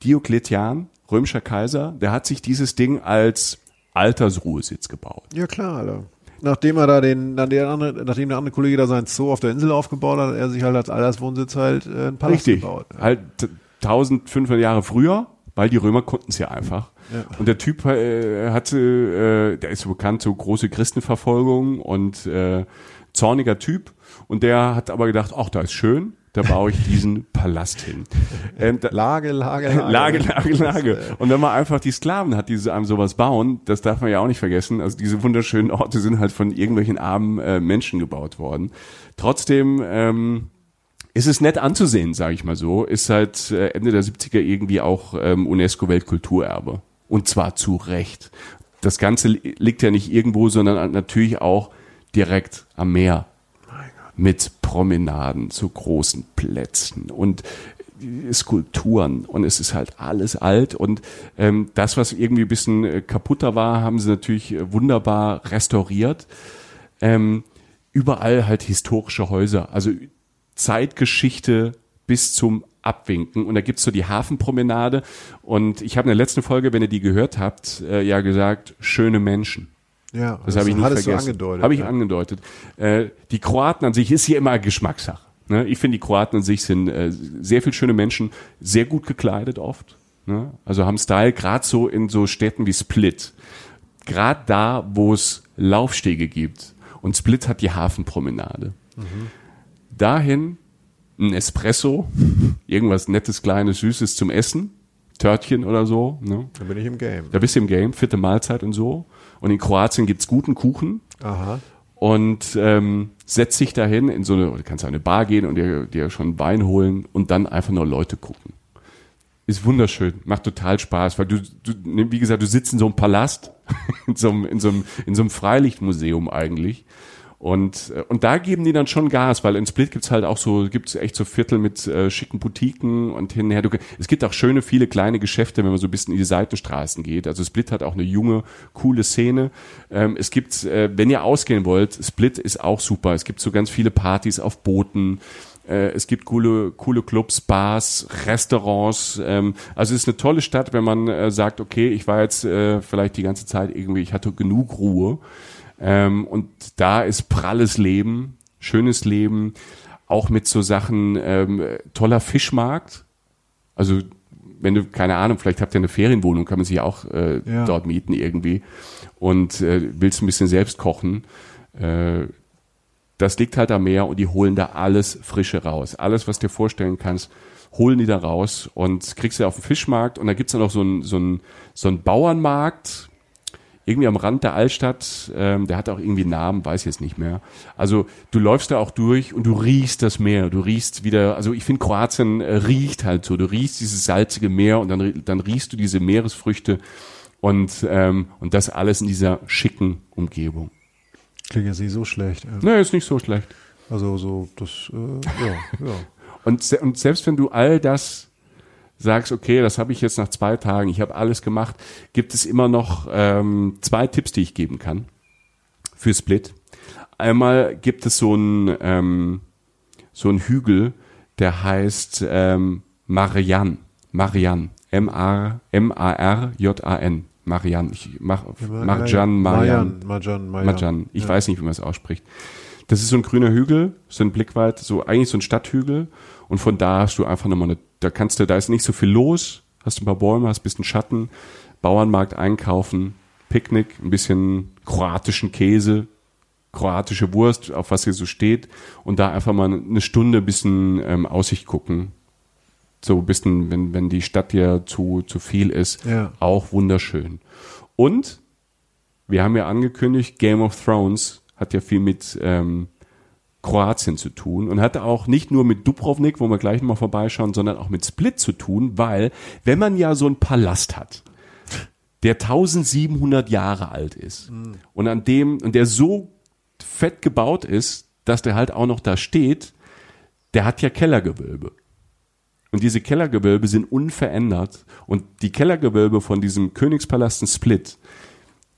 Diokletian, 0.03 0.87
römischer 1.11 1.41
Kaiser, 1.41 1.93
der 2.01 2.11
hat 2.11 2.25
sich 2.25 2.41
dieses 2.41 2.75
Ding 2.75 2.99
als 3.01 3.59
Altersruhesitz 3.93 4.87
gebaut. 4.87 5.23
ja 5.33 5.47
klar, 5.47 5.77
Alter. 5.77 6.03
Nachdem 6.43 6.77
er 6.77 6.87
da 6.87 7.01
den, 7.01 7.35
dann 7.35 7.51
der 7.51 7.69
andere, 7.69 8.03
nachdem 8.03 8.29
der 8.29 8.37
andere 8.39 8.51
Kollege 8.51 8.75
da 8.75 8.87
seinen 8.87 9.05
Zoo 9.05 9.31
auf 9.31 9.39
der 9.39 9.51
Insel 9.51 9.71
aufgebaut 9.71 10.17
hat, 10.17 10.29
hat 10.29 10.35
er 10.37 10.49
sich 10.49 10.63
halt 10.63 10.75
als 10.75 10.89
Alterswohnsitz 10.89 11.55
halt 11.55 11.85
äh, 11.85 12.07
einen 12.07 12.17
Palast 12.17 12.47
Richtig. 12.47 12.61
gebaut. 12.61 12.87
Halt 12.99 13.19
t- 13.37 13.49
1500 13.83 14.59
Jahre 14.59 14.81
früher, 14.81 15.27
weil 15.53 15.69
die 15.69 15.77
Römer 15.77 16.01
konnten 16.01 16.27
es 16.31 16.39
ja 16.39 16.47
einfach. 16.49 16.89
Ja. 17.13 17.25
Und 17.37 17.47
der 17.47 17.59
Typ 17.59 17.85
äh, 17.85 18.49
hatte, 18.49 19.53
äh, 19.53 19.57
der 19.57 19.69
ist 19.69 19.81
so 19.81 19.89
bekannt, 19.89 20.23
so 20.23 20.33
große 20.33 20.69
Christenverfolgung 20.69 21.79
und 21.79 22.25
äh, 22.25 22.65
zorniger 23.13 23.59
Typ. 23.59 23.91
Und 24.31 24.43
der 24.43 24.75
hat 24.75 24.89
aber 24.89 25.07
gedacht, 25.07 25.33
ach, 25.35 25.49
da 25.49 25.59
ist 25.59 25.73
schön, 25.73 26.13
da 26.31 26.41
baue 26.41 26.69
ich 26.71 26.81
diesen 26.85 27.25
Palast 27.33 27.81
hin. 27.81 28.05
Ähm, 28.57 28.79
da, 28.79 28.87
Lage, 28.91 29.31
Lage, 29.33 29.67
Lage. 29.89 30.19
Lage, 30.19 30.19
Lage, 30.19 30.53
Lage. 30.53 30.97
Und 31.19 31.29
wenn 31.29 31.39
man 31.41 31.51
einfach 31.51 31.81
die 31.81 31.91
Sklaven 31.91 32.37
hat, 32.37 32.47
die 32.47 32.55
so 32.55 32.71
einem 32.71 32.85
sowas 32.85 33.15
bauen, 33.15 33.59
das 33.65 33.81
darf 33.81 33.99
man 33.99 34.09
ja 34.09 34.19
auch 34.19 34.27
nicht 34.27 34.39
vergessen. 34.39 34.79
Also 34.79 34.97
diese 34.97 35.21
wunderschönen 35.23 35.69
Orte 35.71 35.99
sind 35.99 36.19
halt 36.19 36.31
von 36.31 36.51
irgendwelchen 36.51 36.97
armen 36.97 37.39
äh, 37.39 37.59
Menschen 37.59 37.99
gebaut 37.99 38.39
worden. 38.39 38.71
Trotzdem 39.17 39.81
ähm, 39.83 40.47
ist 41.13 41.27
es 41.27 41.41
nett 41.41 41.57
anzusehen, 41.57 42.13
sage 42.13 42.35
ich 42.35 42.45
mal 42.45 42.55
so. 42.55 42.85
Ist 42.85 43.05
seit 43.07 43.51
äh, 43.51 43.69
Ende 43.69 43.91
der 43.91 44.03
70er 44.03 44.39
irgendwie 44.39 44.79
auch 44.79 45.13
ähm, 45.19 45.45
UNESCO-Weltkulturerbe. 45.47 46.81
Und 47.09 47.27
zwar 47.27 47.55
zu 47.55 47.75
Recht. 47.75 48.31
Das 48.79 48.97
Ganze 48.97 49.27
li- 49.27 49.55
liegt 49.57 49.81
ja 49.81 49.91
nicht 49.91 50.09
irgendwo, 50.13 50.47
sondern 50.47 50.91
natürlich 50.91 51.41
auch 51.41 51.71
direkt 52.15 52.65
am 52.77 52.91
Meer 52.93 53.25
mit 54.21 54.51
Promenaden 54.61 55.49
zu 55.49 55.67
großen 55.67 56.25
Plätzen 56.35 57.09
und 57.09 57.41
Skulpturen 58.31 59.25
und 59.25 59.43
es 59.43 59.59
ist 59.59 59.73
halt 59.73 59.99
alles 59.99 60.35
alt 60.35 60.75
und 60.75 61.01
ähm, 61.37 61.69
das, 61.73 61.97
was 61.97 62.13
irgendwie 62.13 62.43
ein 62.43 62.47
bisschen 62.47 62.83
äh, 62.83 63.01
kaputter 63.01 63.55
war, 63.55 63.81
haben 63.81 63.99
sie 63.99 64.09
natürlich 64.09 64.53
äh, 64.53 64.71
wunderbar 64.71 65.41
restauriert. 65.51 66.27
Ähm, 66.99 67.43
überall 67.93 68.47
halt 68.47 68.61
historische 68.61 69.29
Häuser, 69.29 69.73
also 69.73 69.91
Zeitgeschichte 70.55 71.73
bis 72.05 72.33
zum 72.33 72.63
Abwinken. 72.81 73.45
Und 73.45 73.55
da 73.55 73.61
gibt's 73.61 73.83
so 73.83 73.91
die 73.91 74.05
Hafenpromenade. 74.05 75.03
Und 75.41 75.81
ich 75.81 75.97
habe 75.97 76.05
in 76.05 76.09
der 76.09 76.23
letzten 76.23 76.41
Folge, 76.41 76.73
wenn 76.73 76.81
ihr 76.81 76.87
die 76.87 76.99
gehört 76.99 77.37
habt, 77.37 77.81
äh, 77.81 78.01
ja 78.01 78.21
gesagt, 78.21 78.75
schöne 78.79 79.19
Menschen. 79.19 79.67
Ja, 80.13 80.39
Das 80.45 80.57
habe 80.57 80.69
ich 80.69 80.75
nicht 80.75 80.85
vergessen. 80.85 81.37
Habe 81.61 81.73
ich 81.73 81.79
ja. 81.79 81.87
angedeutet. 81.87 82.41
Äh, 82.77 83.05
die 83.31 83.39
Kroaten 83.39 83.85
an 83.85 83.93
sich 83.93 84.11
ist 84.11 84.25
hier 84.25 84.37
immer 84.37 84.59
Geschmackssache. 84.59 85.25
Ne? 85.47 85.65
Ich 85.67 85.77
finde, 85.79 85.95
die 85.95 85.99
Kroaten 85.99 86.37
an 86.37 86.43
sich 86.43 86.63
sind 86.63 86.87
äh, 86.87 87.11
sehr 87.11 87.61
viel 87.61 87.73
schöne 87.73 87.93
Menschen, 87.93 88.31
sehr 88.59 88.85
gut 88.85 89.05
gekleidet 89.05 89.57
oft. 89.57 89.97
Ne? 90.25 90.51
Also 90.65 90.85
haben 90.85 90.97
Style, 90.97 91.33
gerade 91.33 91.65
so 91.65 91.87
in 91.87 92.09
so 92.09 92.27
Städten 92.27 92.65
wie 92.65 92.73
Split. 92.73 93.33
Gerade 94.05 94.41
da, 94.45 94.89
wo 94.93 95.13
es 95.13 95.43
Laufstege 95.55 96.27
gibt. 96.27 96.73
Und 97.01 97.15
Split 97.15 97.47
hat 97.47 97.61
die 97.61 97.71
Hafenpromenade. 97.71 98.73
Dahin 99.97 100.57
ein 101.19 101.33
Espresso, 101.33 102.07
irgendwas 102.67 103.07
Nettes, 103.07 103.41
Kleines, 103.41 103.79
Süßes 103.79 104.15
zum 104.15 104.29
Essen, 104.29 104.71
Törtchen 105.19 105.63
oder 105.63 105.85
so. 105.85 106.17
Ne? 106.21 106.49
Da 106.57 106.63
bin 106.65 106.77
ich 106.77 106.85
im 106.85 106.97
Game. 106.97 107.25
Da 107.31 107.39
bist 107.39 107.55
du 107.55 107.59
im 107.59 107.67
Game, 107.67 107.93
fitte 107.93 108.17
Mahlzeit 108.17 108.63
und 108.63 108.73
so. 108.73 109.05
Und 109.41 109.51
in 109.51 109.57
Kroatien 109.57 110.07
gibt's 110.07 110.27
guten 110.27 110.55
Kuchen 110.55 111.01
Aha. 111.21 111.59
und 111.95 112.55
ähm, 112.55 113.09
setzt 113.25 113.57
sich 113.57 113.73
dahin 113.73 114.07
in 114.07 114.23
so 114.23 114.33
eine, 114.33 114.51
du 114.51 114.63
kannst 114.63 114.83
in 114.83 114.89
eine 114.89 114.99
Bar 114.99 115.25
gehen 115.25 115.45
und 115.45 115.55
dir, 115.55 115.87
dir 115.87 116.09
schon 116.09 116.39
Wein 116.39 116.65
holen 116.65 117.05
und 117.11 117.31
dann 117.31 117.47
einfach 117.47 117.73
nur 117.73 117.85
Leute 117.85 118.15
gucken. 118.17 118.53
Ist 119.47 119.65
wunderschön, 119.65 120.13
macht 120.23 120.43
total 120.43 120.79
Spaß, 120.79 121.17
weil 121.17 121.25
du, 121.25 121.41
du 121.41 121.73
wie 121.83 122.19
gesagt, 122.19 122.41
du 122.41 122.47
sitzt 122.47 122.71
in 122.71 122.79
so 122.79 122.85
einem 122.85 122.95
Palast, 122.95 123.51
in 124.07 124.15
so 124.15 124.29
einem, 124.29 124.45
in 124.45 124.59
so 124.59 124.69
einem, 124.69 124.85
in 125.07 125.15
so 125.15 125.23
einem 125.23 125.31
Freilichtmuseum 125.31 126.29
eigentlich. 126.29 126.85
Und, 127.41 127.91
äh, 127.95 128.03
und 128.07 128.23
da 128.23 128.37
geben 128.37 128.63
die 128.63 128.71
dann 128.71 128.85
schon 128.85 129.09
Gas, 129.09 129.43
weil 129.43 129.55
in 129.55 129.65
Split 129.65 129.89
gibt's 129.89 130.11
halt 130.11 130.25
auch 130.25 130.37
so, 130.37 130.67
gibt's 130.69 130.93
echt 130.93 131.15
so 131.15 131.25
Viertel 131.25 131.57
mit 131.57 131.87
äh, 131.87 132.11
schicken 132.11 132.37
Boutiquen 132.37 133.11
und 133.11 133.33
hinher. 133.33 133.63
Du, 133.63 133.69
es 133.97 134.07
gibt 134.07 134.23
auch 134.23 134.31
schöne, 134.31 134.61
viele 134.61 134.85
kleine 134.85 135.17
Geschäfte, 135.17 135.63
wenn 135.63 135.71
man 135.71 135.79
so 135.79 135.87
ein 135.87 135.91
bisschen 135.91 136.11
in 136.13 136.19
die 136.19 136.23
Seitenstraßen 136.23 137.03
geht. 137.03 137.25
Also 137.25 137.43
Split 137.43 137.71
hat 137.71 137.81
auch 137.81 137.93
eine 137.93 138.03
junge, 138.03 138.43
coole 138.73 139.03
Szene. 139.03 139.49
Ähm, 139.89 140.17
es 140.19 140.29
gibt, 140.29 140.65
äh, 140.65 140.95
wenn 140.95 141.09
ihr 141.09 141.23
ausgehen 141.23 141.65
wollt, 141.65 141.97
Split 141.99 142.37
ist 142.37 142.63
auch 142.63 142.79
super. 142.79 143.15
Es 143.15 143.25
gibt 143.25 143.39
so 143.39 143.49
ganz 143.49 143.71
viele 143.71 143.89
Partys 143.89 144.39
auf 144.39 144.61
Booten. 144.61 145.19
Äh, 145.67 145.93
es 145.93 146.05
gibt 146.05 146.25
coole, 146.25 146.69
coole 146.69 147.01
Clubs, 147.01 147.41
Bars, 147.41 148.07
Restaurants. 148.27 149.19
Ähm, 149.25 149.55
also 149.73 149.95
es 149.95 150.03
ist 150.03 150.07
eine 150.07 150.17
tolle 150.17 150.41
Stadt, 150.41 150.73
wenn 150.73 150.83
man 150.83 151.07
äh, 151.07 151.31
sagt, 151.31 151.59
okay, 151.59 151.89
ich 151.89 152.05
war 152.05 152.21
jetzt 152.21 152.45
äh, 152.45 152.83
vielleicht 152.83 153.17
die 153.17 153.23
ganze 153.23 153.47
Zeit 153.47 153.75
irgendwie, 153.75 154.01
ich 154.01 154.13
hatte 154.13 154.31
genug 154.31 154.77
Ruhe. 154.77 155.17
Ähm, 155.81 156.25
und 156.27 156.47
da 156.79 157.01
ist 157.01 157.23
pralles 157.29 157.77
Leben, 157.77 158.37
schönes 158.59 159.03
Leben, 159.03 159.53
auch 160.07 160.29
mit 160.29 160.47
so 160.47 160.61
Sachen, 160.61 161.17
ähm, 161.21 161.63
toller 161.93 162.19
Fischmarkt. 162.19 163.03
Also 163.75 163.99
wenn 164.59 164.75
du, 164.75 164.83
keine 164.85 165.15
Ahnung, 165.15 165.39
vielleicht 165.39 165.59
habt 165.61 165.73
ihr 165.73 165.79
eine 165.79 165.87
Ferienwohnung, 165.87 166.45
kann 166.45 166.59
man 166.59 166.65
sich 166.65 166.79
auch 166.81 167.05
äh, 167.05 167.41
Ja. 167.45 167.65
dort 167.65 167.87
mieten 167.87 168.13
irgendwie 168.13 168.61
und 169.19 169.59
äh, 169.61 169.81
willst 169.99 170.21
ein 170.21 170.27
bisschen 170.27 170.47
selbst 170.47 170.77
kochen. 170.77 171.23
Äh, 171.73 172.25
das 173.17 173.39
liegt 173.39 173.57
halt 173.57 173.71
am 173.71 173.83
Meer 173.85 174.05
und 174.07 174.19
die 174.19 174.27
holen 174.27 174.55
da 174.55 174.67
alles 174.73 175.17
Frische 175.23 175.63
raus. 175.63 175.95
Alles, 175.95 176.27
was 176.27 176.37
du 176.39 176.47
dir 176.47 176.53
vorstellen 176.53 176.97
kannst, 176.99 177.31
holen 177.73 177.97
die 177.99 178.05
da 178.05 178.17
raus 178.17 178.69
und 178.73 179.15
kriegst 179.15 179.39
du 179.39 179.45
auf 179.45 179.55
den 179.55 179.63
Fischmarkt 179.63 180.19
und 180.19 180.27
da 180.27 180.33
gibt's 180.33 180.51
dann 180.53 180.61
auch 180.61 180.71
so 180.71 180.81
einen 180.81 181.01
so 181.03 181.15
einen- 181.15 181.39
so 181.73 181.87
einen 181.87 182.01
Bauernmarkt, 182.03 183.09
irgendwie 183.91 184.07
am 184.07 184.15
Rand 184.15 184.43
der 184.43 184.53
Altstadt, 184.53 185.31
ähm, 185.35 185.67
der 185.67 185.77
hat 185.77 185.89
auch 185.89 185.99
irgendwie 185.99 186.21
einen 186.21 186.31
Namen, 186.31 186.65
weiß 186.65 186.81
ich 186.81 186.85
jetzt 186.85 187.01
nicht 187.01 187.17
mehr. 187.17 187.41
Also 187.77 188.07
du 188.31 188.39
läufst 188.39 188.71
da 188.71 188.77
auch 188.77 188.91
durch 188.91 189.33
und 189.33 189.43
du 189.43 189.53
riechst 189.53 190.01
das 190.01 190.19
Meer, 190.19 190.49
du 190.49 190.59
riechst 190.61 191.03
wieder, 191.03 191.35
also 191.35 191.53
ich 191.53 191.63
finde 191.63 191.79
Kroatien 191.79 192.41
äh, 192.41 192.55
riecht 192.55 193.03
halt 193.03 193.25
so, 193.25 193.37
du 193.37 193.45
riechst 193.45 193.79
dieses 193.81 194.03
salzige 194.03 194.49
Meer 194.49 194.79
und 194.79 194.87
dann, 194.87 195.21
dann 195.25 195.39
riechst 195.39 195.71
du 195.73 195.77
diese 195.77 195.99
Meeresfrüchte 195.99 196.79
und, 197.39 197.85
ähm, 197.89 198.27
und 198.39 198.53
das 198.53 198.69
alles 198.69 199.01
in 199.01 199.07
dieser 199.07 199.39
schicken 199.47 200.01
Umgebung. 200.11 200.71
Klingt 201.49 201.67
jetzt 201.67 201.79
nicht 201.79 201.91
so 201.91 202.05
schlecht. 202.05 202.45
ja. 202.45 202.57
Ne, 202.61 202.79
ist 202.79 202.93
nicht 202.93 203.05
so 203.05 203.19
schlecht. 203.19 203.47
Also 203.89 204.17
so, 204.17 204.47
das, 204.55 204.89
äh, 204.93 205.45
ja, 205.45 205.53
ja. 205.85 205.93
Und, 206.43 206.73
und 206.81 206.97
selbst 206.97 207.27
wenn 207.27 207.37
du 207.37 207.49
all 207.49 207.79
das 207.79 208.30
sagst, 209.01 209.31
okay, 209.31 209.61
das 209.61 209.77
habe 209.77 209.91
ich 209.91 210.01
jetzt 210.01 210.17
nach 210.17 210.29
zwei 210.29 210.57
Tagen, 210.57 210.89
ich 210.89 211.01
habe 211.01 211.15
alles 211.15 211.41
gemacht, 211.41 211.75
gibt 212.13 212.33
es 212.33 212.45
immer 212.45 212.67
noch 212.67 213.07
ähm, 213.11 213.77
zwei 213.81 214.07
Tipps, 214.07 214.31
die 214.31 214.41
ich 214.41 214.53
geben 214.53 214.79
kann 214.79 215.05
für 215.95 216.13
Split. 216.13 216.53
Einmal 217.17 217.75
gibt 217.75 218.05
es 218.05 218.17
so 218.17 218.33
einen 218.33 218.75
ähm, 218.81 219.41
so 220.13 220.29
einen 220.29 220.39
Hügel, 220.39 220.93
der 221.39 221.63
heißt 221.63 222.25
ähm, 222.27 222.83
Marian, 223.07 223.77
Marian, 224.11 224.71
M 224.89 225.09
A 225.09 225.59
M 225.71 225.91
A 225.91 226.11
R 226.13 226.51
J 226.57 226.83
A 226.83 226.97
N, 226.97 227.25
Marian. 227.45 227.91
Ich 227.91 228.17
mach 228.19 228.45
Marjan, 228.67 229.41
Marian. 229.41 229.99
Marjan, 230.05 230.49
Marjan. 230.49 231.09
Ich 231.13 231.27
weiß 231.27 231.47
nicht, 231.47 231.59
wie 231.59 231.63
man 231.63 231.71
es 231.71 231.79
ausspricht. 231.79 232.25
Das 232.87 233.01
ist 233.01 233.09
so 233.09 233.15
ein 233.15 233.21
grüner 233.21 233.51
Hügel, 233.51 233.95
so 234.09 234.23
ein 234.23 234.31
Blickweit, 234.31 234.79
so 234.79 235.05
eigentlich 235.05 235.29
so 235.29 235.37
ein 235.37 235.41
Stadthügel. 235.41 236.07
Und 236.49 236.57
von 236.57 236.77
da 236.77 236.99
hast 236.99 237.17
du 237.17 237.25
einfach 237.25 237.47
nochmal 237.47 237.69
eine, 237.69 237.77
da 238.01 238.09
kannst 238.11 238.39
du, 238.39 238.45
da 238.45 238.57
ist 238.57 238.67
nicht 238.69 238.83
so 238.83 238.91
viel 238.93 239.09
los, 239.09 239.63
hast 239.85 240.01
ein 240.01 240.05
paar 240.05 240.15
Bäume, 240.17 240.47
hast 240.49 240.59
ein 240.59 240.63
bisschen 240.63 240.83
Schatten, 240.83 241.29
Bauernmarkt 241.81 242.33
einkaufen, 242.33 243.15
Picknick, 243.49 243.99
ein 244.03 244.09
bisschen 244.09 244.71
kroatischen 244.85 245.51
Käse, 245.51 246.07
kroatische 246.73 247.33
Wurst, 247.33 247.71
auf 247.71 247.91
was 247.91 248.03
hier 248.03 248.13
so 248.13 248.25
steht. 248.25 248.69
Und 249.03 249.19
da 249.19 249.31
einfach 249.31 249.53
mal 249.53 249.65
eine 249.71 250.01
Stunde 250.01 250.39
ein 250.39 250.45
bisschen 250.45 251.01
ähm, 251.03 251.25
Aussicht 251.25 251.65
gucken. 251.65 252.11
So 253.03 253.17
ein 253.17 253.25
bisschen, 253.25 253.71
wenn, 253.71 253.93
wenn 253.93 254.09
die 254.09 254.21
Stadt 254.21 254.53
dir 254.53 254.83
zu, 254.85 255.23
zu 255.23 255.39
viel 255.39 255.69
ist, 255.71 256.05
Ja. 256.05 256.31
auch 256.39 256.71
wunderschön. 256.71 257.39
Und 257.95 258.39
wir 259.27 259.43
haben 259.43 259.55
ja 259.55 259.67
angekündigt, 259.67 260.37
Game 260.39 260.61
of 260.61 260.79
Thrones 260.83 261.41
hat 261.55 261.73
ja 261.73 261.81
viel 261.81 261.99
mit 261.99 262.37
ähm, 262.41 262.87
Kroatien 263.61 264.17
zu 264.17 264.29
tun 264.29 264.69
und 264.69 264.81
hat 264.81 264.97
auch 264.97 265.27
nicht 265.27 265.51
nur 265.51 265.63
mit 265.63 265.87
Dubrovnik, 265.87 266.39
wo 266.39 266.47
wir 266.47 266.57
gleich 266.57 266.81
mal 266.81 266.95
vorbeischauen, 266.95 267.53
sondern 267.53 267.77
auch 267.77 267.89
mit 267.89 268.05
Split 268.05 268.39
zu 268.39 268.53
tun, 268.53 268.97
weil 268.97 269.31
wenn 269.63 269.79
man 269.79 269.97
ja 269.97 270.15
so 270.15 270.25
einen 270.25 270.37
Palast 270.37 270.97
hat, 270.97 271.23
der 272.23 272.33
1700 272.33 273.49
Jahre 273.49 273.91
alt 273.91 274.15
ist 274.15 274.51
und 274.93 275.07
an 275.07 275.23
dem 275.23 275.59
und 275.61 275.75
der 275.75 275.85
so 275.85 276.31
fett 276.79 277.21
gebaut 277.21 277.65
ist, 277.65 278.09
dass 278.25 278.41
der 278.41 278.55
halt 278.55 278.71
auch 278.71 278.85
noch 278.85 278.99
da 278.99 279.17
steht, 279.17 279.73
der 280.53 280.65
hat 280.65 280.81
ja 280.81 280.89
Kellergewölbe. 280.89 281.71
Und 282.71 282.83
diese 282.83 283.01
Kellergewölbe 283.01 283.67
sind 283.67 283.91
unverändert. 283.91 284.85
Und 285.05 285.23
die 285.41 285.51
Kellergewölbe 285.51 286.21
von 286.21 286.39
diesem 286.41 286.73
Königspalast 286.73 287.41
in 287.41 287.47
Split, 287.47 287.97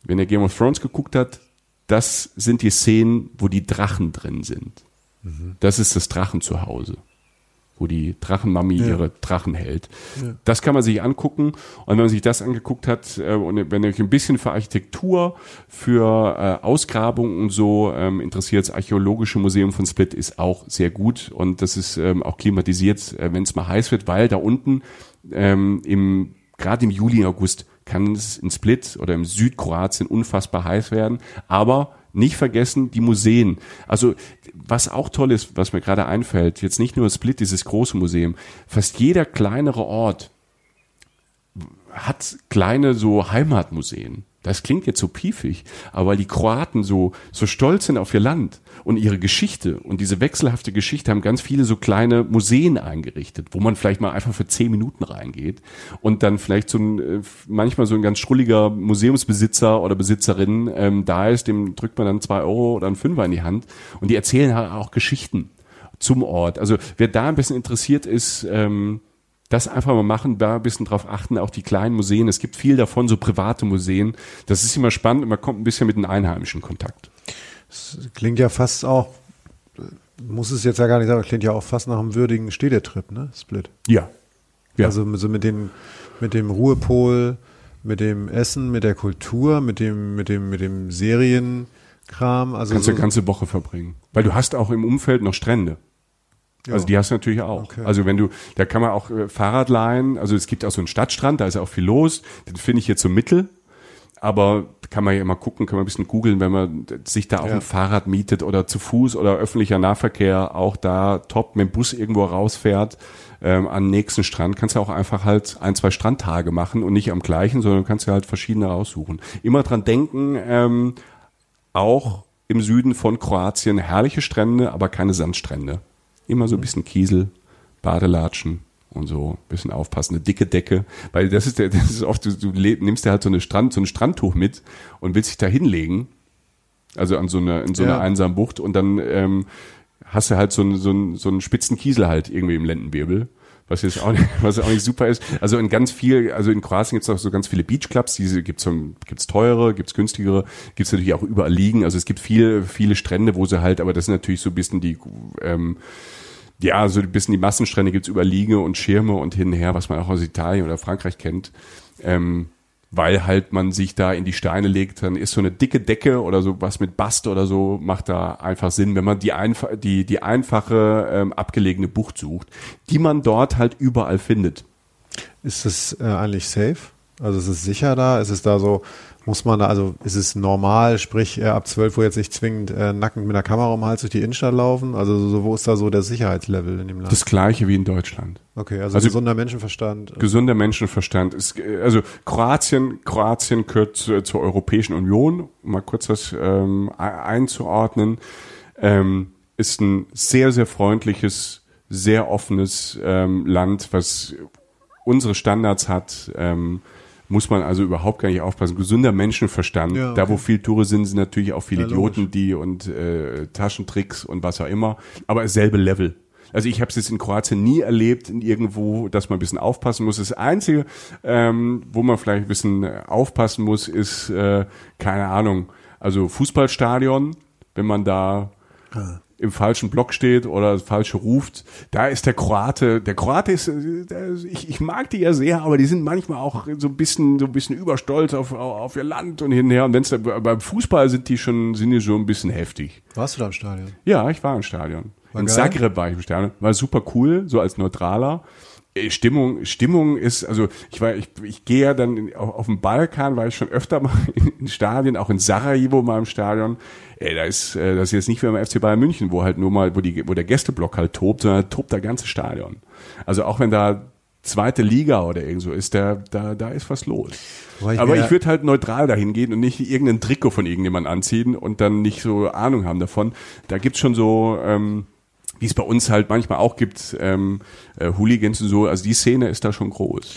wenn 0.03 0.19
ihr 0.19 0.25
Game 0.25 0.41
of 0.41 0.57
Thrones 0.57 0.81
geguckt 0.81 1.15
habt, 1.15 1.39
das 1.87 2.31
sind 2.35 2.61
die 2.61 2.69
Szenen, 2.69 3.29
wo 3.37 3.47
die 3.47 3.65
Drachen 3.65 4.11
drin 4.11 4.43
sind. 4.43 4.83
Das 5.61 5.79
ist 5.79 5.95
das 5.95 6.09
Drachenzuhause, 6.09 6.97
wo 7.79 7.87
die 7.87 8.15
Drachenmami 8.19 8.75
Ja. 8.75 8.87
ihre 8.87 9.09
Drachen 9.21 9.53
hält. 9.53 9.87
Das 10.43 10.61
kann 10.61 10.73
man 10.73 10.83
sich 10.83 11.01
angucken. 11.01 11.53
Und 11.85 11.87
wenn 11.87 11.97
man 11.97 12.09
sich 12.09 12.21
das 12.21 12.41
angeguckt 12.41 12.87
hat, 12.87 13.17
äh, 13.19 13.33
und 13.33 13.71
wenn 13.71 13.83
ihr 13.83 13.89
euch 13.89 13.99
ein 13.99 14.09
bisschen 14.09 14.37
für 14.37 14.51
Architektur, 14.51 15.35
für 15.69 16.59
äh, 16.61 16.65
Ausgrabungen 16.65 17.39
und 17.43 17.49
so 17.51 17.93
ähm, 17.95 18.19
interessiert, 18.19 18.67
das 18.67 18.75
Archäologische 18.75 19.39
Museum 19.39 19.71
von 19.71 19.85
Split 19.85 20.13
ist 20.13 20.39
auch 20.39 20.65
sehr 20.67 20.89
gut. 20.89 21.31
Und 21.33 21.61
das 21.61 21.77
ist 21.77 21.95
ähm, 21.95 22.21
auch 22.21 22.35
klimatisiert, 22.37 23.17
äh, 23.17 23.31
wenn 23.33 23.43
es 23.43 23.55
mal 23.55 23.67
heiß 23.69 23.91
wird, 23.91 24.07
weil 24.07 24.27
da 24.27 24.35
unten 24.35 24.81
ähm, 25.31 25.81
im 25.85 26.35
gerade 26.57 26.83
im 26.85 26.91
Juli, 26.91 27.23
August 27.25 27.65
kann 27.85 28.13
es 28.13 28.37
in 28.37 28.51
Split 28.51 28.97
oder 28.99 29.13
im 29.13 29.25
Südkroatien 29.25 30.07
unfassbar 30.07 30.63
heiß 30.63 30.91
werden. 30.91 31.19
Aber 31.47 31.95
nicht 32.13 32.35
vergessen 32.35 32.91
die 32.91 33.01
Museen. 33.01 33.57
Also 33.87 34.13
was 34.53 34.87
auch 34.87 35.09
toll 35.09 35.31
ist, 35.31 35.57
was 35.57 35.73
mir 35.73 35.81
gerade 35.81 36.05
einfällt, 36.05 36.61
jetzt 36.61 36.79
nicht 36.79 36.95
nur 36.95 37.09
Split, 37.09 37.39
dieses 37.39 37.65
große 37.65 37.97
Museum, 37.97 38.35
fast 38.67 38.99
jeder 38.99 39.25
kleinere 39.25 39.83
Ort 39.83 40.31
hat 41.91 42.37
kleine 42.49 42.93
so 42.93 43.31
Heimatmuseen. 43.31 44.25
Das 44.43 44.61
klingt 44.61 44.85
jetzt 44.85 44.99
so 44.99 45.07
piefig, 45.07 45.63
aber 45.91 46.11
weil 46.11 46.17
die 46.17 46.25
Kroaten 46.25 46.83
so, 46.83 47.13
so 47.31 47.45
stolz 47.45 47.85
sind 47.85 47.97
auf 47.97 48.13
ihr 48.13 48.19
Land 48.19 48.61
und 48.83 48.97
ihre 48.97 49.17
Geschichte 49.17 49.79
und 49.79 50.01
diese 50.01 50.19
wechselhafte 50.19 50.71
Geschichte 50.73 51.11
haben 51.11 51.21
ganz 51.21 51.41
viele 51.41 51.63
so 51.63 51.77
kleine 51.77 52.23
Museen 52.23 52.77
eingerichtet, 52.77 53.47
wo 53.51 53.59
man 53.59 53.75
vielleicht 53.75 54.01
mal 54.01 54.11
einfach 54.11 54.33
für 54.33 54.45
zehn 54.45 54.69
Minuten 54.69 55.05
reingeht 55.05 55.61
und 56.01 56.23
dann 56.23 56.37
vielleicht 56.37 56.69
so 56.69 56.77
ein, 56.77 56.99
äh, 56.99 57.21
manchmal 57.47 57.87
so 57.87 57.95
ein 57.95 58.01
ganz 58.01 58.19
schrulliger 58.19 58.69
Museumsbesitzer 58.69 59.81
oder 59.81 59.95
Besitzerin 59.95 60.69
ähm, 60.75 61.05
da 61.05 61.29
ist, 61.29 61.47
dem 61.47 61.75
drückt 61.75 61.97
man 61.97 62.07
dann 62.07 62.21
zwei 62.21 62.41
Euro 62.41 62.73
oder 62.73 62.87
einen 62.87 62.97
Fünfer 62.97 63.23
in 63.23 63.31
die 63.31 63.41
Hand 63.41 63.65
und 64.01 64.11
die 64.11 64.15
erzählen 64.15 64.53
halt 64.53 64.71
auch 64.71 64.91
Geschichten 64.91 65.49
zum 65.99 66.21
Ort. 66.21 66.59
Also 66.59 66.77
wer 66.97 67.07
da 67.07 67.29
ein 67.29 67.35
bisschen 67.35 67.55
interessiert 67.55 68.05
ist, 68.05 68.45
ähm, 68.49 68.99
das 69.53 69.67
einfach 69.67 69.93
mal 69.93 70.03
machen, 70.03 70.39
da 70.39 70.55
ein 70.55 70.63
bisschen 70.63 70.85
drauf 70.85 71.07
achten, 71.07 71.37
auch 71.37 71.51
die 71.51 71.61
kleinen 71.61 71.95
Museen. 71.95 72.27
Es 72.27 72.39
gibt 72.39 72.55
viel 72.55 72.75
davon, 72.75 73.07
so 73.07 73.17
private 73.17 73.65
Museen. 73.65 74.15
Das 74.47 74.63
ist 74.63 74.75
immer 74.75 74.89
spannend 74.89 75.23
und 75.23 75.29
man 75.29 75.39
kommt 75.39 75.59
ein 75.59 75.63
bisschen 75.63 75.85
mit 75.85 75.95
den 75.95 76.05
Einheimischen 76.05 76.59
in 76.59 76.65
Kontakt. 76.65 77.11
Das 77.69 77.99
klingt 78.15 78.39
ja 78.39 78.49
fast 78.49 78.83
auch, 78.83 79.09
muss 80.23 80.49
es 80.49 80.63
jetzt 80.63 80.79
ja 80.79 80.87
gar 80.87 80.97
nicht 80.97 81.07
sagen, 81.07 81.21
klingt 81.21 81.43
ja 81.43 81.51
auch 81.51 81.61
fast 81.61 81.87
nach 81.87 81.99
einem 81.99 82.15
würdigen 82.15 82.49
Städtetrip, 82.49 83.11
ne? 83.11 83.29
Split. 83.35 83.69
Ja. 83.87 84.09
Ja. 84.75 84.87
Also 84.87 85.15
so 85.17 85.29
mit 85.29 85.43
dem, 85.43 85.69
mit 86.19 86.33
dem 86.33 86.49
Ruhepol, 86.49 87.37
mit 87.83 87.99
dem 87.99 88.29
Essen, 88.29 88.71
mit 88.71 88.83
der 88.83 88.95
Kultur, 88.95 89.61
mit 89.61 89.79
dem, 89.79 90.15
mit 90.15 90.29
dem, 90.29 90.49
mit 90.49 90.61
dem 90.61 90.89
Serienkram. 90.89 92.55
Also 92.55 92.73
kannst 92.73 92.85
so, 92.85 92.91
du 92.91 92.95
eine 92.95 93.01
ganze 93.01 93.27
Woche 93.27 93.45
verbringen. 93.45 93.95
Weil 94.13 94.23
du 94.23 94.33
hast 94.33 94.55
auch 94.55 94.71
im 94.71 94.83
Umfeld 94.83 95.21
noch 95.21 95.35
Strände. 95.35 95.77
Ja. 96.67 96.73
Also 96.73 96.85
die 96.85 96.97
hast 96.97 97.11
du 97.11 97.15
natürlich 97.15 97.41
auch. 97.41 97.63
Okay. 97.63 97.81
Also 97.83 98.05
wenn 98.05 98.17
du, 98.17 98.29
da 98.55 98.65
kann 98.65 98.81
man 98.81 98.91
auch 98.91 99.09
äh, 99.09 99.27
Fahrrad 99.27 99.69
leihen. 99.69 100.17
Also 100.17 100.35
es 100.35 100.47
gibt 100.47 100.63
auch 100.65 100.71
so 100.71 100.81
einen 100.81 100.87
Stadtstrand, 100.87 101.41
da 101.41 101.45
ist 101.47 101.55
ja 101.55 101.61
auch 101.61 101.67
viel 101.69 101.83
los. 101.83 102.21
Den 102.47 102.55
finde 102.55 102.79
ich 102.79 102.87
jetzt 102.87 103.01
so 103.01 103.09
mittel. 103.09 103.49
Aber 104.21 104.67
kann 104.89 105.03
man 105.03 105.15
ja 105.15 105.21
immer 105.21 105.35
gucken, 105.35 105.65
kann 105.65 105.75
man 105.75 105.83
ein 105.83 105.85
bisschen 105.85 106.07
googeln, 106.07 106.39
wenn 106.39 106.51
man 106.51 106.85
sich 107.03 107.27
da 107.27 107.39
auch 107.41 107.47
Ja. 107.47 107.55
ein 107.55 107.61
Fahrrad 107.61 108.07
mietet 108.07 108.41
oder 108.41 108.67
zu 108.67 108.79
Fuß 108.79 109.17
oder 109.17 109.35
öffentlicher 109.35 109.79
Nahverkehr 109.79 110.55
auch 110.55 110.77
da 110.77 111.17
top 111.17 111.57
mit 111.57 111.67
dem 111.67 111.71
Bus 111.71 111.91
irgendwo 111.91 112.23
rausfährt 112.23 112.97
ähm, 113.41 113.67
an 113.67 113.89
nächsten 113.89 114.23
Strand, 114.23 114.55
kannst 114.55 114.77
du 114.77 114.79
auch 114.79 114.87
einfach 114.87 115.25
halt 115.25 115.57
ein, 115.59 115.75
zwei 115.75 115.91
Strandtage 115.91 116.51
machen 116.53 116.83
und 116.83 116.93
nicht 116.93 117.11
am 117.11 117.19
gleichen, 117.19 117.61
sondern 117.61 117.83
kannst 117.83 118.07
du 118.07 118.13
halt 118.13 118.25
verschiedene 118.25 118.67
raussuchen. 118.67 119.19
Immer 119.41 119.63
dran 119.63 119.83
denken, 119.83 120.37
ähm, 120.47 120.95
auch 121.73 122.23
im 122.47 122.61
Süden 122.61 122.95
von 122.95 123.19
Kroatien 123.19 123.77
herrliche 123.77 124.21
Strände, 124.21 124.71
aber 124.71 124.87
keine 124.87 125.13
Sandstrände. 125.13 125.81
Immer 126.27 126.47
so 126.47 126.55
ein 126.55 126.61
bisschen 126.61 126.83
Kiesel, 126.85 127.29
Badelatschen 127.81 128.59
und 128.91 129.07
so 129.07 129.31
ein 129.31 129.37
bisschen 129.49 129.71
aufpassen, 129.71 130.15
eine 130.15 130.23
dicke 130.23 130.45
Decke, 130.45 130.85
weil 131.11 131.29
das 131.29 131.47
ist 131.47 131.59
der, 131.59 131.69
das 131.69 131.89
ist 131.91 132.03
oft, 132.03 132.25
du, 132.25 132.31
du 132.35 132.51
nimmst 132.51 133.05
dir 133.05 133.11
halt 133.11 133.23
so 133.23 133.29
eine 133.29 133.41
Strand, 133.41 133.73
so 133.73 133.81
ein 133.81 133.85
Strandtuch 133.87 134.35
mit 134.35 134.61
und 134.99 135.15
willst 135.15 135.29
dich 135.31 135.37
da 135.37 135.47
hinlegen, 135.47 136.07
also 136.95 137.17
an 137.17 137.27
so 137.27 137.39
einer, 137.39 137.63
in 137.63 137.73
so 137.75 137.83
einer 137.83 137.93
Ja. 137.93 137.99
einsamen 137.99 138.35
Bucht 138.35 138.59
und 138.59 138.73
dann 138.73 138.99
ähm, 138.99 139.45
hast 140.05 140.29
du 140.31 140.35
halt 140.37 140.51
so 140.51 140.61
einen, 140.61 140.77
so 140.77 140.91
einen, 140.91 141.15
so 141.15 141.29
einen 141.29 141.41
spitzen 141.41 141.75
Kiesel 141.77 142.07
halt 142.07 142.29
irgendwie 142.29 142.55
im 142.55 142.65
Lendenwirbel. 142.65 143.27
Was 143.67 143.81
jetzt 143.81 144.01
auch 144.01 144.11
nicht, 144.11 144.25
was 144.41 144.59
auch 144.59 144.67
nicht 144.67 144.83
super 144.83 145.07
ist. 145.07 145.23
Also 145.41 145.57
in 145.57 145.69
ganz 145.69 145.91
viel, 145.91 146.31
also 146.31 146.51
in 146.51 146.61
Kroatien 146.61 146.97
gibt 146.97 147.03
es 147.03 147.09
auch 147.09 147.17
so 147.17 147.31
ganz 147.31 147.47
viele 147.47 147.63
Beachclubs, 147.63 148.15
diese 148.15 148.43
gibt's 148.43 148.63
so, 148.63 148.73
gibt's 149.05 149.27
teure, 149.27 149.73
gibt's 149.73 149.93
günstigere, 149.93 150.45
gibt's 150.75 150.91
natürlich 150.91 151.13
auch 151.13 151.23
überall 151.23 151.53
liegen. 151.53 151.83
Also 151.83 151.97
es 151.97 152.05
gibt 152.05 152.19
viele, 152.19 152.63
viele 152.63 152.95
Strände, 152.95 153.35
wo 153.35 153.45
sie 153.45 153.61
halt, 153.61 153.81
aber 153.81 153.93
das 153.93 154.05
sind 154.05 154.15
natürlich 154.15 154.41
so 154.41 154.49
ein 154.49 154.55
bisschen 154.55 154.81
die, 154.81 154.97
ähm, 155.41 155.77
ja, 156.59 156.87
so 156.87 156.99
ein 156.99 157.11
bisschen 157.11 157.33
die 157.33 157.39
Massenstrände 157.39 157.91
gibt's 157.91 158.07
über 158.07 158.23
Liege 158.23 158.59
und 158.59 158.77
Schirme 158.77 159.13
und 159.13 159.35
hin 159.35 159.47
und 159.47 159.53
her, 159.53 159.73
was 159.73 159.89
man 159.89 159.99
auch 159.99 160.09
aus 160.09 160.21
Italien 160.21 160.65
oder 160.65 160.77
Frankreich 160.77 161.17
kennt. 161.17 161.51
Ähm, 162.01 162.47
weil 162.95 163.25
halt 163.25 163.53
man 163.53 163.71
sich 163.71 163.95
da 163.95 164.13
in 164.13 164.23
die 164.23 164.33
Steine 164.33 164.67
legt, 164.67 165.01
dann 165.01 165.15
ist 165.15 165.31
so 165.31 165.41
eine 165.41 165.51
dicke 165.51 165.79
Decke 165.79 166.21
oder 166.21 166.43
so 166.43 166.61
was 166.61 166.79
mit 166.79 166.95
Bast 166.95 167.25
oder 167.25 167.47
so, 167.47 167.79
macht 167.81 168.07
da 168.07 168.33
einfach 168.33 168.71
Sinn, 168.71 168.93
wenn 168.95 169.03
man 169.03 169.17
die, 169.17 169.33
einfa 169.33 169.75
die, 169.75 170.05
die 170.05 170.21
einfache, 170.21 171.09
ähm, 171.11 171.33
abgelegene 171.33 171.87
Bucht 171.87 172.19
sucht, 172.19 172.49
die 172.91 172.99
man 172.99 173.23
dort 173.23 173.57
halt 173.57 173.75
überall 173.79 174.19
findet. 174.19 174.63
Ist 175.41 175.65
es 175.65 175.97
äh, 175.99 176.03
eigentlich 176.03 176.47
safe? 176.47 176.77
Also 177.19 177.39
ist 177.39 177.47
es 177.47 177.63
sicher 177.63 177.95
da? 177.95 178.19
Ist 178.19 178.29
es 178.29 178.43
da 178.43 178.59
so, 178.59 178.83
muss 179.25 179.45
man 179.45 179.57
da, 179.59 179.67
also 179.67 179.95
ist 180.03 180.15
es 180.15 180.35
normal, 180.35 180.97
sprich 180.97 181.39
äh, 181.39 181.45
ab 181.45 181.65
12 181.67 181.97
Uhr 181.97 182.03
jetzt 182.03 182.17
nicht 182.17 182.33
zwingend 182.33 182.71
äh, 182.71 182.91
nackend 182.91 183.25
mit 183.25 183.35
einer 183.35 183.43
Kamera 183.43 183.73
um 183.73 183.79
den 183.79 183.85
Hals 183.87 184.01
durch 184.01 184.11
die 184.11 184.21
Innenstadt 184.21 184.53
laufen? 184.53 184.95
Also 184.95 185.29
so, 185.29 185.43
wo 185.43 185.55
ist 185.55 185.67
da 185.67 185.75
so 185.77 185.89
der 185.89 186.01
Sicherheitslevel 186.01 186.79
in 186.79 186.87
dem 186.89 186.99
Land? 186.99 187.11
Das 187.11 187.23
gleiche 187.23 187.67
wie 187.67 187.75
in 187.75 187.85
Deutschland. 187.85 188.41
okay, 188.55 188.81
also, 188.81 188.95
also- 188.95 189.07
gesunder 189.07 189.33
Menschenverstand. 189.33 190.19
Gesunder 190.19 190.53
Menschenverstand 190.55 191.33
ist, 191.33 191.57
äh, 191.57 191.81
also 191.81 192.01
Kroatien, 192.25 192.99
Kroatien 193.05 193.65
gehört 193.65 193.95
zur, 193.95 194.23
zur 194.23 194.41
Europäischen 194.41 194.93
Union, 194.93 195.47
um 195.63 195.71
mal 195.71 195.81
kurz 195.81 196.07
das 196.07 196.35
ähm, 196.39 196.91
ein- 196.97 197.13
einzuordnen, 197.19 198.17
ähm, 198.77 199.27
ist 199.55 199.79
ein 199.81 200.07
sehr, 200.13 200.51
sehr 200.51 200.65
freundliches, 200.65 201.61
sehr 201.87 202.29
offenes 202.29 202.99
ähm, 203.03 203.45
Land, 203.45 203.89
was 203.91 204.35
unsere 205.05 205.35
Standards 205.35 205.87
hat, 205.87 206.31
ähm, 206.35 206.81
muss 207.29 207.49
man 207.49 207.61
also 207.63 207.83
überhaupt 207.83 208.21
gar 208.21 208.29
nicht 208.29 208.41
aufpassen. 208.41 208.75
Gesunder 208.75 209.11
Menschenverstand, 209.11 209.95
Ja, 209.95 210.13
da 210.13 210.23
okay. 210.23 210.31
wo 210.31 210.37
viel 210.37 210.59
Toure 210.59 210.85
sind, 210.85 211.05
sind 211.05 211.17
natürlich 211.17 211.53
auch 211.53 211.63
viele 211.63 211.81
Ja. 211.83 211.87
Idioten, 211.87 212.31
die 212.31 212.53
und 212.53 212.87
äh, 212.87 213.47
Taschentricks 213.47 214.25
und 214.25 214.43
was 214.43 214.59
auch 214.61 214.67
immer, 214.67 214.97
aber 215.27 215.47
selbe 215.47 215.77
Level. 215.77 216.15
Also 216.51 216.69
ich 216.69 216.81
habe 216.81 216.89
es 216.89 216.95
jetzt 216.97 217.09
in 217.09 217.17
Kroatien 217.17 217.63
nie 217.63 217.79
erlebt, 217.79 218.29
in 218.29 218.41
irgendwo, 218.41 219.07
dass 219.07 219.29
man 219.29 219.37
ein 219.37 219.39
bisschen 219.39 219.57
aufpassen 219.57 220.05
muss. 220.05 220.17
Das 220.17 220.31
Einzige, 220.33 220.85
ähm, 221.23 221.81
wo 221.91 222.03
man 222.03 222.17
vielleicht 222.19 222.43
ein 222.45 222.47
bisschen 222.47 222.83
äh, 222.83 223.01
aufpassen 223.07 223.65
muss, 223.65 223.87
ist, 223.87 224.29
äh, 224.29 224.65
keine 224.99 225.27
Ahnung, 225.29 225.71
also 225.99 226.27
Fußballstadion, 226.27 227.35
wenn 227.73 227.85
man 227.87 228.03
da 228.03 228.51
im 229.43 229.51
falschen 229.51 229.89
Block 229.89 230.13
steht 230.13 230.45
oder 230.45 230.79
falsche 230.79 231.17
ruft, 231.17 231.65
da 231.91 232.07
ist 232.07 232.25
der 232.25 232.33
Kroate, 232.33 233.01
der 233.01 233.13
Kroate 233.13 233.51
ist, 233.51 233.67
ich, 233.67 234.69
ich 234.69 234.79
mag 234.79 235.09
die 235.09 235.17
ja 235.17 235.33
sehr, 235.33 235.61
aber 235.61 235.77
die 235.77 235.85
sind 235.85 236.01
manchmal 236.01 236.37
auch 236.37 236.65
so 236.77 236.87
ein 236.87 236.95
bisschen, 236.95 237.39
so 237.39 237.45
ein 237.45 237.51
bisschen 237.51 237.75
überstolz 237.75 238.33
auf, 238.33 238.53
auf, 238.53 238.79
auf 238.79 238.95
ihr 238.95 239.03
Land 239.03 239.41
und 239.41 239.51
hin 239.51 239.65
und 239.65 239.71
her. 239.71 239.83
Und 239.83 239.93
wenn's 239.93 240.09
da, 240.09 240.17
beim 240.17 240.61
Fußball 240.61 241.09
sind 241.09 241.27
die 241.27 241.37
schon, 241.37 241.75
sind 241.75 241.91
die 241.91 241.99
schon 241.99 242.21
ein 242.21 242.25
bisschen 242.25 242.51
heftig. 242.51 243.03
Warst 243.15 243.35
du 243.35 243.41
da 243.41 243.47
im 243.47 243.51
Stadion? 243.51 243.91
Ja, 244.05 244.29
ich 244.29 244.41
war 244.43 244.55
im 244.55 244.63
Stadion. 244.63 245.11
War 245.33 245.41
in 245.41 245.47
geil? 245.47 245.55
Zagreb 245.55 245.97
war 245.97 246.07
ich 246.07 246.15
im 246.15 246.21
Stadion. 246.21 246.51
War 246.61 246.73
super 246.73 247.03
cool, 247.13 247.43
so 247.47 247.59
als 247.59 247.77
Neutraler. 247.77 248.43
Äh, 248.95 249.09
Stimmung, 249.09 249.65
Stimmung 249.65 250.17
ist, 250.17 250.43
also 250.43 250.67
ich 250.91 251.01
war, 251.01 251.15
ich, 251.15 251.29
ich 251.43 251.65
gehe 251.65 251.83
ja 251.83 251.93
dann 251.93 252.17
in, 252.17 252.35
auf, 252.35 252.53
auf 252.55 252.65
dem 252.67 252.79
Balkan, 252.79 253.35
war 253.35 253.47
ich 253.47 253.55
schon 253.55 253.69
öfter 253.69 253.99
mal 253.99 254.13
in, 254.35 254.53
in 254.59 254.67
Stadien, 254.67 255.17
auch 255.17 255.29
in 255.29 255.39
Sarajevo 255.39 256.01
mal 256.01 256.19
im 256.19 256.25
Stadion. 256.25 256.77
Ey, 257.17 257.35
da 257.35 257.43
ist, 257.43 257.75
äh, 257.75 257.95
das 257.95 258.09
ist 258.09 258.11
jetzt 258.11 258.29
nicht 258.29 258.43
wie 258.43 258.47
beim 258.47 258.65
FC 258.65 258.79
Bayern 258.79 258.99
München, 258.99 259.31
wo 259.31 259.43
halt 259.43 259.57
nur 259.57 259.71
mal, 259.71 259.95
wo 259.95 260.01
die, 260.01 260.27
wo 260.27 260.33
der 260.33 260.43
Gästeblock 260.43 260.97
halt 260.97 261.13
tobt, 261.13 261.41
sondern 261.41 261.69
tobt 261.69 261.91
der 261.91 262.01
ganze 262.01 262.27
Stadion. 262.27 262.77
Also 263.25 263.45
auch 263.45 263.59
wenn 263.59 263.71
da 263.71 264.09
zweite 264.43 264.81
Liga 264.81 265.23
oder 265.23 265.41
irgend 265.41 265.61
so 265.61 265.71
ist, 265.71 265.95
da, 265.95 266.21
da, 266.29 266.53
da 266.53 266.69
ist 266.69 266.89
was 266.89 267.05
los. 267.05 267.31
Ich 267.79 267.99
Aber 267.99 268.17
ich 268.17 268.29
würde 268.29 268.45
halt 268.45 268.63
neutral 268.63 269.07
dahin 269.07 269.33
gehen 269.33 269.53
und 269.53 269.61
nicht 269.61 269.79
irgendein 269.79 270.19
Trikot 270.19 270.51
von 270.51 270.65
irgendjemandem 270.65 271.11
anziehen 271.11 271.55
und 271.55 271.81
dann 271.81 272.01
nicht 272.01 272.21
so 272.21 272.49
Ahnung 272.49 272.85
haben 272.85 272.99
davon. 272.99 273.33
Da 273.69 273.77
gibt's 273.77 273.99
schon 273.99 274.15
so, 274.15 274.59
ähm, 274.63 275.05
wie 275.59 275.65
es 275.65 275.73
bei 275.73 275.83
uns 275.83 276.09
halt 276.09 276.29
manchmal 276.29 276.59
auch 276.59 276.75
gibt, 276.75 277.15
ähm, 277.19 277.61
äh, 277.99 278.11
Hooligans 278.17 278.61
und 278.61 278.67
so. 278.67 278.87
Also 278.87 279.03
die 279.03 279.13
Szene 279.13 279.49
ist 279.49 279.63
da 279.63 279.71
schon 279.71 279.89
groß. 279.89 280.35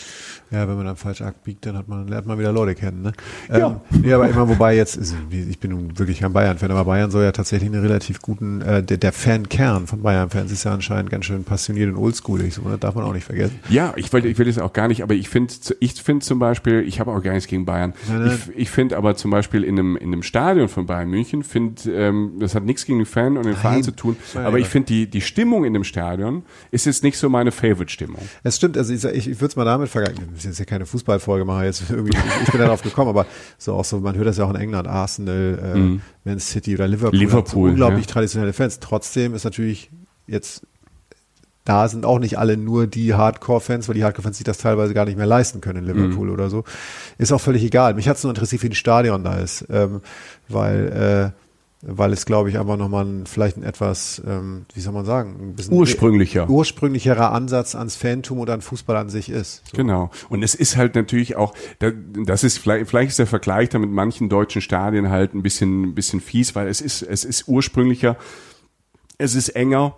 Ja, 0.56 0.66
wenn 0.68 0.76
man 0.76 0.86
dann 0.86 0.96
falsch 0.96 1.20
abbiegt, 1.20 1.66
dann 1.66 1.76
hat 1.76 1.86
man, 1.86 2.08
lernt 2.08 2.26
man 2.26 2.38
wieder 2.38 2.50
Leute 2.50 2.74
kennen. 2.74 3.02
Ne? 3.02 3.12
Ja. 3.50 3.66
Ähm, 3.90 4.00
nee, 4.02 4.10
aber 4.10 4.26
immer, 4.26 4.48
wobei 4.48 4.74
jetzt, 4.74 4.96
ist, 4.96 5.14
ich 5.30 5.58
bin 5.58 5.72
nun 5.72 5.98
wirklich 5.98 6.20
kein 6.20 6.32
Bayern-Fan, 6.32 6.70
aber 6.70 6.86
Bayern 6.86 7.10
soll 7.10 7.24
ja 7.24 7.32
tatsächlich 7.32 7.70
einen 7.70 7.82
relativ 7.82 8.22
guten, 8.22 8.62
äh, 8.62 8.82
der, 8.82 8.96
der 8.96 9.12
Fankern 9.12 9.86
von 9.86 10.00
Bayern-Fans 10.00 10.50
ist 10.50 10.64
ja 10.64 10.72
anscheinend 10.72 11.10
ganz 11.10 11.26
schön 11.26 11.44
passioniert 11.44 11.90
und 11.90 11.98
oldschoolig, 11.98 12.54
so, 12.54 12.62
ne? 12.62 12.78
darf 12.78 12.94
man 12.94 13.04
auch 13.04 13.12
nicht 13.12 13.24
vergessen. 13.24 13.58
Ja, 13.68 13.92
ich 13.96 14.10
will, 14.14 14.24
ich 14.24 14.38
will 14.38 14.46
das 14.46 14.58
auch 14.58 14.72
gar 14.72 14.88
nicht, 14.88 15.02
aber 15.02 15.12
ich 15.12 15.28
finde, 15.28 15.52
ich 15.80 15.92
finde 16.02 16.24
zum 16.24 16.38
Beispiel, 16.38 16.84
ich 16.88 17.00
habe 17.00 17.12
auch 17.12 17.22
gar 17.22 17.34
nichts 17.34 17.48
gegen 17.48 17.66
Bayern. 17.66 17.92
Nein, 18.08 18.24
nein. 18.24 18.38
Ich, 18.54 18.56
ich 18.62 18.70
finde 18.70 18.96
aber 18.96 19.14
zum 19.14 19.30
Beispiel 19.30 19.62
in 19.62 19.78
einem, 19.78 19.96
in 19.96 20.06
einem 20.06 20.22
Stadion 20.22 20.68
von 20.68 20.86
Bayern 20.86 21.10
München, 21.10 21.42
finde, 21.42 21.90
ähm, 21.92 22.36
das 22.40 22.54
hat 22.54 22.64
nichts 22.64 22.86
gegen 22.86 23.00
den 23.00 23.06
Fan 23.06 23.36
und 23.36 23.44
den 23.44 23.56
Verein 23.56 23.82
zu 23.82 23.90
tun, 23.90 24.16
Nein, 24.32 24.46
aber 24.46 24.56
ich 24.56 24.64
nein. 24.64 24.70
finde 24.70 24.86
die, 24.86 25.06
die 25.10 25.20
Stimmung 25.20 25.66
in 25.66 25.74
dem 25.74 25.84
Stadion 25.84 26.44
ist 26.70 26.86
jetzt 26.86 27.02
nicht 27.02 27.18
so 27.18 27.28
meine 27.28 27.52
Favorite-Stimmung. 27.52 28.22
Es 28.42 28.56
stimmt, 28.56 28.78
also 28.78 28.94
ich, 28.94 29.04
ich, 29.04 29.28
ich 29.28 29.40
würde 29.40 29.50
es 29.50 29.56
mal 29.56 29.66
damit 29.66 29.90
vergleichen. 29.90 30.28
Jetzt 30.46 30.56
hier 30.58 30.66
keine 30.66 30.86
Fußballfolge 30.86 31.44
machen, 31.44 31.64
jetzt 31.64 31.84
irgendwie, 31.90 32.16
ich, 32.44 32.50
bin 32.50 32.60
darauf 32.60 32.82
gekommen, 32.82 33.08
aber 33.08 33.26
so 33.58 33.74
auch 33.74 33.84
so, 33.84 34.00
man 34.00 34.16
hört 34.16 34.26
das 34.26 34.38
ja 34.38 34.44
auch 34.44 34.50
in 34.50 34.56
England, 34.56 34.88
Arsenal, 34.88 35.98
äh, 36.24 36.28
Man 36.28 36.40
City 36.40 36.74
oder 36.74 36.88
Liverpool, 36.88 37.18
Liverpool, 37.18 37.68
so 37.68 37.72
unglaublich 37.72 38.06
ja. 38.06 38.12
traditionelle 38.12 38.52
Fans. 38.52 38.80
Trotzdem 38.80 39.34
ist 39.34 39.44
natürlich 39.44 39.90
jetzt 40.26 40.66
da 41.66 41.88
sind 41.88 42.06
auch 42.06 42.20
nicht 42.20 42.38
alle 42.38 42.56
nur 42.56 42.86
die 42.86 43.14
Hardcore-Fans, 43.14 43.88
weil 43.88 43.96
die 43.96 44.04
Hardcore-Fans 44.04 44.38
sich 44.38 44.44
das 44.44 44.58
teilweise 44.58 44.94
gar 44.94 45.04
nicht 45.04 45.16
mehr 45.16 45.26
leisten 45.26 45.60
können 45.60 45.84
in 45.84 45.92
Liverpool 45.92 46.30
oder 46.30 46.48
so. 46.48 46.62
Ist 47.18 47.32
auch 47.32 47.40
völlig 47.40 47.64
egal. 47.64 47.94
Mich 47.94 48.08
hat 48.08 48.16
es 48.16 48.22
nur 48.22 48.30
interessiert, 48.30 48.62
wie 48.62 48.68
ein 48.68 48.74
Stadion 48.74 49.24
da 49.24 49.34
ist, 49.38 49.66
ähm, 49.68 50.00
weil, 50.48 51.32
äh, 51.34 51.45
weil 51.82 52.12
es, 52.12 52.24
glaube 52.26 52.48
ich, 52.48 52.58
einfach 52.58 52.76
nochmal 52.76 53.04
ein, 53.04 53.26
vielleicht 53.26 53.58
ein 53.58 53.62
etwas, 53.62 54.20
ähm, 54.26 54.64
wie 54.74 54.80
soll 54.80 54.92
man 54.94 55.04
sagen, 55.04 55.36
ein 55.50 55.54
bisschen 55.54 55.74
Ursprünglicher. 55.74 56.48
ursprünglicherer 56.48 57.32
Ansatz 57.32 57.74
ans 57.74 57.96
Fantum 57.96 58.38
oder 58.38 58.54
an 58.54 58.62
Fußball 58.62 58.96
an 58.96 59.08
sich 59.10 59.28
ist. 59.28 59.62
So. 59.70 59.76
Genau. 59.76 60.10
Und 60.28 60.42
es 60.42 60.54
ist 60.54 60.76
halt 60.76 60.94
natürlich 60.94 61.36
auch, 61.36 61.54
da- 61.78 61.92
das 61.92 62.44
ist 62.44 62.58
vielleicht, 62.58 62.88
vielleicht 62.88 63.10
ist 63.10 63.18
der 63.18 63.26
Vergleich 63.26 63.68
da 63.68 63.78
mit 63.78 63.90
manchen 63.90 64.28
deutschen 64.28 64.62
Stadien 64.62 65.10
halt 65.10 65.34
ein 65.34 65.42
bisschen, 65.42 65.82
ein 65.82 65.94
bisschen 65.94 66.20
fies, 66.20 66.54
weil 66.54 66.66
es 66.68 66.80
ist, 66.80 67.02
es 67.02 67.24
ist 67.24 67.46
ursprünglicher, 67.46 68.16
es 69.18 69.34
ist 69.34 69.50
enger 69.50 69.96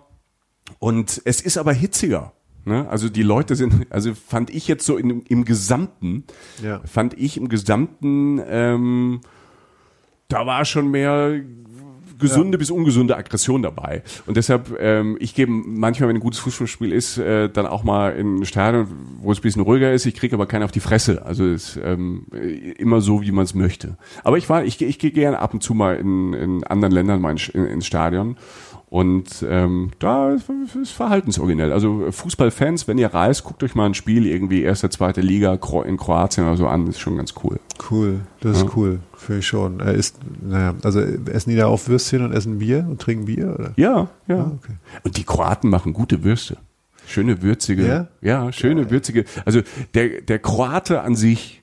und 0.79 1.21
es 1.25 1.41
ist 1.41 1.57
aber 1.57 1.73
hitziger. 1.73 2.33
Ne? 2.65 2.87
Also 2.89 3.07
die 3.09 3.23
Leute 3.23 3.55
sind, 3.55 3.87
also 3.89 4.13
fand 4.13 4.49
ich 4.49 4.67
jetzt 4.67 4.85
so 4.85 4.97
in, 4.97 5.21
im 5.23 5.45
Gesamten, 5.45 6.25
Ja. 6.61 6.81
fand 6.85 7.17
ich 7.17 7.37
im 7.37 7.47
Gesamten, 7.47 8.41
ähm, 8.47 9.21
da 10.27 10.45
war 10.45 10.63
schon 10.65 10.91
mehr 10.91 11.39
gesunde 12.19 12.57
bis 12.57 12.71
ungesunde 12.71 13.17
Aggression 13.17 13.61
dabei. 13.61 14.03
Und 14.25 14.37
deshalb, 14.37 14.77
ähm, 14.79 15.17
ich 15.19 15.33
gebe 15.33 15.51
manchmal, 15.51 16.09
wenn 16.09 16.17
ein 16.17 16.21
gutes 16.21 16.39
Fußballspiel 16.39 16.91
ist, 16.91 17.17
äh, 17.17 17.49
dann 17.49 17.65
auch 17.65 17.83
mal 17.83 18.11
in 18.11 18.39
ein 18.39 18.45
Stadion, 18.45 18.87
wo 19.21 19.31
es 19.31 19.39
ein 19.39 19.41
bisschen 19.41 19.61
ruhiger 19.61 19.91
ist. 19.91 20.05
Ich 20.05 20.15
kriege 20.15 20.35
aber 20.35 20.45
keinen 20.45 20.63
auf 20.63 20.71
die 20.71 20.79
Fresse. 20.79 21.25
Also 21.25 21.45
es 21.45 21.75
ist 21.75 21.79
ähm, 21.83 22.25
immer 22.77 23.01
so, 23.01 23.21
wie 23.21 23.31
man 23.31 23.45
es 23.45 23.55
möchte. 23.55 23.97
Aber 24.23 24.37
ich 24.37 24.49
war, 24.49 24.63
ich, 24.63 24.81
ich 24.81 24.99
gehe 24.99 25.11
gerne 25.11 25.39
ab 25.39 25.53
und 25.53 25.63
zu 25.63 25.73
mal 25.73 25.95
in, 25.95 26.33
in 26.33 26.63
anderen 26.65 26.93
Ländern 26.93 27.21
mal 27.21 27.35
in, 27.53 27.65
ins 27.65 27.85
Stadion. 27.85 28.37
Und 28.89 29.45
ähm, 29.47 29.91
da 29.99 30.31
ist 30.31 30.49
ist 30.81 30.91
verhaltensoriginell. 30.91 31.71
Also 31.71 32.09
Fußballfans, 32.09 32.87
wenn 32.87 32.97
ihr 32.97 33.13
reist, 33.13 33.43
guckt 33.43 33.63
euch 33.63 33.75
mal 33.75 33.85
ein 33.85 33.93
Spiel 33.93 34.25
irgendwie 34.25 34.63
erste, 34.63 34.89
zweite 34.89 35.21
Liga 35.21 35.59
in 35.85 35.97
Kroatien 35.97 36.47
oder 36.47 36.57
so 36.57 36.67
an. 36.67 36.87
Das 36.87 36.95
ist 36.95 37.01
schon 37.01 37.17
ganz 37.17 37.35
cool. 37.43 37.59
Cool, 37.91 38.21
das 38.41 38.57
ist 38.57 38.75
cool, 38.75 38.99
finde 39.15 39.39
ich 39.39 39.47
schon. 39.47 39.79
Er 39.79 39.93
isst, 39.93 40.17
naja, 40.41 40.73
also 40.83 41.01
essen 41.01 41.51
die 41.51 41.55
da 41.55 41.67
auch 41.67 41.87
Würstchen 41.87 42.23
und 42.23 42.33
essen 42.33 42.57
Bier 42.57 42.87
und 42.89 42.99
trinken 42.99 43.25
Bier? 43.25 43.53
Oder? 43.53 43.73
Ja, 43.75 44.09
ja. 44.27 44.37
Ah, 44.37 44.51
okay. 44.57 44.73
Und 45.03 45.17
die 45.17 45.23
Kroaten 45.23 45.69
machen 45.69 45.93
gute 45.93 46.23
Würste. 46.23 46.57
Schöne 47.05 47.41
würzige. 47.41 47.87
Ja? 47.87 48.07
Ja, 48.21 48.51
schöne 48.51 48.89
würzige. 48.89 49.25
Also 49.45 49.61
der, 49.93 50.21
der 50.21 50.39
Kroate 50.39 51.01
an 51.01 51.15
sich 51.15 51.58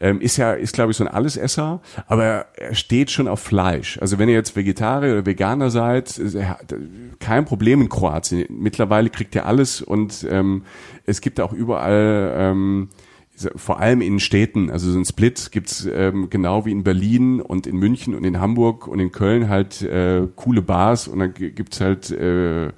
ähm, 0.00 0.20
ist 0.20 0.36
ja, 0.36 0.52
ist 0.52 0.74
glaube 0.74 0.92
ich 0.92 0.96
so 0.96 1.04
ein 1.04 1.12
Allesesser, 1.12 1.80
aber 2.06 2.46
er, 2.56 2.74
steht 2.74 3.10
schon 3.10 3.28
auf 3.28 3.40
Fleisch. 3.40 3.98
Also 4.00 4.18
wenn 4.18 4.28
ihr 4.28 4.34
jetzt 4.34 4.56
Vegetarier 4.56 5.12
oder 5.12 5.26
Veganer 5.26 5.70
seid, 5.70 6.20
kein 7.18 7.44
Problem 7.44 7.80
in 7.80 7.88
Kroatien. 7.88 8.46
Mittlerweile 8.50 9.10
kriegt 9.10 9.34
ihr 9.34 9.46
alles 9.46 9.82
und 9.82 10.26
ähm, 10.30 10.62
es 11.04 11.20
gibt 11.20 11.40
auch 11.40 11.52
überall 11.52 12.34
ähm, 12.36 12.88
vor 13.54 13.80
allem 13.80 14.00
in 14.00 14.18
Städten, 14.18 14.70
also 14.70 14.90
so 14.90 14.98
ein 14.98 15.04
Split 15.04 15.50
gibt's 15.52 15.88
ähm, 15.90 16.28
genau 16.28 16.64
wie 16.64 16.72
in 16.72 16.82
Berlin 16.82 17.40
und 17.40 17.66
in 17.66 17.76
München 17.76 18.14
und 18.14 18.24
in 18.24 18.40
Hamburg 18.40 18.88
und 18.88 18.98
in 18.98 19.12
Köln 19.12 19.48
halt 19.48 19.82
äh, 19.82 20.26
coole 20.34 20.62
Bars 20.62 21.06
und 21.08 21.20
dann 21.20 21.34
gibt's 21.34 21.80
halt 21.80 22.10
äh, 22.10 22.70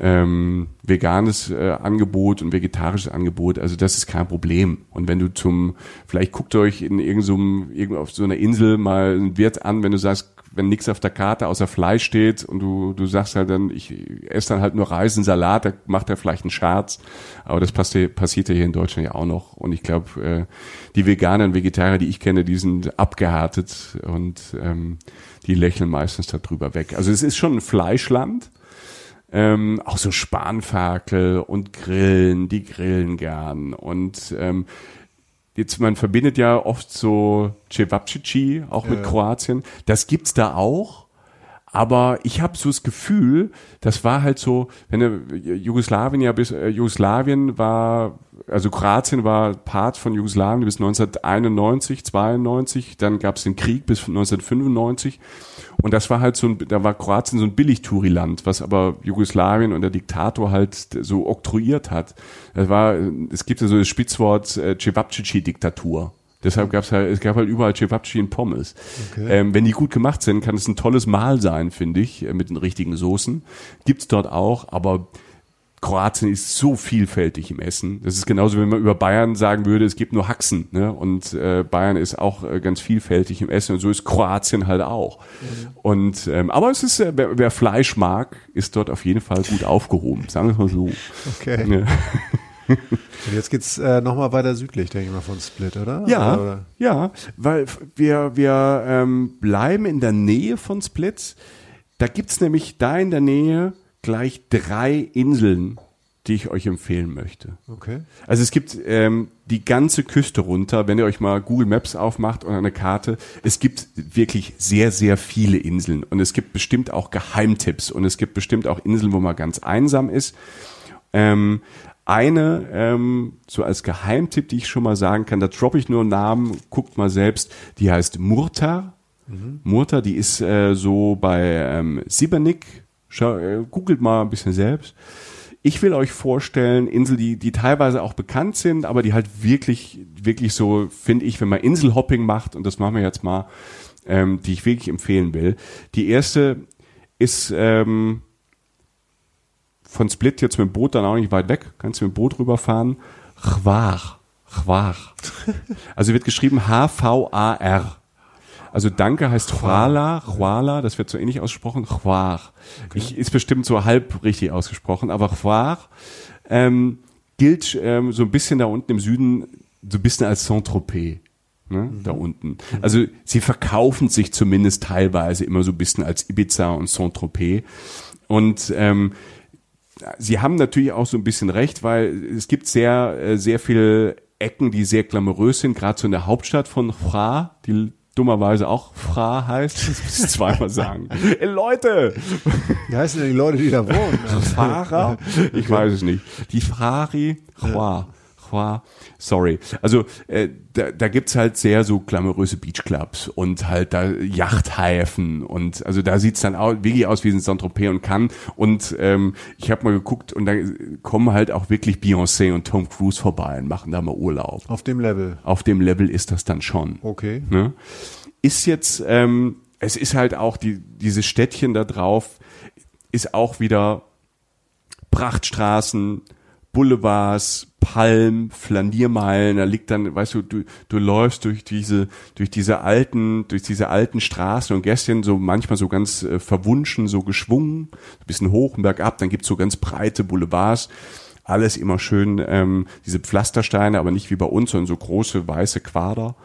ähm, 0.00 0.68
veganes 0.82 1.50
äh, 1.50 1.70
Angebot 1.70 2.42
und 2.42 2.52
vegetarisches 2.52 3.10
Angebot. 3.10 3.58
Also 3.58 3.76
das 3.76 3.96
ist 3.96 4.06
kein 4.06 4.28
Problem. 4.28 4.78
Und 4.90 5.08
wenn 5.08 5.18
du 5.18 5.32
zum, 5.32 5.76
vielleicht 6.06 6.32
guckt 6.32 6.54
euch 6.54 6.82
in 6.82 6.98
irgendeinem, 6.98 7.70
irgendwo 7.72 8.00
auf 8.00 8.10
so 8.10 8.24
einer 8.24 8.36
Insel 8.36 8.78
mal 8.78 9.14
einen 9.14 9.36
Wirt 9.38 9.64
an, 9.64 9.82
wenn 9.82 9.92
du 9.92 9.98
sagst, 9.98 10.32
wenn 10.52 10.68
nichts 10.70 10.88
auf 10.88 11.00
der 11.00 11.10
Karte 11.10 11.48
außer 11.48 11.66
Fleisch 11.66 12.02
steht 12.02 12.42
und 12.42 12.60
du, 12.60 12.94
du 12.94 13.04
sagst 13.04 13.36
halt 13.36 13.50
dann, 13.50 13.68
ich 13.68 13.92
esse 14.30 14.54
dann 14.54 14.62
halt 14.62 14.74
nur 14.74 14.90
Reis 14.90 15.18
und 15.18 15.24
Salat, 15.24 15.66
da 15.66 15.72
macht 15.84 16.08
er 16.08 16.16
vielleicht 16.16 16.44
einen 16.44 16.50
Scherz. 16.50 16.98
Aber 17.44 17.60
das 17.60 17.74
passi- 17.74 18.08
passiert 18.08 18.48
ja 18.48 18.54
hier 18.54 18.64
in 18.64 18.72
Deutschland 18.72 19.04
ja 19.04 19.14
auch 19.14 19.26
noch. 19.26 19.52
Und 19.52 19.72
ich 19.72 19.82
glaube, 19.82 20.22
äh, 20.22 20.46
die 20.94 21.04
Veganer 21.04 21.44
und 21.44 21.54
Vegetarier, 21.54 21.98
die 21.98 22.08
ich 22.08 22.20
kenne, 22.20 22.42
die 22.42 22.56
sind 22.56 22.98
abgehärtet 22.98 23.98
und 24.06 24.56
ähm, 24.58 24.96
die 25.46 25.54
lächeln 25.54 25.90
meistens 25.90 26.26
darüber 26.26 26.74
weg. 26.74 26.94
Also 26.96 27.10
es 27.10 27.22
ist 27.22 27.36
schon 27.36 27.56
ein 27.56 27.60
Fleischland. 27.60 28.50
Ähm, 29.32 29.82
auch 29.84 29.98
so 29.98 30.12
Spanferkel 30.12 31.40
und 31.40 31.72
Grillen, 31.72 32.48
die 32.48 32.64
grillen 32.64 33.16
gern. 33.16 33.74
Und 33.74 34.34
ähm, 34.38 34.66
jetzt, 35.56 35.80
man 35.80 35.96
verbindet 35.96 36.38
ja 36.38 36.56
oft 36.64 36.92
so 36.92 37.50
Cevapcici 37.70 38.64
auch 38.70 38.86
mit 38.86 39.02
Kroatien. 39.02 39.64
Das 39.86 40.06
gibt's 40.06 40.32
da 40.32 40.54
auch. 40.54 41.05
Aber 41.76 42.20
ich 42.22 42.40
habe 42.40 42.56
so 42.56 42.70
das 42.70 42.82
Gefühl, 42.82 43.50
das 43.82 44.02
war 44.02 44.22
halt 44.22 44.38
so, 44.38 44.68
wenn 44.88 45.00
du 45.00 45.36
Jugoslawien 45.36 46.22
ja 46.22 46.32
bis 46.32 46.50
äh, 46.50 46.68
Jugoslawien 46.68 47.58
war, 47.58 48.18
also 48.48 48.70
Kroatien 48.70 49.24
war 49.24 49.52
Part 49.52 49.98
von 49.98 50.14
Jugoslawien 50.14 50.64
bis 50.64 50.76
1991, 50.76 52.02
92, 52.02 52.96
dann 52.96 53.18
gab 53.18 53.36
es 53.36 53.42
den 53.42 53.56
Krieg 53.56 53.84
bis 53.84 54.08
1995 54.08 55.20
und 55.82 55.92
das 55.92 56.08
war 56.08 56.20
halt 56.20 56.36
so 56.36 56.46
ein, 56.46 56.56
da 56.66 56.82
war 56.82 56.94
Kroatien 56.94 57.40
so 57.40 57.44
ein 57.44 57.54
Billigtouriland, 57.54 58.46
was 58.46 58.62
aber 58.62 58.96
Jugoslawien 59.02 59.74
und 59.74 59.82
der 59.82 59.90
Diktator 59.90 60.50
halt 60.50 60.74
so 60.76 61.26
oktroyiert 61.26 61.90
hat. 61.90 62.14
Das 62.54 62.70
war, 62.70 62.94
es 63.30 63.44
gibt 63.44 63.60
ja 63.60 63.68
so 63.68 63.76
das 63.76 63.86
Spitzwort 63.86 64.56
äh, 64.56 64.78
Cevapcici-Diktatur. 64.78 66.12
Deshalb 66.46 66.70
gab's 66.70 66.92
halt, 66.92 67.10
es 67.10 67.18
gab 67.18 67.34
halt 67.34 67.48
überall 67.48 67.74
Cevapcici 67.74 68.20
und 68.20 68.30
Pommes. 68.30 68.76
Ähm, 69.18 69.52
wenn 69.52 69.64
die 69.64 69.72
gut 69.72 69.90
gemacht 69.90 70.22
sind, 70.22 70.42
kann 70.42 70.54
es 70.54 70.68
ein 70.68 70.76
tolles 70.76 71.06
Mahl 71.06 71.40
sein, 71.40 71.72
finde 71.72 71.98
ich, 71.98 72.24
äh, 72.24 72.32
mit 72.32 72.50
den 72.50 72.56
richtigen 72.56 72.96
Soßen. 72.96 73.42
Gibt's 73.84 74.06
dort 74.06 74.30
auch, 74.30 74.68
aber 74.72 75.08
Kroatien 75.80 76.30
ist 76.30 76.56
so 76.56 76.76
vielfältig 76.76 77.50
im 77.50 77.58
Essen. 77.58 78.00
Das 78.04 78.16
ist 78.16 78.26
genauso, 78.26 78.58
wenn 78.58 78.68
man 78.68 78.78
über 78.78 78.94
Bayern 78.94 79.34
sagen 79.34 79.66
würde, 79.66 79.84
es 79.84 79.96
gibt 79.96 80.12
nur 80.12 80.28
Haxen. 80.28 80.68
Ne? 80.70 80.92
Und 80.92 81.34
äh, 81.34 81.64
Bayern 81.68 81.96
ist 81.96 82.16
auch 82.16 82.44
äh, 82.44 82.60
ganz 82.60 82.80
vielfältig 82.80 83.42
im 83.42 83.50
Essen 83.50 83.72
und 83.72 83.80
so 83.80 83.90
ist 83.90 84.04
Kroatien 84.04 84.68
halt 84.68 84.82
auch. 84.82 85.18
Und 85.82 86.28
ähm, 86.28 86.52
aber 86.52 86.70
es 86.70 86.84
ist, 86.84 87.00
äh, 87.00 87.12
wer, 87.16 87.36
wer 87.36 87.50
Fleisch 87.50 87.96
mag, 87.96 88.36
ist 88.54 88.76
dort 88.76 88.88
auf 88.88 89.04
jeden 89.04 89.20
Fall 89.20 89.42
gut 89.42 89.64
aufgehoben. 89.64 90.28
Sagen 90.28 90.46
wir 90.46 90.52
es 90.52 90.58
mal 90.58 90.68
so. 90.68 90.90
Okay. 91.40 91.80
Ja. 91.80 91.86
Und 92.68 93.34
jetzt 93.34 93.50
geht's 93.50 93.78
äh, 93.78 94.00
nochmal 94.00 94.32
weiter 94.32 94.54
südlich, 94.54 94.90
denke 94.90 95.08
ich 95.08 95.12
mal, 95.14 95.20
von 95.20 95.40
Split, 95.40 95.76
oder? 95.76 96.04
Ja, 96.06 96.34
Oder, 96.34 96.42
oder? 96.42 96.66
ja, 96.78 97.10
weil 97.36 97.66
wir, 97.94 98.32
wir 98.34 98.84
ähm, 98.86 99.38
bleiben 99.40 99.86
in 99.86 100.00
der 100.00 100.12
Nähe 100.12 100.56
von 100.56 100.82
Split. 100.82 101.36
Da 101.98 102.06
gibt's 102.08 102.40
nämlich 102.40 102.78
da 102.78 102.98
in 102.98 103.10
der 103.10 103.20
Nähe 103.20 103.72
gleich 104.02 104.42
drei 104.50 105.08
Inseln, 105.14 105.78
die 106.26 106.34
ich 106.34 106.50
euch 106.50 106.66
empfehlen 106.66 107.12
möchte. 107.14 107.56
Okay. 107.68 108.00
Also 108.26 108.42
es 108.42 108.50
gibt 108.50 108.76
ähm, 108.84 109.28
die 109.46 109.64
ganze 109.64 110.02
Küste 110.02 110.40
runter, 110.40 110.88
wenn 110.88 110.98
ihr 110.98 111.04
euch 111.04 111.20
mal 111.20 111.40
Google 111.40 111.66
Maps 111.66 111.94
aufmacht 111.94 112.44
oder 112.44 112.58
eine 112.58 112.72
Karte, 112.72 113.16
es 113.42 113.60
gibt 113.60 113.88
wirklich 113.94 114.54
sehr, 114.58 114.90
sehr 114.90 115.16
viele 115.16 115.56
Inseln 115.56 116.02
und 116.02 116.20
es 116.20 116.32
gibt 116.32 116.52
bestimmt 116.52 116.92
auch 116.92 117.10
Geheimtipps 117.10 117.90
und 117.90 118.04
es 118.04 118.18
gibt 118.18 118.34
bestimmt 118.34 118.66
auch 118.66 118.84
Inseln, 118.84 119.12
wo 119.12 119.20
man 119.20 119.36
ganz 119.36 119.60
einsam 119.60 120.10
ist. 120.10 120.34
Ähm, 121.12 121.62
eine, 122.06 122.68
ähm, 122.72 123.34
so 123.48 123.64
als 123.64 123.82
Geheimtipp, 123.82 124.48
die 124.48 124.56
ich 124.56 124.68
schon 124.68 124.84
mal 124.84 124.96
sagen 124.96 125.26
kann, 125.26 125.40
da 125.40 125.48
droppe 125.48 125.76
ich 125.76 125.88
nur 125.88 126.00
einen 126.00 126.08
Namen, 126.08 126.56
guckt 126.70 126.96
mal 126.96 127.10
selbst, 127.10 127.52
die 127.78 127.90
heißt 127.90 128.18
Murta. 128.18 128.94
Murta, 129.64 130.00
die 130.00 130.14
ist 130.14 130.40
äh, 130.40 130.74
so 130.74 131.16
bei 131.16 131.42
ähm, 131.42 132.02
Sibernik. 132.06 132.64
Schau, 133.08 133.36
äh, 133.38 133.64
googelt 133.68 134.00
mal 134.00 134.22
ein 134.22 134.30
bisschen 134.30 134.52
selbst. 134.52 134.94
Ich 135.62 135.82
will 135.82 135.94
euch 135.94 136.12
vorstellen, 136.12 136.86
Inseln, 136.86 137.18
die, 137.18 137.36
die 137.36 137.50
teilweise 137.50 138.02
auch 138.02 138.12
bekannt 138.12 138.54
sind, 138.54 138.84
aber 138.84 139.02
die 139.02 139.12
halt 139.12 139.42
wirklich, 139.42 139.98
wirklich 140.22 140.54
so, 140.54 140.86
finde 140.90 141.24
ich, 141.24 141.40
wenn 141.40 141.48
man 141.48 141.58
Inselhopping 141.58 142.24
macht, 142.24 142.54
und 142.54 142.64
das 142.64 142.78
machen 142.78 142.94
wir 142.94 143.02
jetzt 143.02 143.24
mal, 143.24 143.48
ähm, 144.06 144.38
die 144.44 144.52
ich 144.52 144.64
wirklich 144.64 144.88
empfehlen 144.88 145.34
will. 145.34 145.56
Die 145.96 146.08
erste 146.08 146.68
ist 147.18 147.52
ähm, 147.56 148.22
von 149.88 150.08
Split 150.08 150.42
jetzt 150.42 150.58
mit 150.58 150.68
dem 150.68 150.72
Boot 150.72 150.94
dann 150.94 151.04
auch 151.04 151.16
nicht 151.16 151.32
weit 151.32 151.48
weg, 151.48 151.72
kannst 151.78 152.00
du 152.00 152.04
mit 152.04 152.12
dem 152.12 152.14
Boot 152.14 152.38
rüberfahren. 152.38 152.96
Chwar. 153.40 154.18
Chwar. 154.48 154.96
Also 155.96 156.12
wird 156.12 156.24
geschrieben 156.24 156.66
H-V-A-R. 156.68 157.96
Also 158.72 158.90
Danke 158.90 159.30
heißt 159.30 159.52
Chwala, 159.52 160.20
Chwala, 160.20 160.82
das 160.82 160.98
wird 160.98 161.08
so 161.08 161.16
ähnlich 161.16 161.40
ausgesprochen, 161.40 161.86
Chwar. 161.86 162.40
Ich, 162.92 163.16
ist 163.16 163.30
bestimmt 163.30 163.64
so 163.64 163.84
halb 163.84 164.22
richtig 164.22 164.50
ausgesprochen, 164.50 165.10
aber 165.10 165.30
Chwar 165.30 165.78
ähm, 166.50 166.98
gilt 167.38 167.78
ähm, 167.80 168.12
so 168.12 168.24
ein 168.24 168.30
bisschen 168.30 168.58
da 168.58 168.66
unten 168.66 168.92
im 168.92 169.00
Süden 169.00 169.46
so 169.88 169.98
ein 169.98 170.02
bisschen 170.02 170.26
als 170.26 170.44
Saint-Tropez. 170.44 171.18
Ne, 171.68 171.90
Da 172.04 172.12
unten. 172.12 172.58
Also 172.80 173.06
sie 173.24 173.40
verkaufen 173.40 174.08
sich 174.08 174.32
zumindest 174.32 174.84
teilweise 174.84 175.44
immer 175.44 175.62
so 175.64 175.72
ein 175.72 175.78
bisschen 175.78 176.04
als 176.04 176.28
Ibiza 176.30 176.70
und 176.70 176.88
Saint-Tropez. 176.88 177.64
Und 178.28 178.72
ähm, 178.76 179.12
Sie 180.18 180.38
haben 180.38 180.56
natürlich 180.56 180.92
auch 180.92 181.06
so 181.06 181.16
ein 181.16 181.24
bisschen 181.24 181.50
recht, 181.50 181.82
weil 181.82 182.24
es 182.36 182.48
gibt 182.48 182.66
sehr, 182.66 183.16
äh, 183.20 183.38
sehr 183.38 183.58
viele 183.58 184.16
Ecken, 184.38 184.70
die 184.70 184.84
sehr 184.84 185.04
glamourös 185.04 185.60
sind, 185.60 185.76
gerade 185.76 185.98
so 185.98 186.06
in 186.06 186.12
der 186.12 186.26
Hauptstadt 186.26 186.68
von 186.68 186.92
Fra, 186.92 187.56
die 187.66 187.92
dummerweise 188.14 188.68
auch 188.68 188.94
Fra 188.94 189.46
heißt. 189.46 189.76
Das 189.76 190.02
muss 190.02 190.18
ich 190.24 190.30
zweimal 190.30 190.70
sagen. 190.70 191.08
Ey, 191.40 191.46
Leute! 191.46 192.14
Wie 192.88 192.96
heißen 192.96 193.20
denn 193.20 193.30
die 193.30 193.36
Leute, 193.36 193.58
die 193.58 193.70
da 193.70 193.86
wohnen? 193.86 194.18
Fahrer? 194.54 195.18
Ich 195.52 195.68
weiß 195.70 195.92
es 195.92 196.02
nicht. 196.02 196.22
Die 196.52 196.60
Frari, 196.60 197.42
Chua. 197.60 198.08
Chua. 198.48 198.82
Sorry. 199.18 199.58
Also 199.82 200.04
äh, 200.28 200.48
da, 200.72 200.92
da 200.92 201.08
gibt's 201.08 201.34
halt 201.36 201.56
sehr 201.56 201.84
so 201.84 202.00
glamouröse 202.00 202.56
Beachclubs 202.56 203.28
und 203.28 203.68
halt 203.68 203.92
da 203.92 204.10
Yachthäfen 204.10 205.42
und 205.42 205.84
also 205.86 206.02
da 206.02 206.18
sieht's 206.18 206.40
dann 206.40 206.54
auch 206.54 206.72
wirklich 206.82 207.06
aus 207.06 207.24
wie 207.24 207.30
in 207.30 207.40
Saint-Tropez 207.40 207.88
und 207.88 208.02
Cannes 208.02 208.32
und 208.56 208.94
ähm, 208.98 209.34
ich 209.58 209.70
habe 209.70 209.84
mal 209.84 209.92
geguckt 209.92 210.32
und 210.32 210.46
da 210.46 210.54
kommen 211.02 211.32
halt 211.32 211.50
auch 211.50 211.70
wirklich 211.70 211.96
Beyoncé 211.96 212.52
und 212.52 212.66
Tom 212.66 212.88
Cruise 212.88 213.20
vorbei 213.20 213.58
und 213.58 213.68
machen 213.68 213.92
da 213.92 214.02
mal 214.02 214.14
Urlaub. 214.14 214.62
Auf 214.68 214.82
dem 214.82 215.00
Level. 215.00 215.38
Auf 215.44 215.62
dem 215.62 215.80
Level 215.80 216.10
ist 216.10 216.30
das 216.30 216.44
dann 216.44 216.62
schon. 216.62 216.98
Okay. 217.02 217.42
Ne? 217.50 217.72
Ist 218.42 218.66
jetzt, 218.66 219.02
ähm, 219.06 219.56
es 219.78 219.96
ist 219.96 220.14
halt 220.14 220.34
auch 220.34 220.56
die, 220.56 220.78
dieses 220.80 221.26
Städtchen 221.26 221.74
da 221.74 221.84
drauf, 221.84 222.38
ist 223.12 223.34
auch 223.34 223.60
wieder 223.60 224.02
Prachtstraßen, 225.10 226.22
Boulevards, 226.76 227.68
Palm, 227.80 228.50
Flaniermeilen, 228.50 229.56
da 229.56 229.64
liegt 229.64 229.90
dann, 229.90 230.14
weißt 230.14 230.34
du, 230.34 230.42
du, 230.42 230.64
du 230.90 230.98
läufst 230.98 231.46
durch 231.46 231.64
diese, 231.64 232.08
durch 232.34 232.50
diese 232.50 232.82
alten, 232.82 233.48
durch 233.48 233.62
diese 233.62 233.88
alten 233.88 234.20
Straßen 234.20 234.76
und 234.76 234.82
Gässchen 234.82 235.22
so 235.22 235.38
manchmal 235.38 235.78
so 235.78 235.88
ganz 235.88 236.22
äh, 236.22 236.38
verwunschen, 236.38 237.08
so 237.08 237.22
geschwungen, 237.22 237.88
ein 237.92 238.26
bisschen 238.26 238.50
hoch 238.50 238.76
und 238.76 238.82
bergab, 238.82 239.16
dann 239.16 239.30
gibt's 239.30 239.48
so 239.48 239.56
ganz 239.56 239.76
breite 239.76 240.22
Boulevards, 240.22 240.90
alles 241.44 241.78
immer 241.78 241.98
schön, 241.98 242.44
ähm, 242.46 242.88
diese 243.06 243.20
Pflastersteine, 243.20 243.98
aber 243.98 244.10
nicht 244.10 244.30
wie 244.30 244.36
bei 244.36 244.44
uns, 244.44 244.72
sondern 244.72 244.86
so 244.86 244.98
große 244.98 245.48
weiße 245.48 245.80
Quader. 245.80 246.36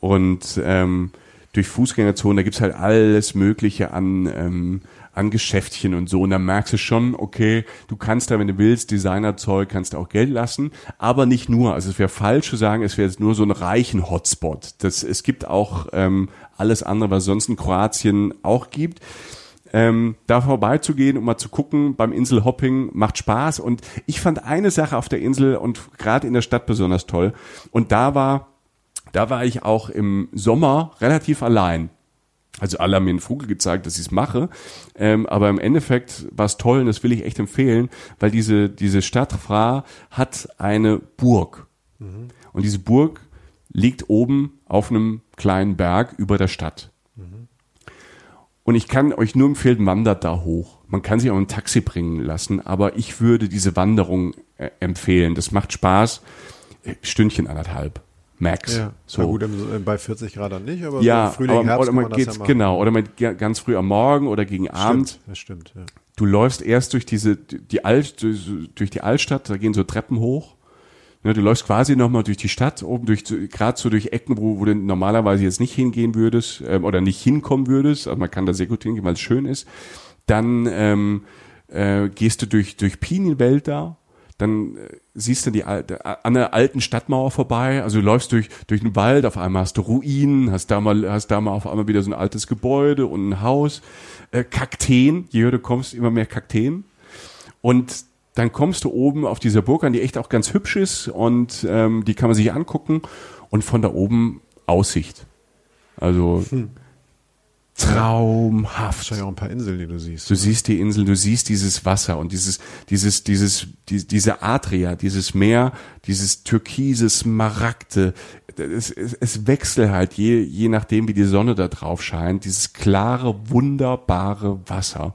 Und 0.00 0.60
ähm, 0.62 1.10
durch 1.54 1.68
Fußgängerzonen, 1.68 2.36
da 2.36 2.42
gibt's 2.42 2.60
halt 2.60 2.74
alles 2.74 3.34
Mögliche 3.34 3.94
an, 3.94 4.26
ähm, 4.26 4.82
an 5.14 5.30
Geschäftchen 5.30 5.94
und 5.94 6.08
so. 6.08 6.22
Und 6.22 6.30
da 6.30 6.38
merkst 6.38 6.72
du 6.72 6.78
schon, 6.78 7.14
okay, 7.14 7.64
du 7.88 7.96
kannst 7.96 8.30
da, 8.30 8.38
wenn 8.38 8.48
du 8.48 8.58
willst, 8.58 8.90
Designerzeug, 8.90 9.68
kannst 9.68 9.92
du 9.92 9.98
auch 9.98 10.08
Geld 10.08 10.30
lassen, 10.30 10.72
aber 10.98 11.26
nicht 11.26 11.48
nur. 11.48 11.74
Also 11.74 11.90
es 11.90 11.98
wäre 11.98 12.08
falsch 12.08 12.50
zu 12.50 12.56
sagen, 12.56 12.82
es 12.82 12.98
wäre 12.98 13.08
jetzt 13.08 13.20
nur 13.20 13.34
so 13.34 13.42
ein 13.42 13.50
reichen 13.50 14.10
Hotspot. 14.10 14.74
Das, 14.78 15.02
es 15.02 15.22
gibt 15.22 15.46
auch 15.46 15.86
ähm, 15.92 16.28
alles 16.56 16.82
andere, 16.82 17.10
was 17.10 17.24
sonst 17.24 17.48
in 17.48 17.56
Kroatien 17.56 18.34
auch 18.42 18.70
gibt. 18.70 19.00
Ähm, 19.72 20.14
da 20.28 20.40
vorbeizugehen 20.40 21.16
und 21.16 21.24
mal 21.24 21.36
zu 21.36 21.48
gucken 21.48 21.96
beim 21.96 22.12
Inselhopping 22.12 22.90
macht 22.92 23.18
Spaß. 23.18 23.58
Und 23.58 23.80
ich 24.06 24.20
fand 24.20 24.44
eine 24.44 24.70
Sache 24.70 24.96
auf 24.96 25.08
der 25.08 25.20
Insel 25.20 25.56
und 25.56 25.80
gerade 25.98 26.28
in 26.28 26.32
der 26.32 26.42
Stadt 26.42 26.66
besonders 26.66 27.06
toll. 27.06 27.32
Und 27.72 27.90
da 27.90 28.14
war, 28.14 28.48
da 29.10 29.30
war 29.30 29.44
ich 29.44 29.64
auch 29.64 29.90
im 29.90 30.28
Sommer 30.32 30.92
relativ 31.00 31.42
allein. 31.42 31.90
Also 32.60 32.78
alle 32.78 32.96
haben 32.96 33.04
mir 33.04 33.10
einen 33.10 33.20
Vogel 33.20 33.48
gezeigt, 33.48 33.86
dass 33.86 33.94
ich 33.94 34.06
es 34.06 34.10
mache. 34.10 34.48
Ähm, 34.94 35.26
aber 35.26 35.48
im 35.48 35.58
Endeffekt 35.58 36.26
war 36.30 36.46
es 36.46 36.56
toll 36.56 36.80
und 36.80 36.86
das 36.86 37.02
will 37.02 37.12
ich 37.12 37.24
echt 37.24 37.38
empfehlen, 37.38 37.90
weil 38.20 38.30
diese, 38.30 38.68
diese 38.68 39.02
Stadt 39.02 39.32
Fra 39.32 39.84
hat 40.10 40.48
eine 40.58 40.98
Burg. 40.98 41.66
Und 42.52 42.62
diese 42.62 42.78
Burg 42.78 43.20
liegt 43.72 44.08
oben 44.08 44.60
auf 44.66 44.90
einem 44.90 45.22
kleinen 45.36 45.76
Berg 45.76 46.14
über 46.16 46.38
der 46.38 46.48
Stadt. 46.48 46.90
Und 48.64 48.76
ich 48.76 48.88
kann 48.88 49.12
euch 49.12 49.34
nur 49.34 49.48
empfehlen, 49.48 49.84
wandert 49.84 50.24
da 50.24 50.40
hoch. 50.40 50.78
Man 50.86 51.02
kann 51.02 51.20
sich 51.20 51.30
auch 51.30 51.36
ein 51.36 51.48
Taxi 51.48 51.80
bringen 51.80 52.20
lassen, 52.20 52.64
aber 52.64 52.96
ich 52.96 53.20
würde 53.20 53.48
diese 53.48 53.76
Wanderung 53.76 54.34
äh, 54.56 54.70
empfehlen. 54.80 55.34
Das 55.34 55.50
macht 55.52 55.72
Spaß. 55.72 56.22
Äh, 56.84 56.94
Stündchen 57.02 57.46
anderthalb. 57.46 58.03
Max. 58.38 58.76
Ja. 58.76 58.92
So. 59.06 59.26
Gut, 59.26 59.42
im, 59.42 59.84
bei 59.84 59.96
40 59.96 60.34
Grad 60.34 60.52
dann 60.52 60.64
nicht, 60.64 60.84
aber 60.84 61.00
Ja, 61.00 61.28
so 61.28 61.34
Frühling, 61.34 61.56
aber, 61.56 61.66
Herbst 61.66 61.82
oder 61.82 61.92
man 61.92 62.02
man 62.04 62.10
das 62.12 62.18
geht, 62.18 62.38
ja 62.38 62.44
genau, 62.44 62.80
oder 62.80 62.90
man 62.90 63.04
ganz 63.16 63.60
früh 63.60 63.76
am 63.76 63.86
Morgen 63.86 64.26
oder 64.26 64.44
gegen 64.44 64.68
Abend. 64.70 65.08
Stimmt, 65.08 65.28
das 65.28 65.38
stimmt, 65.38 65.72
ja. 65.76 65.82
Du 66.16 66.26
läufst 66.26 66.62
erst 66.62 66.92
durch 66.92 67.06
diese, 67.06 67.36
die 67.36 67.84
Alt, 67.84 68.22
durch 68.22 68.90
die 68.90 69.00
Altstadt, 69.00 69.50
da 69.50 69.56
gehen 69.56 69.74
so 69.74 69.82
Treppen 69.82 70.18
hoch. 70.20 70.54
Ne, 71.24 71.32
du 71.32 71.40
läufst 71.40 71.64
quasi 71.64 71.96
nochmal 71.96 72.22
durch 72.22 72.36
die 72.36 72.50
Stadt, 72.50 72.82
oben 72.82 73.06
durch, 73.06 73.24
gerade 73.24 73.80
so 73.80 73.88
durch 73.88 74.08
Ecken, 74.12 74.36
wo, 74.36 74.58
wo 74.60 74.64
du 74.66 74.74
normalerweise 74.74 75.42
jetzt 75.42 75.58
nicht 75.58 75.72
hingehen 75.72 76.14
würdest, 76.14 76.62
ähm, 76.66 76.84
oder 76.84 77.00
nicht 77.00 77.20
hinkommen 77.22 77.66
würdest, 77.66 78.06
aber 78.06 78.18
man 78.18 78.30
kann 78.30 78.44
da 78.46 78.52
sehr 78.52 78.66
gut 78.66 78.82
hingehen, 78.82 79.04
weil 79.04 79.14
es 79.14 79.20
schön 79.20 79.46
ist. 79.46 79.66
Dann, 80.26 80.68
ähm, 80.70 81.24
äh, 81.68 82.08
gehst 82.08 82.42
du 82.42 82.46
durch, 82.46 82.76
durch 82.76 83.00
Pinienwälder, 83.00 83.96
dann 84.38 84.76
äh, 84.76 84.96
siehst 85.14 85.46
du 85.46 85.50
die 85.50 85.64
alte, 85.64 86.04
an 86.24 86.34
der 86.34 86.54
alten 86.54 86.80
Stadtmauer 86.80 87.30
vorbei, 87.30 87.82
also 87.82 88.00
du 88.00 88.04
läufst 88.04 88.32
durch, 88.32 88.48
durch 88.66 88.80
den 88.80 88.96
Wald, 88.96 89.26
auf 89.26 89.36
einmal 89.36 89.62
hast 89.62 89.76
du 89.76 89.82
Ruinen, 89.82 90.50
hast 90.50 90.70
da 90.70 90.80
mal, 90.80 91.10
hast 91.10 91.28
da 91.28 91.40
mal 91.40 91.52
auf 91.52 91.66
einmal 91.66 91.86
wieder 91.88 92.02
so 92.02 92.10
ein 92.10 92.14
altes 92.14 92.46
Gebäude 92.46 93.06
und 93.06 93.28
ein 93.28 93.42
Haus, 93.42 93.82
äh, 94.32 94.44
Kakteen, 94.44 95.28
je 95.30 95.42
höher 95.42 95.52
du 95.52 95.58
kommst, 95.58 95.94
immer 95.94 96.10
mehr 96.10 96.26
Kakteen. 96.26 96.84
Und 97.60 98.04
dann 98.34 98.52
kommst 98.52 98.84
du 98.84 98.90
oben 98.90 99.26
auf 99.26 99.38
dieser 99.38 99.62
Burg 99.62 99.84
an, 99.84 99.92
die 99.92 100.02
echt 100.02 100.18
auch 100.18 100.28
ganz 100.28 100.52
hübsch 100.52 100.76
ist. 100.76 101.08
Und 101.08 101.64
ähm, 101.68 102.04
die 102.04 102.14
kann 102.14 102.28
man 102.28 102.34
sich 102.34 102.52
angucken. 102.52 103.02
Und 103.48 103.62
von 103.62 103.80
da 103.80 103.92
oben 103.92 104.42
Aussicht. 104.66 105.26
Also 105.96 106.44
traumhaft. 107.76 108.98
Wahrscheinlich 108.98 109.24
auch 109.24 109.28
ein 109.28 109.34
paar 109.34 109.50
Inseln, 109.50 109.78
die 109.78 109.86
du 109.86 109.98
siehst. 109.98 110.30
Du 110.30 110.36
siehst 110.36 110.68
die 110.68 110.80
Insel, 110.80 111.04
du 111.04 111.16
siehst 111.16 111.48
dieses 111.48 111.84
Wasser 111.84 112.18
und 112.18 112.30
dieses, 112.30 112.60
dieses, 112.88 113.24
dieses, 113.24 113.66
die, 113.88 114.06
diese 114.06 114.42
Adria, 114.42 114.94
dieses 114.94 115.34
Meer, 115.34 115.72
dieses 116.06 116.44
türkise, 116.44 117.10
smaragde. 117.10 118.14
Es, 118.56 118.90
es, 118.90 119.14
es 119.14 119.46
wechselt 119.46 119.90
halt 119.90 120.14
je, 120.14 120.40
je 120.40 120.68
nachdem, 120.68 121.08
wie 121.08 121.14
die 121.14 121.24
Sonne 121.24 121.56
da 121.56 121.66
drauf 121.66 122.02
scheint, 122.02 122.44
dieses 122.44 122.72
klare, 122.72 123.50
wunderbare 123.50 124.60
Wasser. 124.66 125.14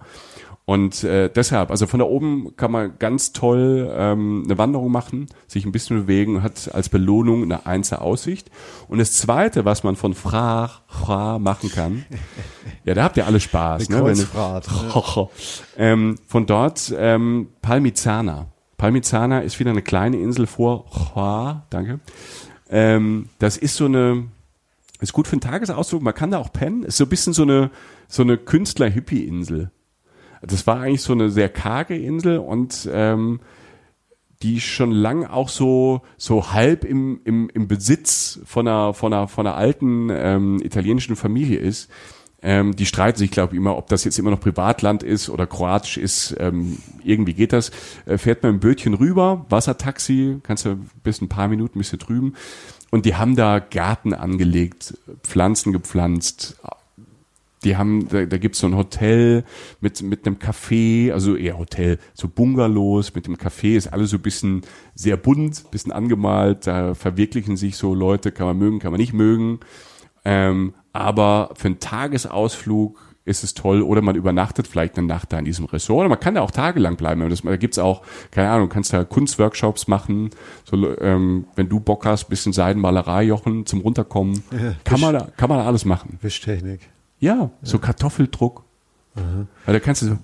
Und 0.69 1.03
äh, 1.03 1.31
deshalb, 1.33 1.71
also 1.71 1.87
von 1.87 1.99
da 1.99 2.05
oben 2.05 2.55
kann 2.55 2.69
man 2.69 2.99
ganz 2.99 3.33
toll 3.33 3.91
ähm, 3.91 4.43
eine 4.45 4.59
Wanderung 4.59 4.91
machen, 4.91 5.25
sich 5.47 5.65
ein 5.65 5.71
bisschen 5.71 6.01
bewegen, 6.01 6.43
hat 6.43 6.69
als 6.75 6.89
Belohnung 6.89 7.41
eine 7.41 7.65
einzelne 7.65 8.01
Aussicht. 8.01 8.51
Und 8.87 8.99
das 8.99 9.13
Zweite, 9.13 9.65
was 9.65 9.83
man 9.83 9.95
von 9.95 10.13
Fra, 10.13 10.69
Fra 10.85 11.39
machen 11.39 11.71
kann, 11.71 12.05
ja, 12.83 12.93
da 12.93 13.01
habt 13.01 13.17
ihr 13.17 13.25
alle 13.25 13.39
Spaß. 13.39 13.89
Eine 13.89 13.97
ne, 13.97 14.05
wenn 14.05 14.17
du- 14.19 14.25
Kreuzfahrt, 14.25 15.29
ähm, 15.77 16.19
von 16.27 16.45
dort 16.45 16.93
ähm, 16.95 17.47
Palmizana. 17.63 18.45
Palmizana 18.77 19.39
ist 19.39 19.59
wieder 19.59 19.71
eine 19.71 19.81
kleine 19.81 20.17
Insel 20.17 20.45
vor 20.45 20.85
Chua, 20.91 21.65
danke. 21.71 21.99
Ähm, 22.69 23.29
das 23.39 23.57
ist 23.57 23.75
so 23.75 23.85
eine, 23.85 24.25
ist 25.01 25.13
gut 25.13 25.27
für 25.27 25.33
einen 25.33 25.41
Tagesausflug, 25.41 26.03
man 26.03 26.13
kann 26.13 26.29
da 26.29 26.37
auch 26.37 26.53
pennen, 26.53 26.83
ist 26.83 26.97
so 26.97 27.05
ein 27.05 27.09
bisschen 27.09 27.33
so 27.33 27.41
eine, 27.41 27.71
so 28.07 28.21
eine 28.21 28.37
Künstler-Hippie-Insel. 28.37 29.71
Das 30.41 30.67
war 30.67 30.81
eigentlich 30.81 31.01
so 31.01 31.13
eine 31.13 31.29
sehr 31.29 31.49
karge 31.49 31.97
Insel 31.97 32.37
und 32.37 32.89
ähm, 32.91 33.39
die 34.41 34.61
schon 34.61 34.91
lang 34.91 35.25
auch 35.25 35.49
so 35.49 36.01
so 36.17 36.53
halb 36.53 36.85
im, 36.85 37.19
im, 37.25 37.49
im 37.49 37.67
Besitz 37.67 38.39
von 38.45 38.67
einer 38.67 38.93
von 38.93 39.13
einer 39.13 39.27
von 39.27 39.45
einer 39.45 39.57
alten 39.57 40.09
ähm, 40.11 40.61
italienischen 40.63 41.15
Familie 41.15 41.59
ist. 41.59 41.89
Ähm, 42.41 42.73
die 42.73 42.85
streiten 42.85 43.17
sich, 43.17 43.31
glaube 43.31 43.53
ich, 43.53 43.57
immer, 43.57 43.77
ob 43.77 43.87
das 43.87 44.05
jetzt 44.05 44.17
immer 44.17 44.31
noch 44.31 44.39
Privatland 44.39 45.03
ist 45.03 45.29
oder 45.29 45.45
kroatisch 45.45 45.97
ist. 45.97 46.35
Ähm, 46.39 46.77
irgendwie 47.03 47.33
geht 47.33 47.51
das. 47.51 47.71
Äh, 48.05 48.17
fährt 48.17 48.43
man 48.43 48.53
im 48.53 48.59
Bötchen 48.61 48.93
rüber, 48.93 49.45
Wassertaxi, 49.49 50.39
kannst 50.41 50.65
du 50.65 50.79
bis 51.03 51.21
ein 51.21 51.27
paar 51.27 51.49
Minuten 51.49 51.79
bist 51.79 51.91
du 51.91 51.97
drüben. 51.97 52.35
Und 52.91 53.05
die 53.05 53.15
haben 53.15 53.35
da 53.35 53.59
Garten 53.59 54.13
angelegt, 54.13 54.97
Pflanzen 55.23 55.73
gepflanzt, 55.73 56.57
die 57.63 57.77
haben, 57.77 58.07
da, 58.09 58.25
da 58.25 58.37
gibt's 58.37 58.59
so 58.59 58.67
ein 58.67 58.75
Hotel 58.75 59.43
mit, 59.81 60.01
mit 60.01 60.25
einem 60.25 60.37
Café, 60.37 61.11
also 61.11 61.35
eher 61.35 61.57
Hotel, 61.57 61.97
so 62.13 62.27
Bungalows 62.27 63.13
mit 63.15 63.27
dem 63.27 63.35
Café, 63.35 63.75
ist 63.75 63.87
alles 63.87 64.11
so 64.11 64.17
ein 64.17 64.21
bisschen 64.21 64.61
sehr 64.95 65.17
bunt, 65.17 65.69
bisschen 65.71 65.91
angemalt, 65.91 66.67
da 66.67 66.93
verwirklichen 66.93 67.57
sich 67.57 67.75
so 67.75 67.93
Leute, 67.93 68.31
kann 68.31 68.47
man 68.47 68.57
mögen, 68.57 68.79
kann 68.79 68.91
man 68.91 68.99
nicht 68.99 69.13
mögen. 69.13 69.59
Ähm, 70.25 70.73
aber 70.93 71.51
für 71.55 71.67
einen 71.67 71.79
Tagesausflug 71.79 72.99
ist 73.25 73.43
es 73.43 73.53
toll. 73.53 73.81
Oder 73.81 74.01
man 74.01 74.15
übernachtet 74.15 74.67
vielleicht 74.67 74.97
eine 74.97 75.07
Nacht 75.07 75.31
da 75.31 75.39
in 75.39 75.45
diesem 75.45 75.65
Ressort. 75.65 75.99
Oder 75.99 76.09
man 76.09 76.19
kann 76.19 76.35
da 76.35 76.41
auch 76.41 76.51
tagelang 76.51 76.95
bleiben. 76.95 77.29
Das, 77.29 77.41
da 77.43 77.55
gibt's 77.57 77.77
auch, 77.77 78.01
keine 78.31 78.49
Ahnung, 78.49 78.69
kannst 78.69 78.91
da 78.91 79.03
Kunstworkshops 79.03 79.87
machen. 79.87 80.31
So, 80.65 80.99
ähm, 80.99 81.45
wenn 81.55 81.69
du 81.69 81.79
Bock 81.79 82.05
hast, 82.05 82.25
bisschen 82.25 82.53
Seidenmalerei, 82.53 83.23
Jochen, 83.23 83.65
zum 83.65 83.81
Runterkommen. 83.81 84.43
Ja, 84.51 84.73
kann, 84.83 84.99
man 84.99 85.13
da, 85.13 85.27
kann 85.37 85.49
man 85.49 85.59
da 85.59 85.65
alles 85.65 85.85
machen. 85.85 86.17
Wischtechnik. 86.21 86.89
Ja, 87.19 87.51
so 87.61 87.79
Kartoffeldruck. 87.79 88.63
Weil 89.65 89.73
da 89.73 89.79
kannst 89.79 90.01
du 90.01 90.05
so. 90.07 90.17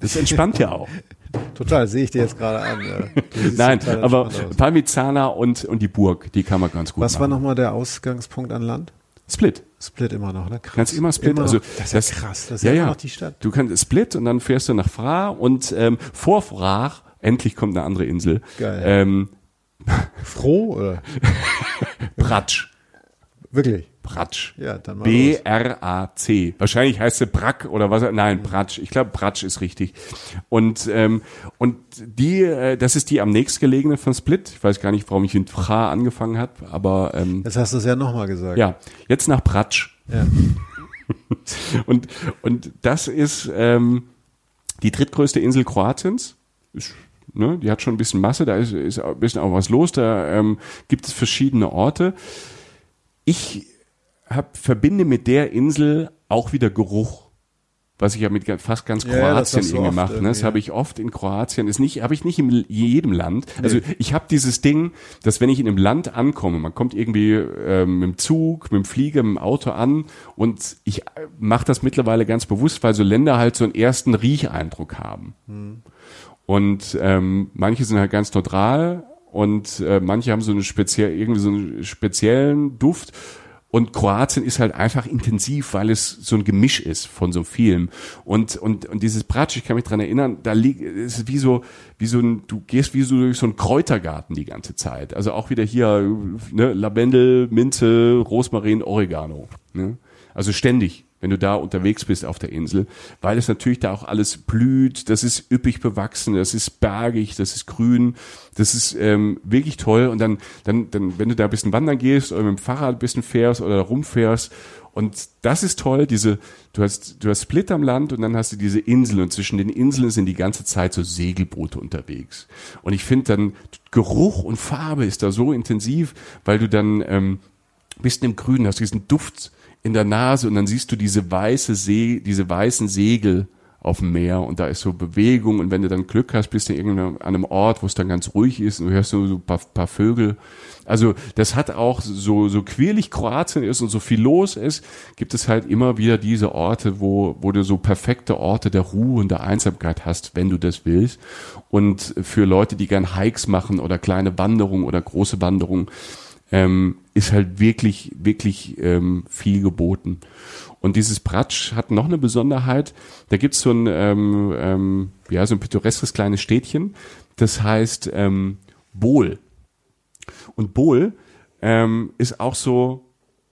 Das 0.00 0.16
entspannt 0.16 0.58
ja 0.58 0.72
auch. 0.72 0.88
Total, 1.54 1.86
sehe 1.86 2.04
ich 2.04 2.10
dir 2.10 2.22
jetzt 2.22 2.36
gerade 2.36 2.60
an. 2.60 2.80
Ja. 2.82 3.22
Nein, 3.56 3.80
aber. 4.02 4.28
Parmigiana 4.56 5.26
und, 5.26 5.64
und 5.64 5.80
die 5.80 5.88
Burg, 5.88 6.30
die 6.32 6.42
kann 6.42 6.60
man 6.60 6.70
ganz 6.70 6.92
gut 6.92 7.02
Was 7.02 7.14
war 7.14 7.28
machen. 7.28 7.30
nochmal 7.40 7.54
der 7.54 7.72
Ausgangspunkt 7.72 8.52
an 8.52 8.62
Land? 8.62 8.92
Split. 9.28 9.62
Split 9.80 10.12
immer 10.12 10.32
noch, 10.32 10.50
ne? 10.50 10.60
Krass. 10.60 10.74
Kannst 10.74 10.94
immer 10.94 11.12
Split. 11.12 11.32
Immer 11.32 11.42
also. 11.42 11.60
Das 11.78 11.94
ist 11.94 12.10
ja 12.10 12.16
krass. 12.16 12.48
Das 12.48 12.56
ist 12.56 12.64
ja, 12.64 12.70
ja, 12.70 12.76
ja. 12.76 12.82
immer 12.82 12.90
noch 12.92 12.96
die 12.96 13.08
Stadt. 13.08 13.36
Du 13.40 13.50
kannst 13.50 13.80
Split 13.80 14.14
und 14.14 14.26
dann 14.26 14.40
fährst 14.40 14.68
du 14.68 14.74
nach 14.74 14.88
Fra 14.88 15.28
und 15.28 15.72
ähm, 15.76 15.98
vor 16.12 16.42
Fra, 16.42 16.92
endlich 17.20 17.56
kommt 17.56 17.76
eine 17.76 17.86
andere 17.86 18.04
Insel. 18.04 18.42
Geil. 18.58 18.82
Ähm, 18.84 19.30
Froh 20.22 20.74
oder? 20.74 21.02
Bratsch. 22.16 22.71
Wirklich? 23.52 23.86
Bratsch. 24.02 24.54
Ja, 24.56 24.78
dann 24.78 24.98
mal 24.98 25.04
B-R-A-C. 25.04 26.54
Wahrscheinlich 26.58 26.98
heißt 26.98 27.18
sie 27.18 27.26
Brack 27.26 27.66
oder 27.70 27.90
was? 27.90 28.02
Nein, 28.10 28.42
Bratsch. 28.42 28.78
Ich 28.78 28.88
glaube, 28.88 29.10
Bratsch 29.12 29.42
ist 29.42 29.60
richtig. 29.60 29.92
Und 30.48 30.88
ähm, 30.90 31.20
und 31.58 31.76
die, 31.98 32.42
äh, 32.42 32.76
das 32.78 32.96
ist 32.96 33.10
die 33.10 33.20
am 33.20 33.28
nächstgelegene 33.28 33.98
von 33.98 34.14
Split. 34.14 34.48
Ich 34.48 34.64
weiß 34.64 34.80
gar 34.80 34.90
nicht, 34.90 35.08
warum 35.10 35.24
ich 35.24 35.34
in 35.34 35.46
Fra 35.46 35.92
angefangen 35.92 36.38
habe, 36.38 36.52
aber 36.70 37.12
ähm, 37.14 37.42
Jetzt 37.44 37.56
hast 37.56 37.74
du 37.74 37.76
es 37.76 37.84
ja 37.84 37.94
nochmal 37.94 38.26
gesagt. 38.26 38.56
ja, 38.56 38.76
jetzt 39.08 39.28
nach 39.28 39.42
Bratsch. 39.42 39.98
Ja. 40.08 40.26
Und 41.86 42.08
und 42.40 42.72
das 42.80 43.06
ist 43.06 43.50
ähm, 43.54 44.04
die 44.82 44.90
drittgrößte 44.90 45.40
Insel 45.40 45.64
Kroatiens. 45.64 46.36
Ist, 46.72 46.94
ne, 47.34 47.58
die 47.58 47.70
hat 47.70 47.82
schon 47.82 47.94
ein 47.94 47.98
bisschen 47.98 48.20
Masse, 48.20 48.46
da 48.46 48.56
ist, 48.56 48.72
ist 48.72 48.98
ein 48.98 49.20
bisschen 49.20 49.42
auch 49.42 49.52
was 49.52 49.68
los. 49.68 49.92
Da 49.92 50.26
ähm, 50.38 50.58
gibt 50.88 51.06
es 51.06 51.12
verschiedene 51.12 51.70
Orte. 51.70 52.14
Ich 53.24 53.66
hab, 54.28 54.56
verbinde 54.56 55.04
mit 55.04 55.26
der 55.26 55.52
Insel 55.52 56.10
auch 56.28 56.52
wieder 56.52 56.70
Geruch, 56.70 57.30
was 57.98 58.16
ich 58.16 58.22
ja 58.22 58.30
mit 58.30 58.48
fast 58.60 58.84
ganz 58.86 59.04
Ja, 59.04 59.16
ja, 59.16 59.34
Kroatien 59.34 59.60
du 59.70 59.76
irgendwie 59.76 59.94
mache. 59.94 60.14
Ne? 60.14 60.28
Das 60.28 60.38
irgendwie, 60.38 60.44
habe 60.46 60.58
ja. 60.58 60.60
ich 60.60 60.72
oft 60.72 60.98
in 60.98 61.10
Kroatien. 61.10 61.68
Ist 61.68 61.78
nicht, 61.78 62.02
habe 62.02 62.14
ich 62.14 62.24
nicht 62.24 62.38
in 62.38 62.64
jedem 62.68 63.12
Land. 63.12 63.46
Also 63.62 63.78
ich 63.98 64.12
habe 64.12 64.24
dieses 64.28 64.60
Ding, 64.60 64.92
dass 65.22 65.40
wenn 65.40 65.48
ich 65.48 65.60
in 65.60 65.68
einem 65.68 65.76
Land 65.76 66.16
ankomme, 66.16 66.58
man 66.58 66.74
kommt 66.74 66.94
irgendwie 66.94 67.34
ähm, 67.34 68.00
mit 68.00 68.08
dem 68.08 68.18
Zug, 68.18 68.72
mit 68.72 68.82
dem 68.82 68.84
Flieger, 68.84 69.22
mit 69.22 69.36
dem 69.36 69.38
Auto 69.38 69.70
an 69.70 70.06
und 70.34 70.78
ich 70.84 71.02
mache 71.38 71.64
das 71.64 71.82
mittlerweile 71.82 72.26
ganz 72.26 72.46
bewusst, 72.46 72.82
weil 72.82 72.94
so 72.94 73.04
Länder 73.04 73.36
halt 73.38 73.54
so 73.54 73.64
einen 73.64 73.74
ersten 73.74 74.14
Riecheindruck 74.14 74.98
haben. 74.98 75.34
Und 76.46 76.98
ähm, 77.00 77.50
manche 77.54 77.84
sind 77.84 77.98
halt 77.98 78.10
ganz 78.10 78.34
neutral 78.34 79.04
und 79.32 79.80
äh, 79.80 79.98
manche 79.98 80.30
haben 80.30 80.42
so 80.42 80.52
eine 80.52 80.62
speziell 80.62 81.18
irgendwie 81.18 81.40
so 81.40 81.48
einen 81.48 81.84
speziellen 81.84 82.78
Duft. 82.78 83.12
Und 83.70 83.94
Kroatien 83.94 84.44
ist 84.44 84.58
halt 84.58 84.74
einfach 84.74 85.06
intensiv, 85.06 85.72
weil 85.72 85.88
es 85.88 86.10
so 86.10 86.36
ein 86.36 86.44
Gemisch 86.44 86.78
ist 86.80 87.06
von 87.06 87.32
so 87.32 87.42
vielen. 87.42 87.88
Und, 88.26 88.56
und, 88.56 88.84
und 88.84 89.02
dieses 89.02 89.24
Bratsch, 89.24 89.56
ich 89.56 89.64
kann 89.64 89.76
mich 89.76 89.86
dran 89.86 90.00
erinnern, 90.00 90.36
da 90.42 90.52
liegt, 90.52 90.82
es 90.82 91.20
ist 91.20 91.28
wie 91.28 91.38
so, 91.38 91.64
wie 91.96 92.04
so 92.04 92.18
ein, 92.18 92.42
du 92.46 92.60
gehst 92.66 92.92
wie 92.92 93.00
so 93.00 93.16
durch 93.16 93.38
so 93.38 93.46
einen 93.46 93.56
Kräutergarten 93.56 94.36
die 94.36 94.44
ganze 94.44 94.76
Zeit. 94.76 95.16
Also 95.16 95.32
auch 95.32 95.48
wieder 95.48 95.64
hier, 95.64 96.06
ne, 96.50 96.74
Lavendel, 96.74 97.48
Minze, 97.50 98.18
Rosmarin, 98.18 98.82
Oregano. 98.82 99.48
Ne? 99.72 99.96
Also 100.34 100.52
ständig, 100.52 101.06
wenn 101.22 101.30
du 101.30 101.38
da 101.38 101.54
unterwegs 101.54 102.04
bist 102.04 102.26
auf 102.26 102.38
der 102.40 102.52
Insel, 102.52 102.86
weil 103.22 103.38
es 103.38 103.46
natürlich 103.46 103.78
da 103.78 103.92
auch 103.92 104.02
alles 104.02 104.36
blüht, 104.36 105.08
das 105.08 105.22
ist 105.22 105.50
üppig 105.50 105.80
bewachsen, 105.80 106.34
das 106.34 106.52
ist 106.52 106.80
bergig, 106.80 107.36
das 107.36 107.54
ist 107.54 107.66
grün, 107.66 108.16
das 108.56 108.74
ist 108.74 108.94
ähm, 108.98 109.40
wirklich 109.44 109.76
toll. 109.76 110.08
Und 110.08 110.18
dann, 110.18 110.38
dann, 110.64 110.90
dann, 110.90 111.18
wenn 111.18 111.28
du 111.28 111.36
da 111.36 111.44
ein 111.44 111.50
bisschen 111.50 111.72
wandern 111.72 111.96
gehst 111.96 112.32
oder 112.32 112.42
mit 112.42 112.58
dem 112.58 112.62
Fahrrad 112.62 112.96
ein 112.96 112.98
bisschen 112.98 113.22
fährst 113.22 113.60
oder 113.60 113.80
rumfährst, 113.80 114.52
und 114.94 115.28
das 115.40 115.62
ist 115.62 115.78
toll, 115.78 116.06
diese, 116.06 116.38
du 116.74 116.82
hast, 116.82 117.24
du 117.24 117.30
hast 117.30 117.42
Split 117.42 117.70
am 117.70 117.82
Land 117.82 118.12
und 118.12 118.20
dann 118.20 118.36
hast 118.36 118.52
du 118.52 118.56
diese 118.56 118.78
Inseln 118.78 119.20
und 119.20 119.32
zwischen 119.32 119.56
den 119.56 119.70
Inseln 119.70 120.10
sind 120.10 120.26
die 120.26 120.34
ganze 120.34 120.64
Zeit 120.64 120.92
so 120.92 121.02
Segelboote 121.02 121.80
unterwegs. 121.80 122.46
Und 122.82 122.92
ich 122.92 123.04
finde 123.04 123.24
dann, 123.24 123.52
Geruch 123.90 124.42
und 124.42 124.56
Farbe 124.56 125.06
ist 125.06 125.22
da 125.22 125.30
so 125.30 125.52
intensiv, 125.52 126.14
weil 126.44 126.58
du 126.58 126.68
dann 126.68 127.02
ähm, 127.06 127.38
bist 128.02 128.22
im 128.22 128.36
Grünen, 128.36 128.66
hast 128.66 128.80
diesen 128.80 129.08
Duft 129.08 129.52
in 129.82 129.92
der 129.92 130.04
Nase 130.04 130.48
und 130.48 130.54
dann 130.54 130.66
siehst 130.66 130.92
du 130.92 130.96
diese 130.96 131.30
weiße 131.30 131.74
See, 131.74 132.20
diese 132.24 132.48
weißen 132.48 132.88
Segel 132.88 133.48
auf 133.82 133.98
dem 133.98 134.12
Meer 134.12 134.40
und 134.40 134.60
da 134.60 134.68
ist 134.68 134.80
so 134.80 134.92
Bewegung 134.92 135.58
und 135.58 135.72
wenn 135.72 135.82
du 135.82 135.88
dann 135.88 136.06
Glück 136.06 136.34
hast, 136.34 136.48
bist 136.48 136.68
du 136.68 136.74
irgendwann 136.74 137.16
an 137.16 137.34
einem 137.34 137.44
Ort, 137.44 137.82
wo 137.82 137.86
es 137.86 137.94
dann 137.94 138.08
ganz 138.08 138.32
ruhig 138.32 138.60
ist 138.60 138.78
und 138.78 138.86
du 138.86 138.92
hörst 138.92 139.10
so, 139.10 139.26
so 139.26 139.34
ein 139.34 139.40
paar, 139.40 139.58
paar 139.58 139.88
Vögel. 139.88 140.36
Also 140.84 141.14
das 141.34 141.56
hat 141.56 141.72
auch 141.72 142.00
so, 142.00 142.48
so 142.48 142.62
quirlig 142.62 143.10
Kroatien 143.10 143.64
ist 143.64 143.80
und 143.80 143.88
so 143.88 143.98
viel 143.98 144.20
los 144.20 144.56
ist, 144.56 144.84
gibt 145.16 145.34
es 145.34 145.48
halt 145.48 145.66
immer 145.66 145.98
wieder 145.98 146.16
diese 146.16 146.54
Orte, 146.54 147.00
wo, 147.00 147.36
wo 147.40 147.50
du 147.50 147.64
so 147.64 147.76
perfekte 147.76 148.38
Orte 148.38 148.70
der 148.70 148.82
Ruhe 148.82 149.20
und 149.20 149.30
der 149.30 149.42
Einsamkeit 149.42 150.06
hast, 150.06 150.36
wenn 150.36 150.48
du 150.48 150.58
das 150.58 150.84
willst. 150.84 151.18
Und 151.68 152.14
für 152.22 152.44
Leute, 152.44 152.76
die 152.76 152.86
gern 152.86 153.16
Hikes 153.16 153.48
machen 153.48 153.80
oder 153.80 153.98
kleine 153.98 154.38
Wanderungen 154.38 154.84
oder 154.84 155.00
große 155.00 155.40
Wanderungen, 155.40 155.88
ähm, 156.52 156.98
ist 157.14 157.32
halt 157.32 157.58
wirklich, 157.58 158.12
wirklich 158.14 158.78
ähm, 158.78 159.24
viel 159.28 159.62
geboten. 159.62 160.20
Und 160.80 160.96
dieses 160.96 161.20
Bratsch 161.20 161.72
hat 161.72 161.90
noch 161.90 162.04
eine 162.04 162.18
Besonderheit. 162.18 162.94
Da 163.30 163.36
gibt's 163.36 163.60
so 163.60 163.70
ein, 163.70 163.86
ähm, 163.88 164.54
ähm, 164.56 165.12
ja, 165.30 165.46
so 165.46 165.54
ein 165.54 165.60
pittoreskes 165.60 166.12
kleines 166.12 166.40
Städtchen. 166.40 166.94
Das 167.36 167.62
heißt 167.62 168.10
ähm, 168.12 168.58
Bol. 168.92 169.38
Und 170.54 170.74
Bol 170.74 171.14
ähm, 171.62 172.12
ist 172.18 172.40
auch 172.40 172.54
so, 172.54 173.06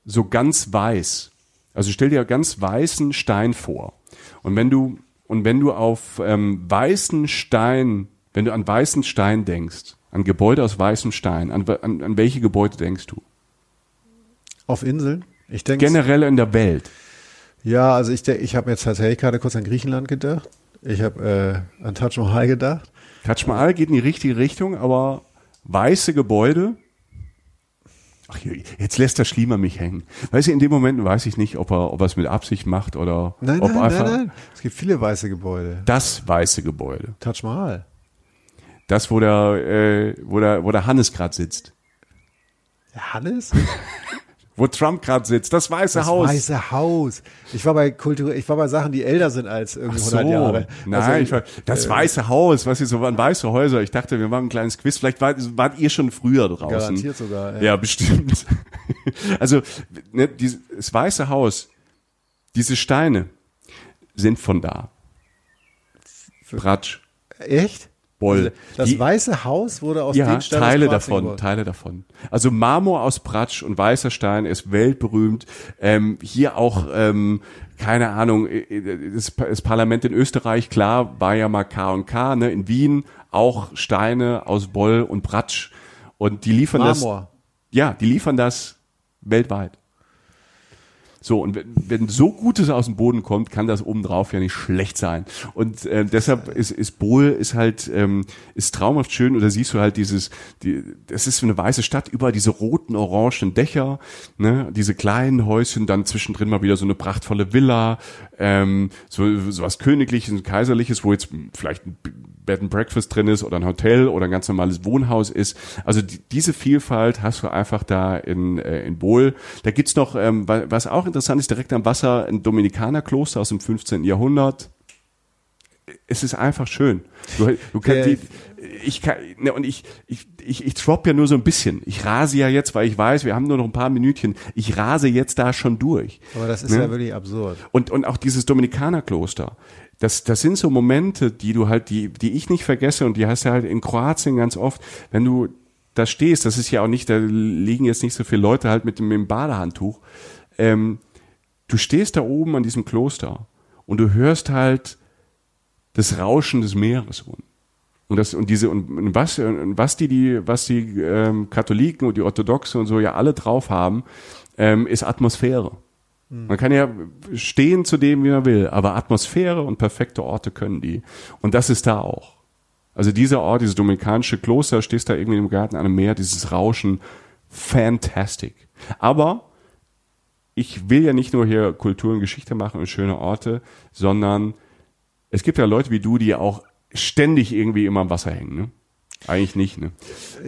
so 0.05 0.24
ganz 0.24 0.72
weiß. 0.72 1.30
Also 1.72 1.92
stell 1.92 2.11
dir 2.11 2.24
ganz 2.24 2.61
weißen 2.61 3.12
Stein 3.12 3.55
vor. 3.55 3.94
Und 4.42 4.57
wenn 4.57 4.70
du, 4.70 4.98
und 5.26 5.44
wenn 5.44 5.61
du 5.61 5.72
auf 5.72 6.20
ähm, 6.22 6.68
weißen 6.68 7.28
Stein, 7.28 8.09
wenn 8.34 8.44
du 8.44 8.53
an 8.53 8.66
weißen 8.66 9.03
Stein 9.05 9.44
denkst, 9.44 9.94
an 10.11 10.25
Gebäude 10.25 10.63
aus 10.65 10.79
weißem 10.79 11.13
Stein, 11.13 11.51
an, 11.51 11.65
an, 11.83 12.03
an 12.03 12.17
welche 12.17 12.41
Gebäude 12.41 12.77
denkst 12.77 13.07
du? 13.07 13.23
Auf 14.67 14.83
Inseln? 14.83 15.25
Ich 15.49 15.65
denke. 15.65 15.87
Generell 15.87 16.23
in 16.23 16.37
der 16.37 16.53
Welt. 16.53 16.91
Ja, 17.63 17.95
also 17.95 18.13
ich, 18.13 18.27
ich 18.27 18.57
habe 18.57 18.71
jetzt 18.71 18.85
tatsächlich 18.85 19.19
gerade 19.19 19.39
kurz 19.39 19.57
an 19.57 19.65
Griechenland 19.65 20.09
gedacht. 20.09 20.49
Ich 20.83 21.03
habe 21.03 21.65
äh, 21.81 21.85
an 21.85 21.95
Taj 21.95 22.19
Mahal 22.19 22.47
gedacht. 22.47 22.91
Taj 23.25 23.47
Mahal 23.47 23.75
geht 23.75 23.89
in 23.89 23.95
die 23.95 24.01
richtige 24.01 24.37
Richtung, 24.37 24.77
aber 24.77 25.23
weiße 25.65 26.15
Gebäude. 26.15 26.75
Ach, 28.29 28.39
jetzt 28.79 28.97
lässt 28.97 29.19
der 29.19 29.25
Schliemer 29.25 29.59
mich 29.59 29.81
hängen. 29.81 30.05
Weißt 30.31 30.47
du, 30.47 30.53
in 30.53 30.61
dem 30.61 30.71
Moment 30.71 31.03
weiß 31.05 31.27
ich 31.27 31.37
nicht, 31.37 31.57
ob 31.59 31.73
er, 31.73 31.93
ob 31.93 32.01
er 32.01 32.07
es 32.07 32.17
mit 32.17 32.27
Absicht 32.27 32.65
macht 32.65 32.95
oder 32.97 33.35
Nein, 33.41 33.61
ob 33.61 33.73
nein, 33.73 33.83
einfach 33.83 34.05
nein, 34.05 34.17
nein. 34.17 34.33
Es 34.55 34.63
gibt 34.63 34.75
viele 34.75 35.01
weiße 35.01 35.29
Gebäude. 35.29 35.83
das 35.85 36.27
weiße 36.27 36.63
Gebäude. 36.63 37.15
Taj 37.19 37.43
Mahal. 37.43 37.87
Das, 38.91 39.09
wo 39.09 39.20
der, 39.20 39.30
äh, 39.30 40.14
wo 40.24 40.41
der, 40.41 40.64
wo 40.64 40.72
der 40.72 40.84
Hannes 40.84 41.12
gerade 41.12 41.32
sitzt. 41.32 41.72
Der 42.93 43.14
Hannes? 43.14 43.53
Wo 44.57 44.66
Trump 44.66 45.01
gerade 45.01 45.24
sitzt. 45.24 45.55
Das 45.55 45.70
Weiße 45.70 46.01
Das 46.01 46.07
Haus. 46.07 46.28
Weiße 46.28 46.70
Haus. 46.70 47.22
Ich 47.55 47.64
war 47.64 47.72
bei 47.72 47.93
Kultur, 47.93 48.34
ich 48.34 48.47
war 48.47 48.57
bei 48.57 48.68
Sachen, 48.68 48.93
die 48.93 49.05
älter 49.05 49.30
sind 49.30 49.47
als 49.47 49.76
irgendwie 49.76 50.03
Ach 50.03 50.12
100 50.12 50.30
Jahre. 50.30 50.66
Nein, 50.84 51.03
Also, 51.03 51.22
ich 51.22 51.32
war, 51.32 51.45
das 51.64 51.86
äh, 51.86 51.88
Weiße 51.88 52.28
Haus, 52.28 52.66
was 52.66 52.76
hier 52.76 52.86
so 52.86 53.01
waren, 53.01 53.16
weiße 53.16 53.51
Häuser. 53.51 53.80
Ich 53.80 53.91
dachte, 53.91 54.18
wir 54.18 54.28
machen 54.28 54.47
ein 54.47 54.49
kleines 54.51 54.76
Quiz. 54.76 54.99
Vielleicht 54.99 55.22
wart, 55.22 55.38
wart 55.57 55.78
ihr 55.78 55.88
schon 55.88 56.11
früher 56.11 56.49
draußen. 56.49 56.68
Garantiert 56.68 57.16
sogar, 57.16 57.55
ja. 57.55 57.62
Ja, 57.62 57.76
bestimmt. 57.76 58.45
Also, 59.38 59.62
ne, 60.12 60.28
dieses, 60.28 60.59
das 60.76 60.93
Weiße 60.93 61.28
Haus, 61.30 61.70
diese 62.55 62.76
Steine 62.76 63.30
sind 64.14 64.38
von 64.38 64.61
da. 64.61 64.91
Bratsch, 66.51 67.01
Echt? 67.38 67.89
Boll. 68.21 68.37
Also, 68.39 68.51
das 68.77 68.89
Die- 68.91 68.99
Weiße 69.01 69.45
Haus 69.45 69.83
wurde 69.83 70.05
aus 70.05 70.14
ja, 70.14 70.31
den 70.31 70.41
Steinen 70.41 70.62
Teile 70.62 70.89
davon, 70.89 71.25
gebaut. 71.25 71.41
Teile 71.41 71.64
davon. 71.64 72.05
Also 72.31 72.53
Marmor 72.53 73.03
aus 73.03 73.18
Bratsch 73.18 73.64
und 73.64 73.77
weißer 73.77 74.11
Stein 74.12 74.47
ist 74.47 74.71
weltberühmt. 74.71 75.47
Ähm, 75.81 76.18
hier 76.23 76.57
auch, 76.57 76.87
ähm, 76.95 77.41
keine 77.79 78.11
Ahnung, 78.11 78.47
äh, 78.47 79.11
das, 79.12 79.35
das 79.35 79.62
Parlament 79.62 80.05
in 80.05 80.12
Österreich, 80.12 80.71
klar, 80.71 81.16
war 81.18 81.35
ja 81.35 81.49
mal 81.49 81.64
K 81.64 81.93
und 81.93 82.07
K, 82.07 82.37
ne? 82.37 82.53
In 82.53 82.68
Wien 82.68 83.05
auch 83.33 83.68
Steine 83.75 84.47
aus 84.47 84.68
Boll 84.68 85.03
und 85.03 85.23
Bratsch. 85.23 85.73
Und 86.18 86.45
die 86.45 86.53
liefern 86.53 86.83
das. 86.83 87.01
Marmor. 87.01 87.33
Ja, 87.71 87.95
die 87.99 88.07
liefern 88.07 88.37
das 88.37 88.77
weltweit. 89.23 89.79
So, 91.23 91.43
und 91.43 91.55
wenn, 91.55 91.75
wenn 91.75 92.09
so 92.09 92.33
Gutes 92.33 92.71
aus 92.71 92.87
dem 92.87 92.97
Boden 92.97 93.23
kommt, 93.23 93.51
kann 93.51 93.66
das 93.66 93.85
obendrauf 93.85 94.33
ja 94.33 94.41
nicht 94.41 94.55
schlecht 94.55 94.97
sein. 94.97 95.27
Und 95.53 95.85
äh, 95.85 96.07
deshalb 96.07 96.49
ist, 96.49 96.71
ist 96.71 96.99
Bohl 96.99 97.27
ist 97.27 97.55
halt, 97.55 97.91
ähm, 97.95 98.25
ist 98.55 98.75
traumhaft 98.75 99.12
schön 99.12 99.35
und 99.35 99.43
da 99.43 99.51
siehst 99.51 99.75
du 99.75 99.81
halt 99.81 99.99
dieses, 99.99 100.31
die, 100.62 100.83
das 101.09 101.27
ist 101.27 101.39
so 101.39 101.47
eine 101.47 101.59
weiße 101.59 101.83
Stadt, 101.83 102.09
über 102.09 102.33
diese 102.33 102.51
roten, 102.51 102.97
orangen 102.97 103.53
Dächer, 103.53 103.99
ne, 104.39 104.71
diese 104.75 104.95
kleinen 104.95 105.45
Häuschen, 105.45 105.87
dann 105.87 106.07
zwischendrin 106.07 106.49
mal 106.49 106.62
wieder 106.62 106.79
so 106.79 106.87
eine 106.87 106.95
prachtvolle 106.95 107.53
Villa, 107.53 107.99
ähm, 108.39 108.89
so, 109.11 109.51
so 109.51 109.62
was 109.62 109.79
Königliches 109.79 110.33
und 110.33 110.43
Kaiserliches, 110.43 111.05
wo 111.05 111.12
jetzt 111.12 111.29
vielleicht 111.53 111.87
ein 111.87 111.99
Bed 112.47 112.62
and 112.62 112.71
Breakfast 112.71 113.14
drin 113.14 113.29
ist 113.29 113.45
oder 113.45 113.57
ein 113.57 113.64
Hotel 113.64 114.09
oder 114.09 114.25
ein 114.25 114.31
ganz 114.31 114.49
normales 114.49 114.85
Wohnhaus 114.85 115.31
ist. 115.31 115.57
Also 115.85 116.03
die, 116.03 116.18
diese 116.33 116.53
Vielfalt 116.53 117.23
hast 117.23 117.43
du 117.43 117.49
einfach 117.49 117.85
da 117.85 118.16
in, 118.16 118.59
äh, 118.59 118.83
in 118.85 118.99
Bohl. 118.99 119.35
Da 119.62 119.71
gibt's 119.71 119.95
noch, 119.95 120.16
ähm, 120.16 120.49
was 120.49 120.87
auch 120.87 121.07
interessant 121.11 121.41
ist, 121.41 121.51
direkt 121.51 121.73
am 121.73 121.85
Wasser 121.85 122.27
ein 122.27 122.43
Dominikanerkloster 122.43 123.41
aus 123.41 123.51
dem 123.51 123.61
15. 123.61 124.05
Jahrhundert. 124.05 124.71
Es 126.07 126.23
ist 126.23 126.35
einfach 126.35 126.69
schön. 126.69 127.03
Du, 127.37 127.57
du 127.73 127.81
kannst 127.81 128.07
die, 128.09 128.19
ich 128.85 129.03
kann, 129.03 129.17
ne, 129.39 129.53
und 129.53 129.65
ich, 129.67 129.83
ich, 130.07 130.29
ich, 130.45 130.65
ich 130.65 130.75
drop 130.75 131.05
ja 131.07 131.13
nur 131.13 131.27
so 131.27 131.35
ein 131.35 131.43
bisschen. 131.43 131.83
Ich 131.85 132.05
rase 132.05 132.37
ja 132.37 132.49
jetzt, 132.49 132.77
weil 132.77 132.87
ich 132.87 132.97
weiß, 132.97 133.25
wir 133.25 133.35
haben 133.35 133.49
nur 133.49 133.57
noch 133.57 133.65
ein 133.65 133.73
paar 133.73 133.91
Minütchen. 133.91 134.37
Ich 134.55 134.77
rase 134.77 135.09
jetzt 135.09 135.41
da 135.41 135.53
schon 135.53 135.81
durch. 135.81 136.21
Aber 136.37 136.47
das 136.47 136.63
ist 136.63 136.71
Ne? 136.71 136.79
ja 136.83 136.91
wirklich 136.91 137.13
absurd. 137.13 137.57
Und, 137.73 137.91
und 137.91 138.05
auch 138.05 138.17
dieses 138.19 138.47
Dominikanerkloster. 138.47 139.57
Das, 139.99 140.23
das 140.23 140.41
sind 140.41 140.57
so 140.57 140.71
Momente, 140.71 141.33
die 141.33 141.53
du 141.53 141.69
halt, 141.69 141.91
die, 141.91 142.09
die 142.09 142.33
ich 142.33 142.49
nicht 142.51 142.65
vergesse 142.65 143.05
und 143.05 143.17
die 143.17 143.27
hast 143.27 143.45
du 143.45 143.51
halt 143.51 143.65
in 143.65 143.81
Kroatien 143.81 144.37
ganz 144.37 144.57
oft, 144.57 144.81
wenn 145.11 145.25
du 145.25 145.49
da 145.95 146.07
stehst, 146.07 146.47
das 146.47 146.57
ist 146.57 146.71
ja 146.71 146.83
auch 146.83 146.89
nicht, 146.89 147.11
da 147.11 147.17
liegen 147.19 147.85
jetzt 147.85 148.05
nicht 148.05 148.15
so 148.15 148.23
viele 148.23 148.43
Leute 148.43 148.69
halt 148.71 148.85
mit 148.85 149.01
dem, 149.01 149.09
mit 149.09 149.17
dem 149.17 149.27
Badehandtuch. 149.27 149.99
Ähm, 150.61 150.99
du 151.69 151.79
stehst 151.79 152.17
da 152.17 152.21
oben 152.21 152.55
an 152.55 152.63
diesem 152.63 152.85
Kloster 152.85 153.47
und 153.87 153.99
du 153.99 154.13
hörst 154.13 154.51
halt 154.51 154.99
das 155.95 156.19
Rauschen 156.19 156.61
des 156.61 156.75
Meeres 156.75 157.23
unten. 157.23 157.45
Und 158.09 158.17
das 158.17 158.35
und 158.35 158.51
diese 158.51 158.69
und, 158.69 159.15
was 159.15 159.39
und 159.39 159.79
was 159.79 159.97
die 159.97 160.09
die 160.09 160.47
was 160.47 160.67
die 160.67 161.01
ähm, 161.01 161.49
Katholiken 161.49 162.09
und 162.09 162.17
die 162.17 162.23
Orthodoxe 162.23 162.79
und 162.79 162.87
so 162.87 163.01
ja 163.01 163.15
alle 163.15 163.35
drauf 163.35 163.71
haben, 163.71 164.05
ähm, 164.59 164.87
ist 164.87 165.03
Atmosphäre. 165.03 165.73
Man 166.33 166.59
kann 166.59 166.71
ja 166.71 166.89
stehen 167.35 167.85
zu 167.85 167.97
dem, 167.97 168.23
wie 168.23 168.31
man 168.31 168.45
will, 168.45 168.69
aber 168.69 168.95
Atmosphäre 168.95 169.63
und 169.63 169.79
perfekte 169.79 170.23
Orte 170.23 170.53
können 170.53 170.81
die. 170.81 171.03
Und 171.41 171.55
das 171.55 171.71
ist 171.71 171.89
da 171.89 172.01
auch. 172.01 172.37
Also 172.95 173.11
dieser 173.11 173.41
Ort, 173.41 173.63
dieses 173.63 173.75
dominikanische 173.75 174.39
Kloster, 174.39 174.81
stehst 174.81 175.09
da 175.09 175.17
irgendwie 175.17 175.39
im 175.39 175.49
Garten 175.49 175.75
an 175.75 175.87
einem 175.87 175.95
Meer, 175.97 176.15
dieses 176.15 176.53
Rauschen, 176.53 177.01
fantastic. 177.49 178.55
Aber 179.01 179.49
ich 180.61 180.91
will 180.91 181.03
ja 181.03 181.13
nicht 181.13 181.33
nur 181.33 181.47
hier 181.47 181.73
Kultur 181.73 182.13
und 182.15 182.21
Geschichte 182.21 182.55
machen 182.55 182.79
und 182.81 182.87
schöne 182.87 183.17
Orte, 183.19 183.63
sondern 183.93 184.55
es 185.31 185.43
gibt 185.43 185.59
ja 185.59 185.65
Leute 185.65 185.91
wie 185.91 186.01
du, 186.01 186.19
die 186.19 186.35
auch 186.35 186.63
ständig 186.93 187.53
irgendwie 187.53 187.87
immer 187.87 188.01
am 188.01 188.11
Wasser 188.11 188.31
hängen. 188.31 188.55
Ne? 188.57 188.69
Eigentlich 189.27 189.57
nicht. 189.57 189.79
Ne? 189.79 189.91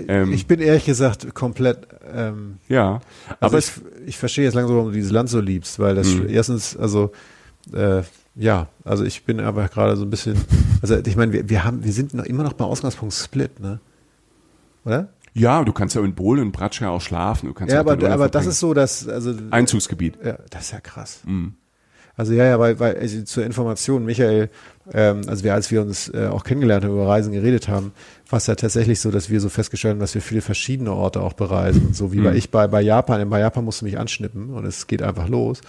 Ähm, 0.09 0.33
Ich 0.33 0.47
bin 0.47 0.61
ehrlich 0.61 0.85
gesagt 0.85 1.35
komplett, 1.35 1.87
ähm, 2.15 2.59
ja, 2.69 3.01
aber 3.29 3.47
aber 3.47 3.59
ich, 3.59 3.67
es, 3.67 3.83
ich 4.07 4.19
verstehe 4.19 4.45
jetzt 4.45 4.55
langsam, 4.55 4.77
warum 4.77 4.89
du 4.91 4.95
dieses 4.95 5.13
Land 5.13 5.29
so 5.31 5.41
liebst, 5.41 5.79
weil 5.79 5.95
das 5.95 6.09
Mhm. 6.09 6.29
erstens, 6.29 6.77
also 6.77 7.13
äh, 7.73 8.03
ja, 8.35 8.69
also 8.85 9.05
ich 9.05 9.25
bin 9.25 9.41
aber 9.41 9.69
gerade 9.69 9.97
so 9.97 10.05
ein 10.05 10.11
bisschen, 10.11 10.37
also 10.83 10.97
ich 10.97 11.17
meine, 11.17 11.33
wir, 11.33 11.49
wir 11.49 11.65
haben, 11.65 11.85
wir 11.85 11.93
sind 11.93 12.15
noch 12.15 12.25
immer 12.25 12.43
noch 12.45 12.55
beim 12.55 12.69
Ausgangspunkt 12.69 13.15
Split, 13.15 13.61
ne? 13.61 13.81
Oder? 14.85 15.09
Ja, 15.35 15.65
du 15.65 15.73
kannst 15.73 15.95
ja 15.95 16.03
in 16.03 16.15
Bohlen 16.15 16.43
und 16.43 16.53
Bratsch 16.53 16.81
ja 16.81 16.91
auch 16.91 17.01
schlafen. 17.01 17.47
Du 17.49 17.55
kannst 17.55 17.73
Ja, 17.73 17.83
auch 17.83 17.91
aber, 17.91 18.11
aber 18.11 18.29
das 18.29 18.47
ist 18.47 18.61
so, 18.61 18.75
dass, 18.75 19.09
also 19.09 19.35
Einzugsgebiet. 19.51 20.19
Ja, 20.25 20.39
das 20.51 20.65
ist 20.65 20.73
ja 20.73 20.81
krass. 20.81 21.21
Mhm. 21.25 21.55
Also 22.15 22.35
ja, 22.35 22.45
ja, 22.45 22.59
weil, 22.59 22.79
weil 22.79 22.97
also 22.99 23.23
zur 23.23 23.43
Information, 23.47 24.05
Michael, 24.05 24.51
ähm, 24.93 25.23
also 25.27 25.45
wir, 25.45 25.55
als 25.55 25.71
wir 25.71 25.81
uns 25.81 26.11
äh, 26.13 26.27
auch 26.31 26.45
kennengelernt 26.45 26.85
haben, 26.85 26.93
über 26.93 27.09
Reisen 27.09 27.33
geredet 27.33 27.69
haben, 27.69 27.93
war 28.29 28.37
es 28.37 28.47
ja 28.47 28.55
tatsächlich 28.55 29.01
so, 29.01 29.11
dass 29.11 29.31
wir 29.31 29.41
so 29.41 29.49
festgestellt 29.49 29.93
haben, 29.95 30.01
dass 30.01 30.15
wir 30.15 30.21
viele 30.21 30.43
verschiedene 30.43 30.93
Orte 30.93 31.23
auch 31.23 31.33
bereisen. 31.33 31.87
Und 31.87 31.97
so 31.97 32.13
wie 32.13 32.21
bei 32.21 32.35
ich 32.35 32.51
bei, 32.51 32.67
bei 32.69 32.83
Japan. 32.83 33.29
Bei 33.31 33.41
Japan 33.41 33.65
musst 33.65 33.81
du 33.81 33.87
mich 33.87 33.99
anschnippen 33.99 34.51
und 34.51 34.67
es 34.67 34.87
geht 34.87 35.03
einfach 35.03 35.29
los. 35.29 35.63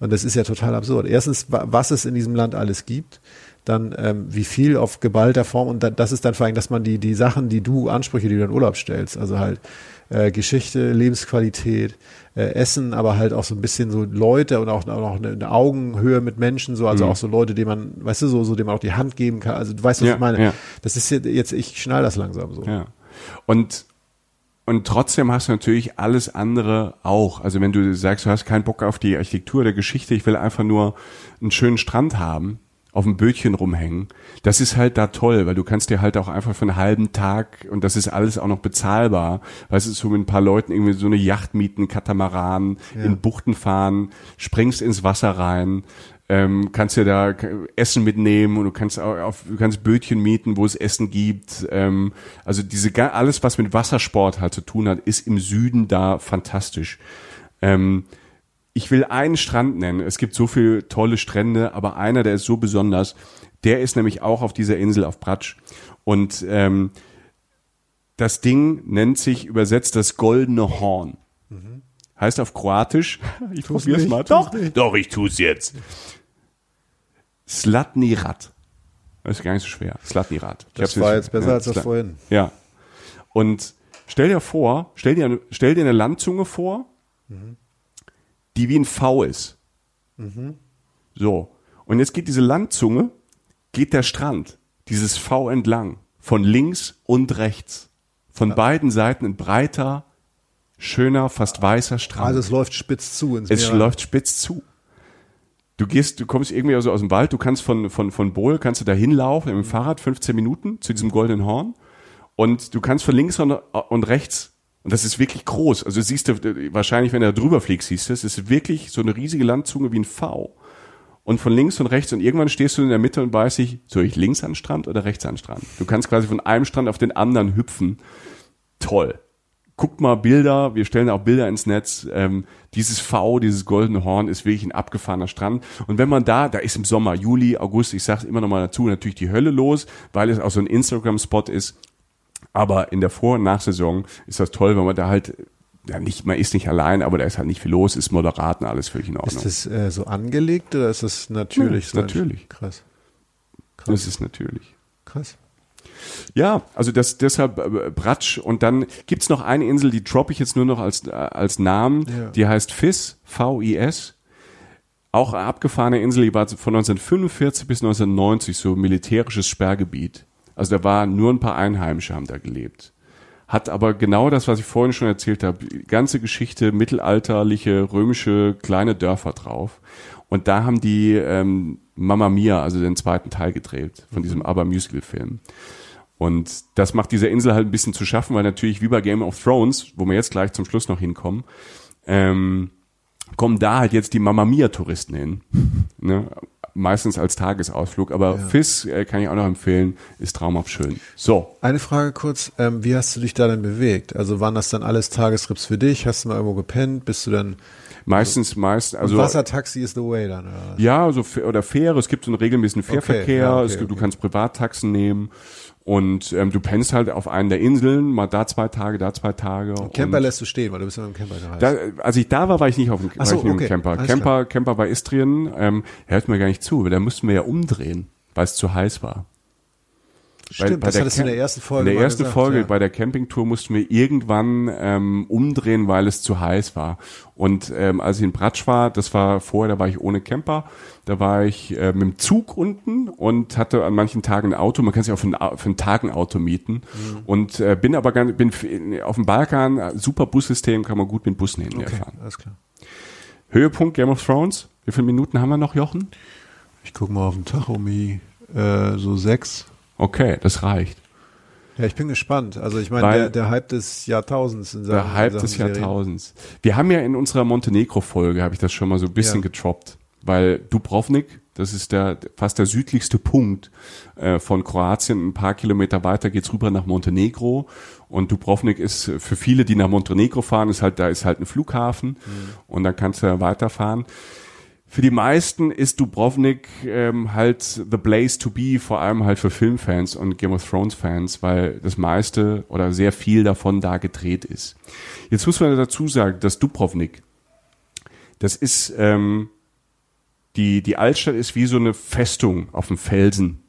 Und 0.00 0.12
das 0.12 0.24
ist 0.24 0.34
ja 0.34 0.42
total 0.42 0.74
absurd. 0.74 1.06
Erstens, 1.06 1.46
wa- 1.52 1.64
was 1.68 1.92
es 1.92 2.04
in 2.04 2.14
diesem 2.14 2.34
Land 2.34 2.56
alles 2.56 2.84
gibt, 2.86 3.20
dann 3.64 3.94
ähm, 3.98 4.26
wie 4.28 4.44
viel 4.44 4.76
auf 4.76 5.00
geballter 5.00 5.44
Form 5.44 5.68
und 5.68 5.82
da, 5.82 5.90
das 5.90 6.12
ist 6.12 6.24
dann 6.24 6.34
vor 6.34 6.46
allem, 6.46 6.54
dass 6.54 6.70
man 6.70 6.84
die, 6.84 6.98
die 6.98 7.14
Sachen, 7.14 7.48
die 7.48 7.60
du, 7.62 7.88
Ansprüche, 7.88 8.28
die 8.28 8.36
du 8.36 8.44
in 8.44 8.50
Urlaub 8.50 8.76
stellst, 8.76 9.16
also 9.16 9.38
halt 9.38 9.60
äh, 10.10 10.30
Geschichte, 10.30 10.92
Lebensqualität, 10.92 11.96
äh, 12.36 12.54
Essen, 12.54 12.92
aber 12.92 13.16
halt 13.16 13.32
auch 13.32 13.44
so 13.44 13.54
ein 13.54 13.60
bisschen 13.60 13.90
so 13.90 14.04
Leute 14.04 14.60
und 14.60 14.68
auch, 14.68 14.86
auch 14.86 15.00
noch 15.00 15.16
eine, 15.16 15.28
eine 15.28 15.50
Augenhöhe 15.50 16.20
mit 16.20 16.38
Menschen, 16.38 16.76
so, 16.76 16.88
also 16.88 17.06
auch 17.06 17.16
so 17.16 17.26
Leute, 17.26 17.54
denen 17.54 17.68
man, 17.68 17.92
weißt 17.96 18.22
du, 18.22 18.28
so, 18.28 18.44
so 18.44 18.54
denen 18.54 18.66
man 18.66 18.76
auch 18.76 18.80
die 18.80 18.92
Hand 18.92 19.16
geben 19.16 19.40
kann. 19.40 19.54
Also 19.54 19.72
du 19.72 19.82
weißt, 19.82 20.02
was 20.02 20.08
Ja, 20.08 20.14
ich 20.14 20.20
meine. 20.20 20.42
ja. 20.42 20.54
Das 20.82 20.96
ist 20.96 21.10
jetzt, 21.10 21.26
jetzt 21.26 21.52
ich 21.52 21.80
schnall 21.80 22.02
das 22.02 22.16
langsam 22.16 22.52
so. 22.54 22.64
Ja. 22.64 22.86
Und, 23.46 23.86
und 24.66 24.86
trotzdem 24.86 25.32
hast 25.32 25.48
du 25.48 25.52
natürlich 25.52 25.98
alles 25.98 26.34
andere 26.34 26.94
auch. 27.02 27.42
Also 27.42 27.60
wenn 27.60 27.72
du 27.72 27.94
sagst, 27.94 28.26
du 28.26 28.30
hast 28.30 28.44
keinen 28.44 28.64
Bock 28.64 28.82
auf 28.82 28.98
die 28.98 29.16
Architektur 29.16 29.64
der 29.64 29.72
Geschichte, 29.72 30.14
ich 30.14 30.26
will 30.26 30.36
einfach 30.36 30.64
nur 30.64 30.94
einen 31.40 31.50
schönen 31.50 31.78
Strand 31.78 32.18
haben, 32.18 32.58
auf 32.94 33.04
dem 33.04 33.16
Bötchen 33.16 33.54
rumhängen, 33.54 34.08
das 34.42 34.60
ist 34.60 34.76
halt 34.76 34.96
da 34.96 35.08
toll, 35.08 35.46
weil 35.46 35.54
du 35.54 35.64
kannst 35.64 35.90
dir 35.90 36.00
halt 36.00 36.16
auch 36.16 36.28
einfach 36.28 36.54
für 36.54 36.62
einen 36.62 36.76
halben 36.76 37.12
Tag, 37.12 37.66
und 37.70 37.84
das 37.84 37.96
ist 37.96 38.08
alles 38.08 38.38
auch 38.38 38.46
noch 38.46 38.60
bezahlbar, 38.60 39.40
weißt 39.68 39.88
du, 39.88 39.92
so 39.92 40.08
mit 40.08 40.22
ein 40.22 40.26
paar 40.26 40.40
Leuten 40.40 40.72
irgendwie 40.72 40.94
so 40.94 41.06
eine 41.06 41.16
Yacht 41.16 41.54
mieten, 41.54 41.88
Katamaran, 41.88 42.78
in 42.94 43.18
Buchten 43.18 43.54
fahren, 43.54 44.10
springst 44.38 44.80
ins 44.80 45.02
Wasser 45.02 45.32
rein, 45.32 45.82
ähm, 46.28 46.70
kannst 46.72 46.96
dir 46.96 47.04
da 47.04 47.34
Essen 47.76 48.04
mitnehmen 48.04 48.56
und 48.56 48.64
du 48.64 48.70
kannst 48.70 48.98
auch 48.98 49.18
auf, 49.18 49.44
du 49.46 49.56
kannst 49.56 49.82
Bötchen 49.82 50.20
mieten, 50.20 50.56
wo 50.56 50.64
es 50.64 50.74
Essen 50.74 51.10
gibt. 51.10 51.66
Ähm, 51.70 52.12
also 52.44 52.62
diese 52.62 53.12
alles, 53.12 53.42
was 53.42 53.58
mit 53.58 53.74
Wassersport 53.74 54.40
halt 54.40 54.54
zu 54.54 54.62
tun 54.62 54.88
hat, 54.88 55.00
ist 55.00 55.26
im 55.26 55.38
Süden 55.38 55.86
da 55.86 56.18
fantastisch. 56.18 56.98
Ähm, 57.60 58.04
ich 58.74 58.90
will 58.90 59.04
einen 59.04 59.36
Strand 59.36 59.78
nennen. 59.78 60.00
Es 60.00 60.18
gibt 60.18 60.34
so 60.34 60.46
viele 60.46 60.88
tolle 60.88 61.16
Strände, 61.16 61.72
aber 61.74 61.96
einer, 61.96 62.24
der 62.24 62.34
ist 62.34 62.44
so 62.44 62.56
besonders. 62.56 63.14
Der 63.62 63.80
ist 63.80 63.96
nämlich 63.96 64.20
auch 64.20 64.42
auf 64.42 64.52
dieser 64.52 64.76
Insel 64.76 65.04
auf 65.04 65.20
Bratsch. 65.20 65.56
Und 66.02 66.44
ähm, 66.46 66.90
das 68.16 68.40
Ding 68.40 68.82
nennt 68.84 69.16
sich 69.18 69.46
übersetzt 69.46 69.96
das 69.96 70.16
goldene 70.16 70.80
Horn. 70.80 71.16
Heißt 72.20 72.40
auf 72.40 72.52
Kroatisch. 72.52 73.20
Ich 73.52 73.64
probier's 73.64 74.02
nicht, 74.02 74.10
mal. 74.10 74.24
Doch, 74.24 74.52
nicht. 74.52 74.76
doch, 74.76 74.94
ich 74.94 75.08
tu's 75.08 75.38
jetzt. 75.38 75.74
Slatni 77.46 78.14
Rat. 78.14 78.52
Das 79.22 79.38
ist 79.38 79.44
gar 79.44 79.52
nicht 79.54 79.62
so 79.62 79.68
schwer. 79.68 79.98
Slatni 80.04 80.38
Rat. 80.38 80.66
Ich 80.68 80.74
Das 80.74 80.98
war 80.98 81.14
jetzt 81.14 81.30
besser 81.32 81.54
als 81.54 81.64
das 81.64 81.78
vorhin. 81.78 82.16
Ja. 82.30 82.50
Und 83.32 83.74
stell 84.06 84.28
dir 84.28 84.40
vor, 84.40 84.92
stell 84.96 85.14
dir, 85.14 85.40
stell 85.50 85.74
dir 85.74 85.82
eine 85.82 85.92
Landzunge 85.92 86.44
vor, 86.44 86.86
die 88.56 88.68
wie 88.68 88.78
ein 88.78 88.84
V 88.84 89.22
ist. 89.24 89.58
So. 91.14 91.54
Und 91.86 91.98
jetzt 91.98 92.14
geht 92.14 92.28
diese 92.28 92.40
Landzunge, 92.40 93.10
geht 93.72 93.92
der 93.92 94.02
Strand, 94.02 94.58
dieses 94.88 95.16
V 95.16 95.50
entlang, 95.50 95.98
von 96.18 96.44
links 96.44 97.00
und 97.04 97.36
rechts. 97.36 97.90
Von 98.32 98.54
beiden 98.54 98.90
Seiten 98.90 99.26
ein 99.26 99.36
breiter, 99.36 100.06
schöner, 100.78 101.28
fast 101.28 101.62
weißer 101.62 101.98
Strand. 101.98 102.26
Also 102.26 102.40
es 102.40 102.50
läuft 102.50 102.74
spitz 102.74 103.16
zu 103.16 103.36
ins 103.36 103.50
Es 103.50 103.68
Meer. 103.68 103.78
läuft 103.78 104.00
spitz 104.00 104.38
zu. 104.38 104.62
Du 105.76 105.86
gehst, 105.86 106.20
du 106.20 106.26
kommst 106.26 106.52
irgendwie 106.52 106.74
also 106.76 106.92
aus 106.92 107.00
dem 107.00 107.10
Wald, 107.10 107.32
du 107.32 107.38
kannst 107.38 107.62
von, 107.62 107.90
von, 107.90 108.12
von 108.12 108.32
Bohl, 108.32 108.58
kannst 108.58 108.80
du 108.80 108.84
da 108.84 108.92
hinlaufen 108.92 109.54
mit 109.54 109.64
dem 109.64 109.68
Fahrrad, 109.68 110.00
15 110.00 110.34
Minuten 110.34 110.80
zu 110.80 110.92
diesem 110.92 111.10
goldenen 111.10 111.44
Horn. 111.44 111.74
Und 112.36 112.74
du 112.74 112.80
kannst 112.80 113.04
von 113.04 113.14
links 113.14 113.38
und, 113.38 113.52
und 113.52 114.04
rechts, 114.08 114.53
und 114.84 114.92
das 114.92 115.04
ist 115.04 115.18
wirklich 115.18 115.44
groß, 115.44 115.82
also 115.84 116.00
siehst 116.00 116.28
du, 116.28 116.72
wahrscheinlich, 116.72 117.12
wenn 117.12 117.22
du 117.22 117.32
da 117.32 117.40
drüber 117.40 117.60
fliegst, 117.60 117.88
siehst 117.88 118.08
du, 118.08 118.12
es 118.12 118.22
ist 118.22 118.48
wirklich 118.48 118.92
so 118.92 119.00
eine 119.00 119.16
riesige 119.16 119.44
Landzunge 119.44 119.90
wie 119.90 119.98
ein 119.98 120.04
V. 120.04 120.54
Und 121.24 121.40
von 121.40 121.52
links 121.54 121.80
und 121.80 121.86
rechts, 121.86 122.12
und 122.12 122.20
irgendwann 122.20 122.50
stehst 122.50 122.76
du 122.76 122.82
in 122.82 122.90
der 122.90 122.98
Mitte 122.98 123.22
und 123.22 123.32
weißt 123.32 123.56
dich, 123.56 123.78
soll 123.86 124.04
ich 124.04 124.14
links 124.14 124.44
an 124.44 124.54
Strand 124.54 124.86
oder 124.86 125.06
rechts 125.06 125.24
an 125.24 125.38
Strand? 125.38 125.64
Du 125.78 125.86
kannst 125.86 126.10
quasi 126.10 126.28
von 126.28 126.38
einem 126.40 126.66
Strand 126.66 126.86
auf 126.86 126.98
den 126.98 127.12
anderen 127.12 127.56
hüpfen. 127.56 127.96
Toll 128.78 129.18
guckt 129.76 130.00
mal 130.00 130.14
Bilder, 130.14 130.74
wir 130.74 130.84
stellen 130.84 131.10
auch 131.10 131.20
Bilder 131.20 131.48
ins 131.48 131.66
Netz. 131.66 132.06
Ähm, 132.12 132.44
dieses 132.74 133.00
V, 133.00 133.38
dieses 133.40 133.64
goldene 133.64 134.04
Horn 134.04 134.28
ist 134.28 134.44
wirklich 134.44 134.64
ein 134.64 134.72
abgefahrener 134.72 135.28
Strand. 135.28 135.64
Und 135.86 135.98
wenn 135.98 136.08
man 136.08 136.24
da, 136.24 136.48
da 136.48 136.58
ist 136.58 136.76
im 136.76 136.84
Sommer, 136.84 137.14
Juli, 137.14 137.56
August, 137.56 137.94
ich 137.94 138.02
sag's 138.02 138.24
immer 138.24 138.40
noch 138.40 138.48
mal 138.48 138.60
dazu, 138.60 138.86
natürlich 138.86 139.16
die 139.16 139.30
Hölle 139.30 139.50
los, 139.50 139.86
weil 140.12 140.30
es 140.30 140.38
auch 140.38 140.50
so 140.50 140.60
ein 140.60 140.66
Instagram-Spot 140.66 141.42
ist. 141.42 141.78
Aber 142.54 142.92
in 142.92 143.00
der 143.02 143.10
Vor- 143.10 143.34
und 143.34 143.42
Nachsaison 143.42 144.06
ist 144.26 144.40
das 144.40 144.50
toll, 144.50 144.76
wenn 144.76 144.84
man 144.84 144.96
da 144.96 145.08
halt, 145.08 145.36
ja 145.88 146.00
nicht, 146.00 146.24
man 146.24 146.38
ist 146.38 146.54
nicht 146.54 146.68
allein, 146.68 147.02
aber 147.02 147.18
da 147.18 147.24
ist 147.24 147.36
halt 147.36 147.46
nicht 147.48 147.60
viel 147.60 147.72
los, 147.72 147.96
ist 147.96 148.10
moderat 148.12 148.60
und 148.62 148.66
alles 148.68 148.88
völlig 148.88 149.08
in 149.08 149.16
Ordnung. 149.18 149.44
Ist 149.44 149.66
das 149.66 149.66
äh, 149.70 149.90
so 149.90 150.06
angelegt 150.06 150.74
oder 150.74 150.88
ist 150.88 151.02
das 151.02 151.28
natürlich? 151.28 151.92
Ja, 151.92 152.00
natürlich. 152.00 152.48
Krass. 152.48 152.82
das 153.84 154.06
ist 154.06 154.20
natürlich. 154.20 154.74
Krass. 155.04 155.36
Ja, 156.34 156.62
also 156.74 156.92
das 156.92 157.18
deshalb 157.18 157.58
äh, 157.58 157.90
Bratsch 157.90 158.38
und 158.38 158.62
dann 158.62 158.86
gibt's 159.06 159.28
noch 159.28 159.40
eine 159.42 159.64
Insel, 159.66 159.90
die 159.90 160.02
droppe 160.04 160.32
ich 160.32 160.38
jetzt 160.38 160.56
nur 160.56 160.64
noch 160.64 160.78
als 160.78 161.06
äh, 161.06 161.10
als 161.10 161.58
Namen, 161.58 162.06
Ja. 162.08 162.30
die 162.30 162.46
heißt 162.46 162.72
Fis, 162.72 163.18
V 163.24 163.60
I 163.62 163.76
S. 163.76 164.14
auch 165.12 165.32
eine 165.34 165.44
abgefahrene 165.44 166.00
Insel, 166.00 166.24
die 166.24 166.34
war 166.34 166.46
von 166.48 166.74
1945 166.74 167.66
bis 167.66 167.82
1990 167.82 168.56
so 168.56 168.76
militärisches 168.76 169.46
Sperrgebiet. 169.48 170.24
Also 170.54 170.76
da 170.76 170.84
waren 170.84 171.16
nur 171.16 171.32
ein 171.32 171.40
paar 171.40 171.56
Einheimische 171.56 172.14
haben 172.14 172.26
da 172.26 172.38
gelebt. 172.38 172.92
Hat 173.46 173.68
aber 173.68 173.94
genau 173.94 174.30
das, 174.30 174.48
was 174.48 174.58
ich 174.58 174.64
vorhin 174.64 174.92
schon 174.92 175.08
erzählt 175.08 175.42
habe, 175.42 175.66
ganze 175.86 176.18
Geschichte, 176.20 176.72
mittelalterliche, 176.72 177.92
römische, 177.92 178.56
kleine 178.62 178.94
Dörfer 178.94 179.32
drauf. 179.32 179.80
Und 180.28 180.48
da 180.48 180.64
haben 180.64 180.80
die 180.80 181.12
ähm, 181.12 181.78
Mamma 181.94 182.28
Mia, 182.28 182.62
also 182.62 182.80
den 182.80 182.96
zweiten 182.96 183.30
Teil 183.30 183.52
gedreht 183.52 184.06
von 184.12 184.22
diesem 184.22 184.42
Aber-Musical-Film. 184.42 185.40
Und 186.16 186.64
das 186.74 186.94
macht 186.94 187.12
dieser 187.12 187.28
Insel 187.28 187.54
halt 187.54 187.68
ein 187.68 187.70
bisschen 187.70 187.92
zu 187.92 188.06
schaffen, 188.06 188.34
weil 188.34 188.44
natürlich 188.44 188.80
wie 188.80 188.88
bei 188.88 189.00
Game 189.00 189.22
of 189.22 189.40
Thrones, 189.42 189.92
wo 189.96 190.06
wir 190.06 190.14
jetzt 190.14 190.30
gleich 190.30 190.52
zum 190.52 190.64
Schluss 190.64 190.88
noch 190.88 191.00
hinkommen, 191.00 191.44
ähm, 192.06 192.70
kommen 193.36 193.58
da 193.58 193.80
halt 193.80 193.92
jetzt 193.92 194.14
die 194.14 194.18
Mamma 194.18 194.44
Mia-Touristen 194.44 195.14
hin. 195.14 195.40
ne? 195.98 196.28
Meistens 196.76 197.18
als 197.18 197.36
Tagesausflug, 197.36 198.10
aber 198.10 198.32
Ja. 198.32 198.48
Fis 198.48 198.84
äh, 198.84 199.04
kann 199.04 199.22
ich 199.22 199.28
auch 199.28 199.36
noch 199.36 199.46
empfehlen, 199.46 199.96
ist 200.18 200.34
traumhaft 200.34 200.70
schön. 200.70 200.98
So, 201.14 201.56
Eine 201.60 201.78
Frage 201.78 202.10
kurz, 202.10 202.50
ähm, 202.58 202.82
wie 202.82 202.96
hast 202.96 203.14
du 203.14 203.20
dich 203.20 203.32
da 203.32 203.46
denn 203.46 203.62
bewegt? 203.62 204.16
Also 204.16 204.40
waren 204.40 204.56
das 204.56 204.70
dann 204.70 204.82
alles 204.82 205.08
Tagestrips 205.08 205.66
für 205.66 205.78
dich? 205.78 206.04
Hast 206.06 206.24
du 206.24 206.30
mal 206.30 206.34
irgendwo 206.34 206.54
gepennt? 206.54 207.04
Bist 207.04 207.28
du 207.28 207.30
dann, 207.30 207.56
meistens, 208.06 208.56
meist, 208.56 208.96
also 208.96 209.16
Wassertaxi 209.16 209.82
is 209.82 209.92
the 209.92 210.00
way 210.00 210.26
dann? 210.26 210.46
Oder? 210.46 210.72
was? 210.72 210.82
Ja, 210.82 211.04
also 211.04 211.24
oder 211.46 211.62
Fähre, 211.62 211.98
es 212.00 212.08
gibt 212.08 212.24
so 212.24 212.32
einen 212.32 212.38
regelmäßigen 212.38 212.82
Fährverkehr, 212.82 213.36
ja, 213.36 213.56
okay, 213.58 213.66
es 213.66 213.78
gibt, 213.78 213.90
du 213.90 213.94
okay. 213.94 214.00
kannst 214.00 214.20
Privattaxen 214.20 214.90
nehmen 214.90 215.30
und 215.84 216.32
ähm, 216.32 216.50
du 216.50 216.60
pennst 216.60 216.94
halt 216.94 217.10
auf 217.10 217.28
einen 217.28 217.50
der 217.50 217.60
Inseln, 217.60 218.10
mal 218.10 218.26
da 218.26 218.46
zwei 218.46 218.68
Tage, 218.68 218.96
da 218.96 219.12
zwei 219.12 219.32
Tage. 219.32 219.74
Camper 219.92 220.16
und 220.16 220.22
lässt 220.22 220.40
du 220.40 220.46
stehen, 220.46 220.72
weil 220.72 220.78
du 220.78 220.86
bist 220.86 220.96
ja 220.96 221.04
dem 221.04 221.12
Camper 221.12 221.36
gereist. 221.36 221.62
da, 221.62 222.02
als 222.02 222.16
ich 222.16 222.28
da 222.28 222.48
war, 222.48 222.58
war 222.58 222.68
ich 222.68 222.78
nicht 222.78 222.90
auf 222.90 223.00
dem, 223.00 223.10
so, 223.22 223.36
okay, 223.36 223.48
im 223.48 223.58
Camper. 223.58 223.90
alles 223.90 224.06
Camper, 224.06 224.46
Camper 224.46 224.74
bei 224.76 224.88
Istrien, 224.88 225.52
ähm, 225.56 225.84
hört 226.06 226.28
mir 226.28 226.38
gar 226.38 226.46
nicht 226.46 226.62
zu, 226.62 226.84
weil 226.84 226.90
da 226.90 227.00
mussten 227.00 227.28
wir 227.28 227.34
ja 227.34 227.42
umdrehen, 227.42 228.08
weil 228.34 228.44
es 228.44 228.54
zu 228.54 228.72
heiß 228.72 229.02
war. 229.02 229.26
Stimmt, 230.54 230.84
das 230.86 231.00
hattest 231.00 231.18
du 231.18 231.22
in 231.22 231.26
der 231.26 231.36
ersten 231.36 231.60
Folge 231.60 231.90
In 231.90 231.96
der 231.96 232.04
ersten 232.04 232.22
gesagt, 232.22 232.34
Folge 232.34 232.58
ja. 232.58 232.64
bei 232.64 232.78
der 232.78 232.88
Campingtour 232.88 233.44
mussten 233.44 233.74
wir 233.74 233.90
irgendwann 233.90 234.70
ähm, 234.78 235.24
umdrehen, 235.28 235.88
weil 235.88 236.06
es 236.06 236.22
zu 236.22 236.38
heiß 236.38 236.76
war. 236.76 236.98
Und 237.34 237.72
ähm, 237.76 238.00
als 238.00 238.18
ich 238.18 238.22
in 238.22 238.30
Bratsch 238.30 238.68
war, 238.68 238.90
das 238.90 239.12
war 239.14 239.40
vorher, 239.40 239.74
da 239.74 239.80
war 239.80 239.88
ich 239.88 240.00
ohne 240.00 240.20
Camper, 240.20 240.66
da 241.06 241.18
war 241.18 241.44
ich 241.44 241.76
äh, 241.76 241.92
mit 241.92 242.02
dem 242.02 242.18
Zug 242.18 242.56
unten 242.56 243.08
und 243.08 243.58
hatte 243.58 243.84
an 243.84 243.94
manchen 243.94 244.22
Tagen 244.22 244.52
ein 244.52 244.58
Auto. 244.58 244.80
Man 244.82 244.94
kann 244.94 245.02
sich 245.02 245.12
auch 245.12 245.18
für, 245.18 245.26
ein, 245.26 245.58
für 245.58 245.66
einen 245.66 245.76
Tag 245.76 246.04
ein 246.04 246.12
Auto 246.12 246.38
mieten. 246.38 246.74
Mhm. 246.74 247.22
Und 247.26 247.58
äh, 247.58 247.76
bin 247.80 247.96
aber 247.96 248.12
ganz, 248.12 248.36
bin 248.36 248.52
auf 249.02 249.16
dem 249.16 249.26
Balkan, 249.26 249.78
äh, 249.78 249.98
super 249.98 250.26
Bussystem, 250.26 250.84
kann 250.84 250.96
man 250.96 251.08
gut 251.08 251.26
mit 251.26 251.36
Bussen 251.36 251.64
Okay, 251.66 251.78
hinfahren. 251.78 252.14
alles 252.20 252.38
klar. 252.38 252.54
Höhepunkt 253.48 253.96
Game 253.96 254.08
of 254.08 254.24
Thrones. 254.24 254.68
Wie 254.84 254.92
viele 254.92 255.06
Minuten 255.06 255.40
haben 255.40 255.48
wir 255.48 255.56
noch, 255.56 255.74
Jochen? 255.74 256.10
Ich 256.84 256.94
gucke 256.94 257.12
mal 257.12 257.26
auf 257.26 257.34
den 257.34 257.44
Tachomi, 257.44 258.20
äh, 258.54 258.98
so 258.98 259.16
sechs. 259.16 259.66
Okay, 259.96 260.38
das 260.40 260.62
reicht. 260.62 260.98
Ja, 261.76 261.86
ich 261.86 261.94
bin 261.96 262.06
gespannt. 262.08 262.56
Also 262.56 262.78
ich 262.78 262.90
meine, 262.90 263.12
der, 263.12 263.30
der 263.30 263.50
Hype 263.50 263.68
des 263.68 264.06
Jahrtausends 264.06 264.74
in 264.74 264.84
Sachen, 264.84 264.94
Der 264.94 265.12
Hype 265.14 265.32
des 265.38 265.52
Serien. 265.52 265.74
Jahrtausends. 265.74 266.34
Wir 266.62 266.76
haben 266.76 266.90
ja 266.90 267.00
in 267.00 267.16
unserer 267.16 267.44
Montenegro-Folge, 267.44 268.42
habe 268.42 268.54
ich 268.54 268.60
das 268.60 268.72
schon 268.72 268.88
mal 268.88 268.98
so 268.98 269.06
ein 269.06 269.12
bisschen 269.12 269.36
Ja. 269.40 269.48
getroppt, 269.48 269.98
weil 270.22 270.58
Dubrovnik, 270.70 271.40
das 271.54 271.72
ist 271.72 271.90
der 271.92 272.18
fast 272.36 272.58
der 272.58 272.66
südlichste 272.66 273.18
Punkt 273.18 273.70
äh, 274.16 274.38
von 274.38 274.62
Kroatien. 274.62 275.28
Ein 275.28 275.34
paar 275.34 275.54
Kilometer 275.54 276.02
weiter 276.04 276.30
geht's 276.30 276.52
rüber 276.52 276.70
nach 276.70 276.86
Montenegro. 276.86 277.68
Und 278.08 278.30
Dubrovnik 278.30 278.78
ist 278.78 279.08
äh, 279.08 279.18
für 279.18 279.34
viele, 279.36 279.64
die 279.64 279.74
nach 279.74 279.88
Montenegro 279.88 280.42
fahren, 280.42 280.68
ist 280.68 280.80
halt, 280.82 281.00
da 281.00 281.08
ist 281.08 281.24
halt 281.24 281.40
ein 281.40 281.46
Flughafen 281.46 282.16
und 282.68 282.84
dann 282.84 282.94
kannst 282.94 283.22
du 283.24 283.40
weiterfahren. 283.40 284.04
Für 284.94 285.02
die 285.02 285.10
meisten 285.10 285.72
ist 285.72 285.98
Dubrovnik 285.98 286.68
ähm, 286.86 287.34
halt 287.34 287.64
the 287.64 287.98
place 287.98 288.38
to 288.38 288.48
be, 288.48 288.78
vor 288.78 289.00
allem 289.00 289.24
halt 289.24 289.40
für 289.40 289.50
Filmfans 289.50 290.14
und 290.14 290.38
Game 290.38 290.52
of 290.52 290.64
Thrones 290.70 290.94
Fans, 290.94 291.42
weil 291.42 291.80
das 291.80 291.98
meiste 291.98 292.64
oder 292.68 292.92
sehr 292.92 293.10
viel 293.10 293.42
davon 293.42 293.80
da 293.80 293.98
gedreht 293.98 294.44
ist. 294.44 294.76
Jetzt 295.30 295.48
muss 295.48 295.58
man 295.58 295.76
dazu 295.76 296.06
sagen, 296.06 296.38
dass 296.38 296.60
Dubrovnik, 296.60 297.24
das 298.38 298.54
ist 298.54 298.94
ähm, 298.96 299.50
die 300.54 300.80
die 300.80 300.96
Altstadt 300.96 301.34
ist 301.34 301.56
wie 301.56 301.66
so 301.66 301.74
eine 301.74 301.92
Festung 301.92 302.68
auf 302.70 302.86
dem 302.86 302.96
Felsen. 302.96 303.64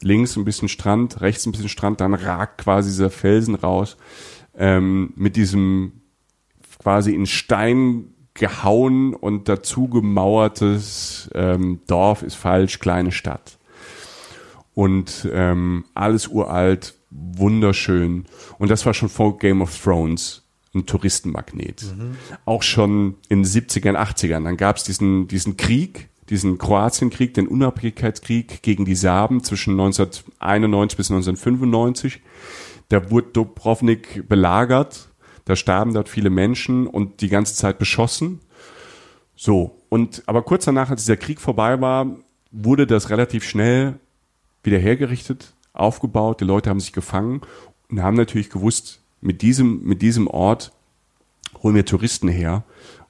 Links 0.00 0.36
ein 0.36 0.46
bisschen 0.46 0.70
Strand, 0.70 1.20
rechts 1.20 1.44
ein 1.44 1.52
bisschen 1.52 1.68
Strand, 1.68 2.00
dann 2.00 2.14
ragt 2.14 2.62
quasi 2.62 2.88
dieser 2.88 3.10
Felsen 3.10 3.56
raus 3.56 3.98
ähm, 4.56 5.12
mit 5.16 5.36
diesem 5.36 6.00
quasi 6.78 7.12
in 7.12 7.26
Stein 7.26 8.13
gehauen 8.34 9.14
und 9.14 9.48
dazu 9.48 9.88
gemauertes 9.88 11.30
ähm, 11.34 11.80
Dorf 11.86 12.22
ist 12.22 12.34
falsch, 12.34 12.80
kleine 12.80 13.12
Stadt. 13.12 13.58
Und 14.74 15.28
ähm, 15.32 15.84
alles 15.94 16.26
uralt, 16.26 16.94
wunderschön. 17.10 18.24
Und 18.58 18.70
das 18.70 18.84
war 18.86 18.92
schon 18.92 19.08
vor 19.08 19.38
Game 19.38 19.62
of 19.62 19.80
Thrones 19.80 20.42
ein 20.74 20.86
Touristenmagnet. 20.86 21.84
Auch 22.44 22.62
schon 22.62 23.14
in 23.28 23.42
den 23.42 23.46
70ern, 23.48 23.96
80ern. 23.96 24.44
Dann 24.44 24.56
gab 24.56 24.76
es 24.76 24.84
diesen, 24.84 25.28
diesen 25.28 25.56
Krieg, 25.56 26.08
diesen 26.28 26.58
Kroatienkrieg, 26.58 27.34
den 27.34 27.46
Unabhängigkeitskrieg 27.46 28.62
gegen 28.62 28.84
die 28.84 28.96
Serben 28.96 29.44
zwischen 29.44 29.72
1991 29.72 30.96
bis 30.96 31.10
1995. 31.10 32.20
Da 32.88 33.10
wurde 33.10 33.28
Dubrovnik 33.32 34.28
belagert, 34.28 35.08
da 35.44 35.56
starben 35.56 35.94
dort 35.94 36.08
viele 36.08 36.30
Menschen 36.30 36.86
und 36.86 37.20
die 37.20 37.28
ganze 37.28 37.54
Zeit 37.54 37.78
beschossen. 37.78 38.40
So, 39.36 39.82
und 39.88 40.22
aber 40.26 40.42
kurz 40.42 40.64
danach, 40.64 40.90
als 40.90 41.02
dieser 41.02 41.16
Krieg 41.16 41.40
vorbei 41.40 41.80
war, 41.80 42.06
wurde 42.50 42.86
das 42.86 43.10
relativ 43.10 43.44
schnell 43.44 43.98
wieder 44.62 44.78
hergerichtet, 44.78 45.54
aufgebaut, 45.72 46.40
die 46.40 46.44
Leute 46.44 46.70
haben 46.70 46.80
sich 46.80 46.92
gefangen 46.92 47.42
und 47.90 48.02
haben 48.02 48.16
natürlich 48.16 48.48
gewusst, 48.48 49.00
mit 49.20 49.42
diesem, 49.42 49.82
mit 49.84 50.02
diesem 50.02 50.28
Ort 50.28 50.72
holen 51.62 51.74
wir 51.74 51.84
Touristen 51.84 52.28
her 52.28 52.64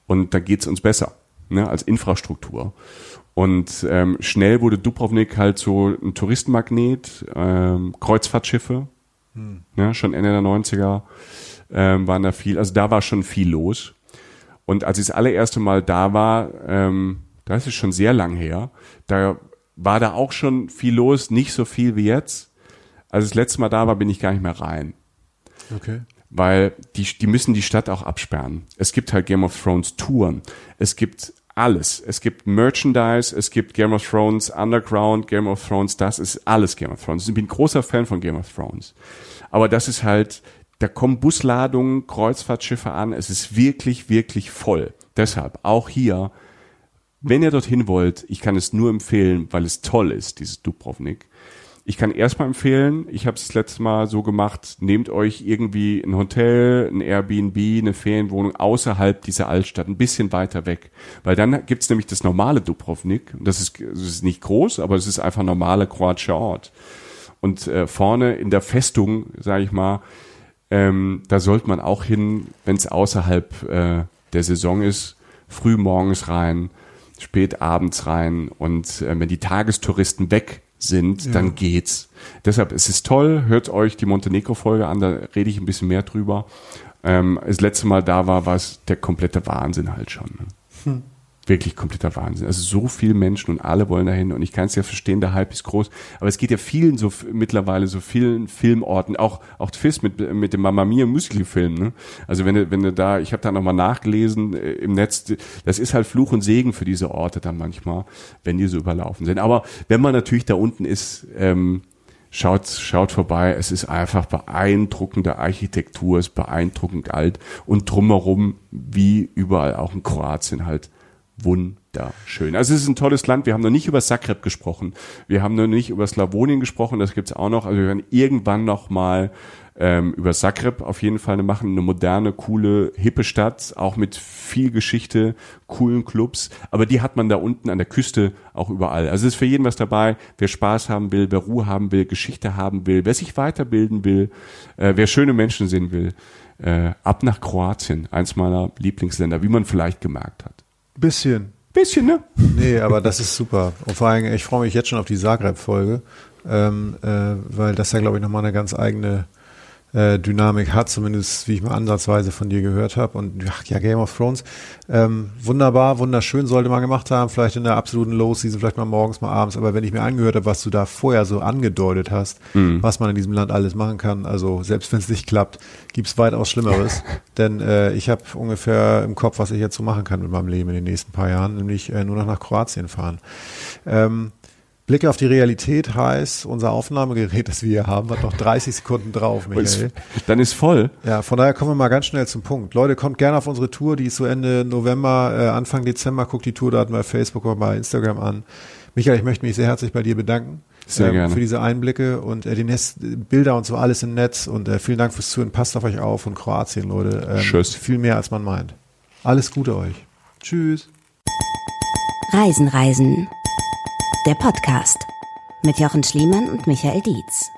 und 0.07 0.33
da 0.33 0.39
geht's 0.39 0.67
uns 0.67 0.81
besser, 0.81 1.15
ne, 1.49 1.69
als 1.69 1.83
Infrastruktur. 1.83 2.73
Und 3.33 3.85
ähm, 3.89 4.17
schnell 4.21 4.61
wurde 4.61 4.77
Dubrovnik 4.77 5.35
halt 5.37 5.59
so 5.59 5.89
ein 5.89 6.13
Touristenmagnet, 6.13 7.25
ähm, 7.35 7.93
Kreuzfahrtschiffe, 7.99 8.87
ne, 9.75 9.93
schon 9.93 10.13
Ende 10.13 10.29
der 10.31 10.41
90er 10.41 11.01
ähm, 11.71 12.07
waren 12.07 12.23
da 12.23 12.31
viel, 12.31 12.57
also 12.57 12.73
da 12.73 12.89
war 12.91 13.01
schon 13.01 13.23
viel 13.23 13.49
los. 13.49 13.93
Und 14.65 14.83
als 14.83 14.97
ich 14.97 15.07
das 15.07 15.15
allererste 15.15 15.59
Mal 15.59 15.83
da 15.83 16.13
war, 16.13 16.49
ähm, 16.67 17.21
das 17.45 17.67
ist 17.67 17.75
schon 17.75 17.91
sehr 17.91 18.13
lang 18.13 18.35
her, 18.35 18.71
da 19.07 19.39
war 19.75 19.99
da 19.99 20.13
auch 20.13 20.31
schon 20.31 20.69
viel 20.69 20.95
los, 20.95 21.29
nicht 21.31 21.53
so 21.53 21.65
viel 21.65 21.95
wie 21.95 22.05
jetzt. 22.05 22.51
Als 23.09 23.25
ich 23.25 23.31
das 23.31 23.35
letzte 23.35 23.61
Mal 23.61 23.69
da 23.69 23.85
war, 23.87 23.95
bin 23.95 24.09
ich 24.09 24.19
gar 24.19 24.31
nicht 24.31 24.41
mehr 24.41 24.59
rein 24.59 24.93
Okay. 25.75 26.01
weil 26.29 26.73
die, 26.95 27.03
die 27.03 27.27
müssen 27.27 27.53
die 27.53 27.61
Stadt 27.61 27.89
auch 27.89 28.03
absperren. 28.03 28.63
Es 28.77 28.91
gibt 28.91 29.13
halt 29.13 29.25
Game 29.25 29.43
of 29.43 29.59
Thrones 29.61 29.95
Touren. 29.95 30.41
Es 30.77 30.95
gibt 30.95 31.33
alles. 31.55 32.01
Es 32.05 32.19
gibt 32.19 32.45
Merchandise, 32.45 33.35
es 33.35 33.49
gibt 33.49 33.73
Game 33.73 33.93
of 33.93 34.07
Thrones 34.07 34.49
Underground, 34.49 35.27
Game 35.27 35.47
of 35.47 35.65
Thrones, 35.65 35.97
das 35.97 36.19
ist 36.19 36.45
alles 36.45 36.75
Game 36.75 36.91
of 36.91 37.03
Thrones. 37.03 37.27
Ich 37.27 37.33
bin 37.33 37.47
großer 37.47 37.81
Fan 37.81 38.05
von 38.05 38.19
Game 38.19 38.35
of 38.35 38.53
Thrones. 38.53 38.93
Aber 39.49 39.69
das 39.69 39.87
ist 39.87 40.03
halt, 40.03 40.43
da 40.79 40.89
kommen 40.89 41.21
Busladungen, 41.21 42.07
Kreuzfahrtschiffe 42.07 42.91
an, 42.91 43.13
es 43.13 43.29
ist 43.29 43.55
wirklich, 43.55 44.09
wirklich 44.09 44.51
voll. 44.51 44.93
Deshalb 45.15 45.59
auch 45.63 45.87
hier, 45.87 46.31
wenn 47.21 47.41
ihr 47.41 47.51
dorthin 47.51 47.87
wollt, 47.87 48.25
ich 48.27 48.41
kann 48.41 48.57
es 48.57 48.73
nur 48.73 48.89
empfehlen, 48.89 49.47
weil 49.51 49.63
es 49.63 49.81
toll 49.81 50.11
ist, 50.11 50.41
dieses 50.41 50.61
Dubrovnik. 50.61 51.27
Ich 51.87 51.97
kann 51.97 52.09
erstmal 52.09 52.47
empfehlen, 52.47 53.05
ich 53.11 53.27
habe 53.27 53.35
es 53.35 53.45
das 53.45 53.53
letzte 53.53 53.83
Mal 53.83 54.07
so 54.07 54.23
gemacht, 54.23 54.77
nehmt 54.79 55.07
euch 55.07 55.43
irgendwie 55.45 56.01
ein 56.03 56.15
Hotel, 56.15 56.89
ein 56.91 56.99
Airbnb, 56.99 57.55
eine 57.55 57.93
Ferienwohnung 57.93 58.55
außerhalb 58.55 59.21
dieser 59.21 59.47
Altstadt, 59.49 59.87
ein 59.87 59.95
bisschen 59.95 60.31
weiter 60.31 60.65
weg. 60.65 60.89
Weil 61.23 61.35
dann 61.35 61.63
gibt's 61.67 61.87
nämlich 61.87 62.07
das 62.07 62.23
normale 62.23 62.59
Dubrovnik. 62.59 63.35
Das 63.39 63.61
ist, 63.61 63.79
das 63.79 64.01
ist 64.01 64.23
nicht 64.23 64.41
groß, 64.41 64.79
aber 64.79 64.95
es 64.95 65.05
ist 65.05 65.19
einfach 65.19 65.41
ein 65.41 65.45
normaler 65.45 65.85
kroatischer 65.85 66.35
Ort. 66.35 66.71
Und 67.39 67.67
äh, 67.67 67.85
vorne 67.85 68.33
in 68.33 68.49
der 68.49 68.61
Festung, 68.61 69.27
sage 69.39 69.63
ich 69.63 69.71
mal, 69.71 70.01
ähm, 70.71 71.21
da 71.27 71.39
sollte 71.39 71.67
man 71.67 71.79
auch 71.79 72.03
hin, 72.03 72.47
wenn 72.65 72.77
es 72.77 72.87
außerhalb 72.87 73.69
äh, 73.69 74.03
der 74.33 74.43
Saison 74.43 74.81
ist, 74.81 75.17
früh 75.47 75.77
morgens 75.77 76.29
rein, 76.29 76.71
spät 77.19 77.61
abends 77.61 78.07
rein 78.07 78.49
und 78.57 79.03
äh, 79.03 79.19
wenn 79.19 79.29
die 79.29 79.37
Tagestouristen 79.37 80.31
weg 80.31 80.63
sind, 80.87 81.33
dann 81.33 81.55
geht's. 81.55 82.09
Deshalb 82.43 82.71
es 82.71 82.89
ist 82.89 83.05
toll, 83.05 83.45
hört 83.47 83.69
euch 83.69 83.97
die 83.97 84.05
Montenegro-Folge 84.05 84.87
an, 84.87 84.99
da 84.99 85.09
rede 85.35 85.49
ich 85.49 85.57
ein 85.57 85.65
bisschen 85.65 85.87
mehr 85.87 86.03
drüber. 86.03 86.45
Ähm, 87.03 87.39
das 87.45 87.61
letzte 87.61 87.87
Mal 87.87 88.03
da 88.03 88.27
war, 88.27 88.45
war 88.45 88.55
es 88.55 88.81
der 88.87 88.95
komplette 88.95 89.45
Wahnsinn 89.45 89.95
halt 89.95 90.11
schon. 90.11 90.47
Ne? 90.85 91.01
Wirklich 91.45 91.75
kompletter 91.75 92.15
Wahnsinn. 92.15 92.47
Also 92.47 92.61
so 92.61 92.87
viele 92.87 93.13
Menschen 93.13 93.51
und 93.51 93.61
alle 93.61 93.89
wollen 93.89 94.07
dahin 94.07 94.31
und 94.31 94.41
ich 94.41 94.51
kann 94.51 94.65
es 94.65 94.75
ja 94.75 94.83
verstehen, 94.83 95.21
der 95.21 95.33
Hype 95.33 95.53
ist 95.53 95.63
groß, 95.63 95.89
aber 96.19 96.27
es 96.27 96.37
geht 96.37 96.51
ja 96.51 96.57
vielen 96.57 96.97
so 96.97 97.11
mittlerweile 97.31 97.87
so 97.87 97.99
vielen 97.99 98.47
Filmorten, 98.47 99.15
auch 99.15 99.41
auch 99.57 99.71
FIS 99.73 100.01
mit 100.01 100.33
mit 100.33 100.53
dem 100.53 100.61
Mamma 100.61 100.85
Mia 100.85 101.05
Musical 101.05 101.45
Film, 101.45 101.75
ne? 101.75 101.93
Also 102.27 102.45
wenn 102.45 102.55
du 102.55 102.71
wenn 102.71 102.81
du 102.81 102.93
da, 102.93 103.19
ich 103.19 103.33
habe 103.33 103.41
da 103.41 103.51
nochmal 103.51 103.73
nachgelesen 103.73 104.53
äh, 104.53 104.71
im 104.73 104.93
Netz, 104.93 105.33
das 105.65 105.79
ist 105.79 105.93
halt 105.93 106.07
Fluch 106.07 106.31
und 106.31 106.41
Segen 106.41 106.73
für 106.73 106.85
diese 106.85 107.11
Orte 107.11 107.39
dann 107.39 107.57
manchmal, 107.57 108.05
wenn 108.43 108.57
die 108.57 108.67
so 108.67 108.77
überlaufen 108.77 109.25
sind. 109.25 109.39
Aber 109.39 109.63
wenn 109.87 110.01
man 110.01 110.13
natürlich 110.13 110.45
da 110.45 110.55
unten 110.55 110.85
ist, 110.85 111.27
ähm, 111.37 111.81
schaut, 112.35 112.67
schaut 112.67 113.11
vorbei. 113.11 113.55
Es 113.57 113.71
ist 113.71 113.85
einfach 113.85 114.25
beeindruckende 114.25 115.37
Architektur, 115.37 116.19
es 116.19 116.27
ist 116.27 116.35
beeindruckend 116.35 117.13
alt 117.13 117.39
und 117.65 117.89
drumherum, 117.89 118.55
wie 118.71 119.29
überall 119.35 119.75
auch 119.75 119.93
in 119.93 120.03
Kroatien 120.03 120.65
halt 120.65 120.89
wunderschön. 121.37 122.55
Also 122.55 122.73
es 122.73 122.81
ist 122.81 122.87
ein 122.87 122.95
tolles 122.95 123.27
Land. 123.27 123.45
Wir 123.45 123.53
haben 123.53 123.61
noch 123.61 123.69
nicht 123.69 123.87
über 123.87 124.01
Zagreb 124.01 124.41
gesprochen. 124.41 124.93
Wir 125.27 125.41
haben 125.41 125.55
noch 125.55 125.67
nicht 125.67 125.89
über 125.89 126.07
Slawonien 126.07 126.59
gesprochen. 126.59 126.99
Das 126.99 127.13
gibt's 127.13 127.33
auch 127.33 127.49
noch. 127.49 127.65
Also 127.65 127.77
wir 127.77 127.87
werden 127.87 128.03
irgendwann 128.09 128.65
noch 128.65 128.89
mal 128.89 129.31
ähm, 129.77 130.13
über 130.13 130.31
Zagreb 130.31 130.81
auf 130.81 131.03
jeden 131.03 131.19
Fall 131.19 131.37
machen. 131.43 131.71
Eine 131.71 131.81
moderne, 131.81 132.31
coole, 132.31 132.93
hippe 132.95 133.23
Stadt, 133.23 133.73
auch 133.75 133.97
mit 133.97 134.15
viel 134.15 134.71
Geschichte, 134.71 135.35
coolen 135.67 136.05
Clubs. 136.05 136.49
Aber 136.71 136.85
die 136.85 137.01
hat 137.01 137.17
man 137.17 137.27
da 137.27 137.35
unten 137.35 137.69
an 137.69 137.77
der 137.77 137.85
Küste 137.85 138.31
auch 138.53 138.69
überall. 138.69 139.09
Also 139.09 139.27
es 139.27 139.33
ist 139.33 139.39
für 139.39 139.45
jeden 139.45 139.65
was 139.65 139.75
dabei. 139.75 140.15
Wer 140.37 140.47
Spaß 140.47 140.89
haben 140.89 141.11
will, 141.11 141.31
wer 141.31 141.39
Ruhe 141.39 141.65
haben 141.65 141.91
will, 141.91 142.05
Geschichte 142.05 142.55
haben 142.55 142.87
will, 142.87 143.05
wer 143.05 143.13
sich 143.13 143.35
weiterbilden 143.35 144.05
will, 144.05 144.31
äh, 144.77 144.93
wer 144.95 145.07
schöne 145.07 145.33
Menschen 145.33 145.67
sehen 145.67 145.91
will. 145.91 146.13
Äh, 146.57 146.91
ab 147.03 147.23
nach 147.23 147.41
Kroatien, 147.41 148.07
eins 148.11 148.37
meiner 148.37 148.71
Lieblingsländer, 148.79 149.43
wie 149.43 149.49
man 149.49 149.65
vielleicht 149.65 149.99
gemerkt 149.99 150.45
hat. 150.45 150.64
Bisschen. 150.97 151.53
Bisschen, 151.73 152.05
ne? 152.05 152.23
Nee, 152.37 152.79
aber 152.79 153.01
das 153.01 153.19
ist 153.19 153.35
super. 153.35 153.73
Und 153.85 153.97
vor 153.97 154.07
allem, 154.07 154.33
ich 154.33 154.45
freue 154.45 154.61
mich 154.61 154.73
jetzt 154.73 154.87
schon 154.87 154.99
auf 154.99 155.05
die 155.05 155.17
Zagreb-Folge, 155.17 156.01
ähm, 156.47 156.95
äh, 157.01 157.35
weil 157.49 157.75
das 157.75 157.91
ja, 157.91 157.99
glaube 157.99 158.17
ich, 158.17 158.23
nochmal 158.23 158.43
eine 158.43 158.53
ganz 158.53 158.73
eigene 158.73 159.25
äh, 159.95 160.19
Dynamik 160.19 160.73
hat, 160.73 160.89
zumindest 160.89 161.47
wie 161.47 161.53
ich 161.53 161.63
mal 161.63 161.71
ansatzweise 161.71 162.31
von 162.31 162.49
dir 162.49 162.61
gehört 162.61 162.97
habe. 162.97 163.17
Und 163.17 163.43
ach, 163.49 163.63
ja, 163.65 163.79
Game 163.79 163.97
of 163.97 164.15
Thrones, 164.15 164.43
ähm, 164.89 165.29
wunderbar, 165.41 165.99
wunderschön, 165.99 166.47
sollte 166.47 166.69
man 166.69 166.81
gemacht 166.81 167.11
haben, 167.11 167.29
vielleicht 167.29 167.55
in 167.55 167.63
der 167.63 167.77
absoluten 167.77 168.11
Low-Season, 168.11 168.59
vielleicht 168.59 168.77
mal 168.77 168.85
morgens, 168.85 169.21
mal 169.21 169.31
abends. 169.31 169.55
Aber 169.55 169.73
wenn 169.73 169.85
ich 169.85 169.93
mir 169.93 170.01
angehört 170.01 170.35
habe, 170.35 170.45
was 170.45 170.61
du 170.63 170.69
da 170.69 170.85
vorher 170.85 171.23
so 171.23 171.39
angedeutet 171.39 172.11
hast, 172.11 172.39
mhm. 172.53 172.83
was 172.83 172.99
man 172.99 173.09
in 173.09 173.15
diesem 173.15 173.31
Land 173.31 173.51
alles 173.51 173.73
machen 173.73 173.97
kann, 173.97 174.25
also 174.25 174.63
selbst 174.63 174.91
wenn 174.91 174.99
es 174.99 175.07
nicht 175.07 175.27
klappt, 175.27 175.59
gibt's 175.93 176.17
weitaus 176.17 176.49
Schlimmeres. 176.49 177.01
Denn 177.37 177.61
äh, 177.61 177.93
ich 177.93 178.09
habe 178.09 178.21
ungefähr 178.33 179.03
im 179.03 179.15
Kopf, 179.15 179.39
was 179.39 179.51
ich 179.51 179.59
jetzt 179.59 179.77
so 179.77 179.83
machen 179.83 180.03
kann 180.03 180.21
mit 180.21 180.29
meinem 180.29 180.49
Leben 180.49 180.69
in 180.69 180.75
den 180.75 180.83
nächsten 180.83 181.13
paar 181.13 181.29
Jahren, 181.29 181.55
nämlich 181.55 181.91
äh, 181.93 182.03
nur 182.03 182.17
noch 182.17 182.25
nach 182.25 182.39
Kroatien 182.39 182.89
fahren. 182.89 183.19
Ähm, 183.85 184.33
Blick 184.87 185.05
auf 185.05 185.17
die 185.17 185.25
Realität 185.25 185.95
heißt, 185.95 186.45
unser 186.45 186.71
Aufnahmegerät, 186.71 187.47
das 187.47 187.63
wir 187.63 187.69
hier 187.69 187.87
haben, 187.87 188.09
hat 188.11 188.21
noch 188.21 188.33
30 188.33 188.75
Sekunden 188.75 189.11
drauf, 189.11 189.47
Michael. 189.49 189.91
Dann 190.27 190.39
ist 190.39 190.53
voll. 190.53 190.91
Ja, 191.03 191.23
von 191.23 191.39
daher 191.39 191.53
kommen 191.53 191.71
wir 191.71 191.75
mal 191.75 191.87
ganz 191.87 192.05
schnell 192.05 192.27
zum 192.27 192.43
Punkt. 192.43 192.75
Leute, 192.75 192.95
kommt 192.95 193.17
gerne 193.17 193.37
auf 193.37 193.47
unsere 193.47 193.71
Tour, 193.71 193.95
die 193.95 194.05
ist 194.05 194.17
so 194.17 194.25
Ende 194.25 194.63
November, 194.63 195.35
äh, 195.37 195.47
Anfang 195.47 195.85
Dezember. 195.85 196.27
Guckt 196.27 196.45
die 196.45 196.53
Tourdaten 196.53 196.93
bei 196.93 197.01
Facebook 197.01 197.45
oder 197.45 197.55
bei 197.55 197.77
Instagram 197.77 198.19
an. 198.19 198.43
Michael, 198.93 199.17
ich 199.17 199.23
möchte 199.23 199.43
mich 199.43 199.55
sehr 199.55 199.65
herzlich 199.65 199.91
bei 199.91 200.03
dir 200.03 200.15
bedanken. 200.15 200.61
Sehr 200.85 201.07
ähm, 201.07 201.13
gerne. 201.13 201.33
Für 201.33 201.39
diese 201.39 201.61
Einblicke 201.61 202.21
und 202.21 202.45
äh, 202.45 202.53
die 202.53 202.63
Netz 202.63 202.95
Bilder 202.99 203.57
und 203.57 203.65
so 203.65 203.75
alles 203.75 204.03
im 204.03 204.13
Netz. 204.13 204.45
Und 204.45 204.67
äh, 204.67 204.77
vielen 204.77 204.99
Dank 204.99 205.13
fürs 205.13 205.31
Zuhören. 205.31 205.51
Passt 205.51 205.75
auf 205.75 205.83
euch 205.83 205.97
auf 205.97 206.27
und 206.27 206.35
Kroatien, 206.35 206.89
Leute. 206.89 207.27
Ähm, 207.27 207.39
Tschüss. 207.39 207.73
Viel 207.73 207.97
mehr, 207.97 208.17
als 208.17 208.29
man 208.29 208.43
meint. 208.43 208.75
Alles 209.23 209.51
Gute 209.51 209.75
euch. 209.75 210.05
Tschüss. 210.41 210.87
Reisen, 212.31 212.67
Reisen. 212.67 213.27
Der 214.25 214.33
Podcast 214.33 215.05
mit 215.61 215.77
Jochen 215.77 216.01
Schliemann 216.01 216.49
und 216.49 216.65
Michael 216.65 217.01
Dietz. 217.01 217.51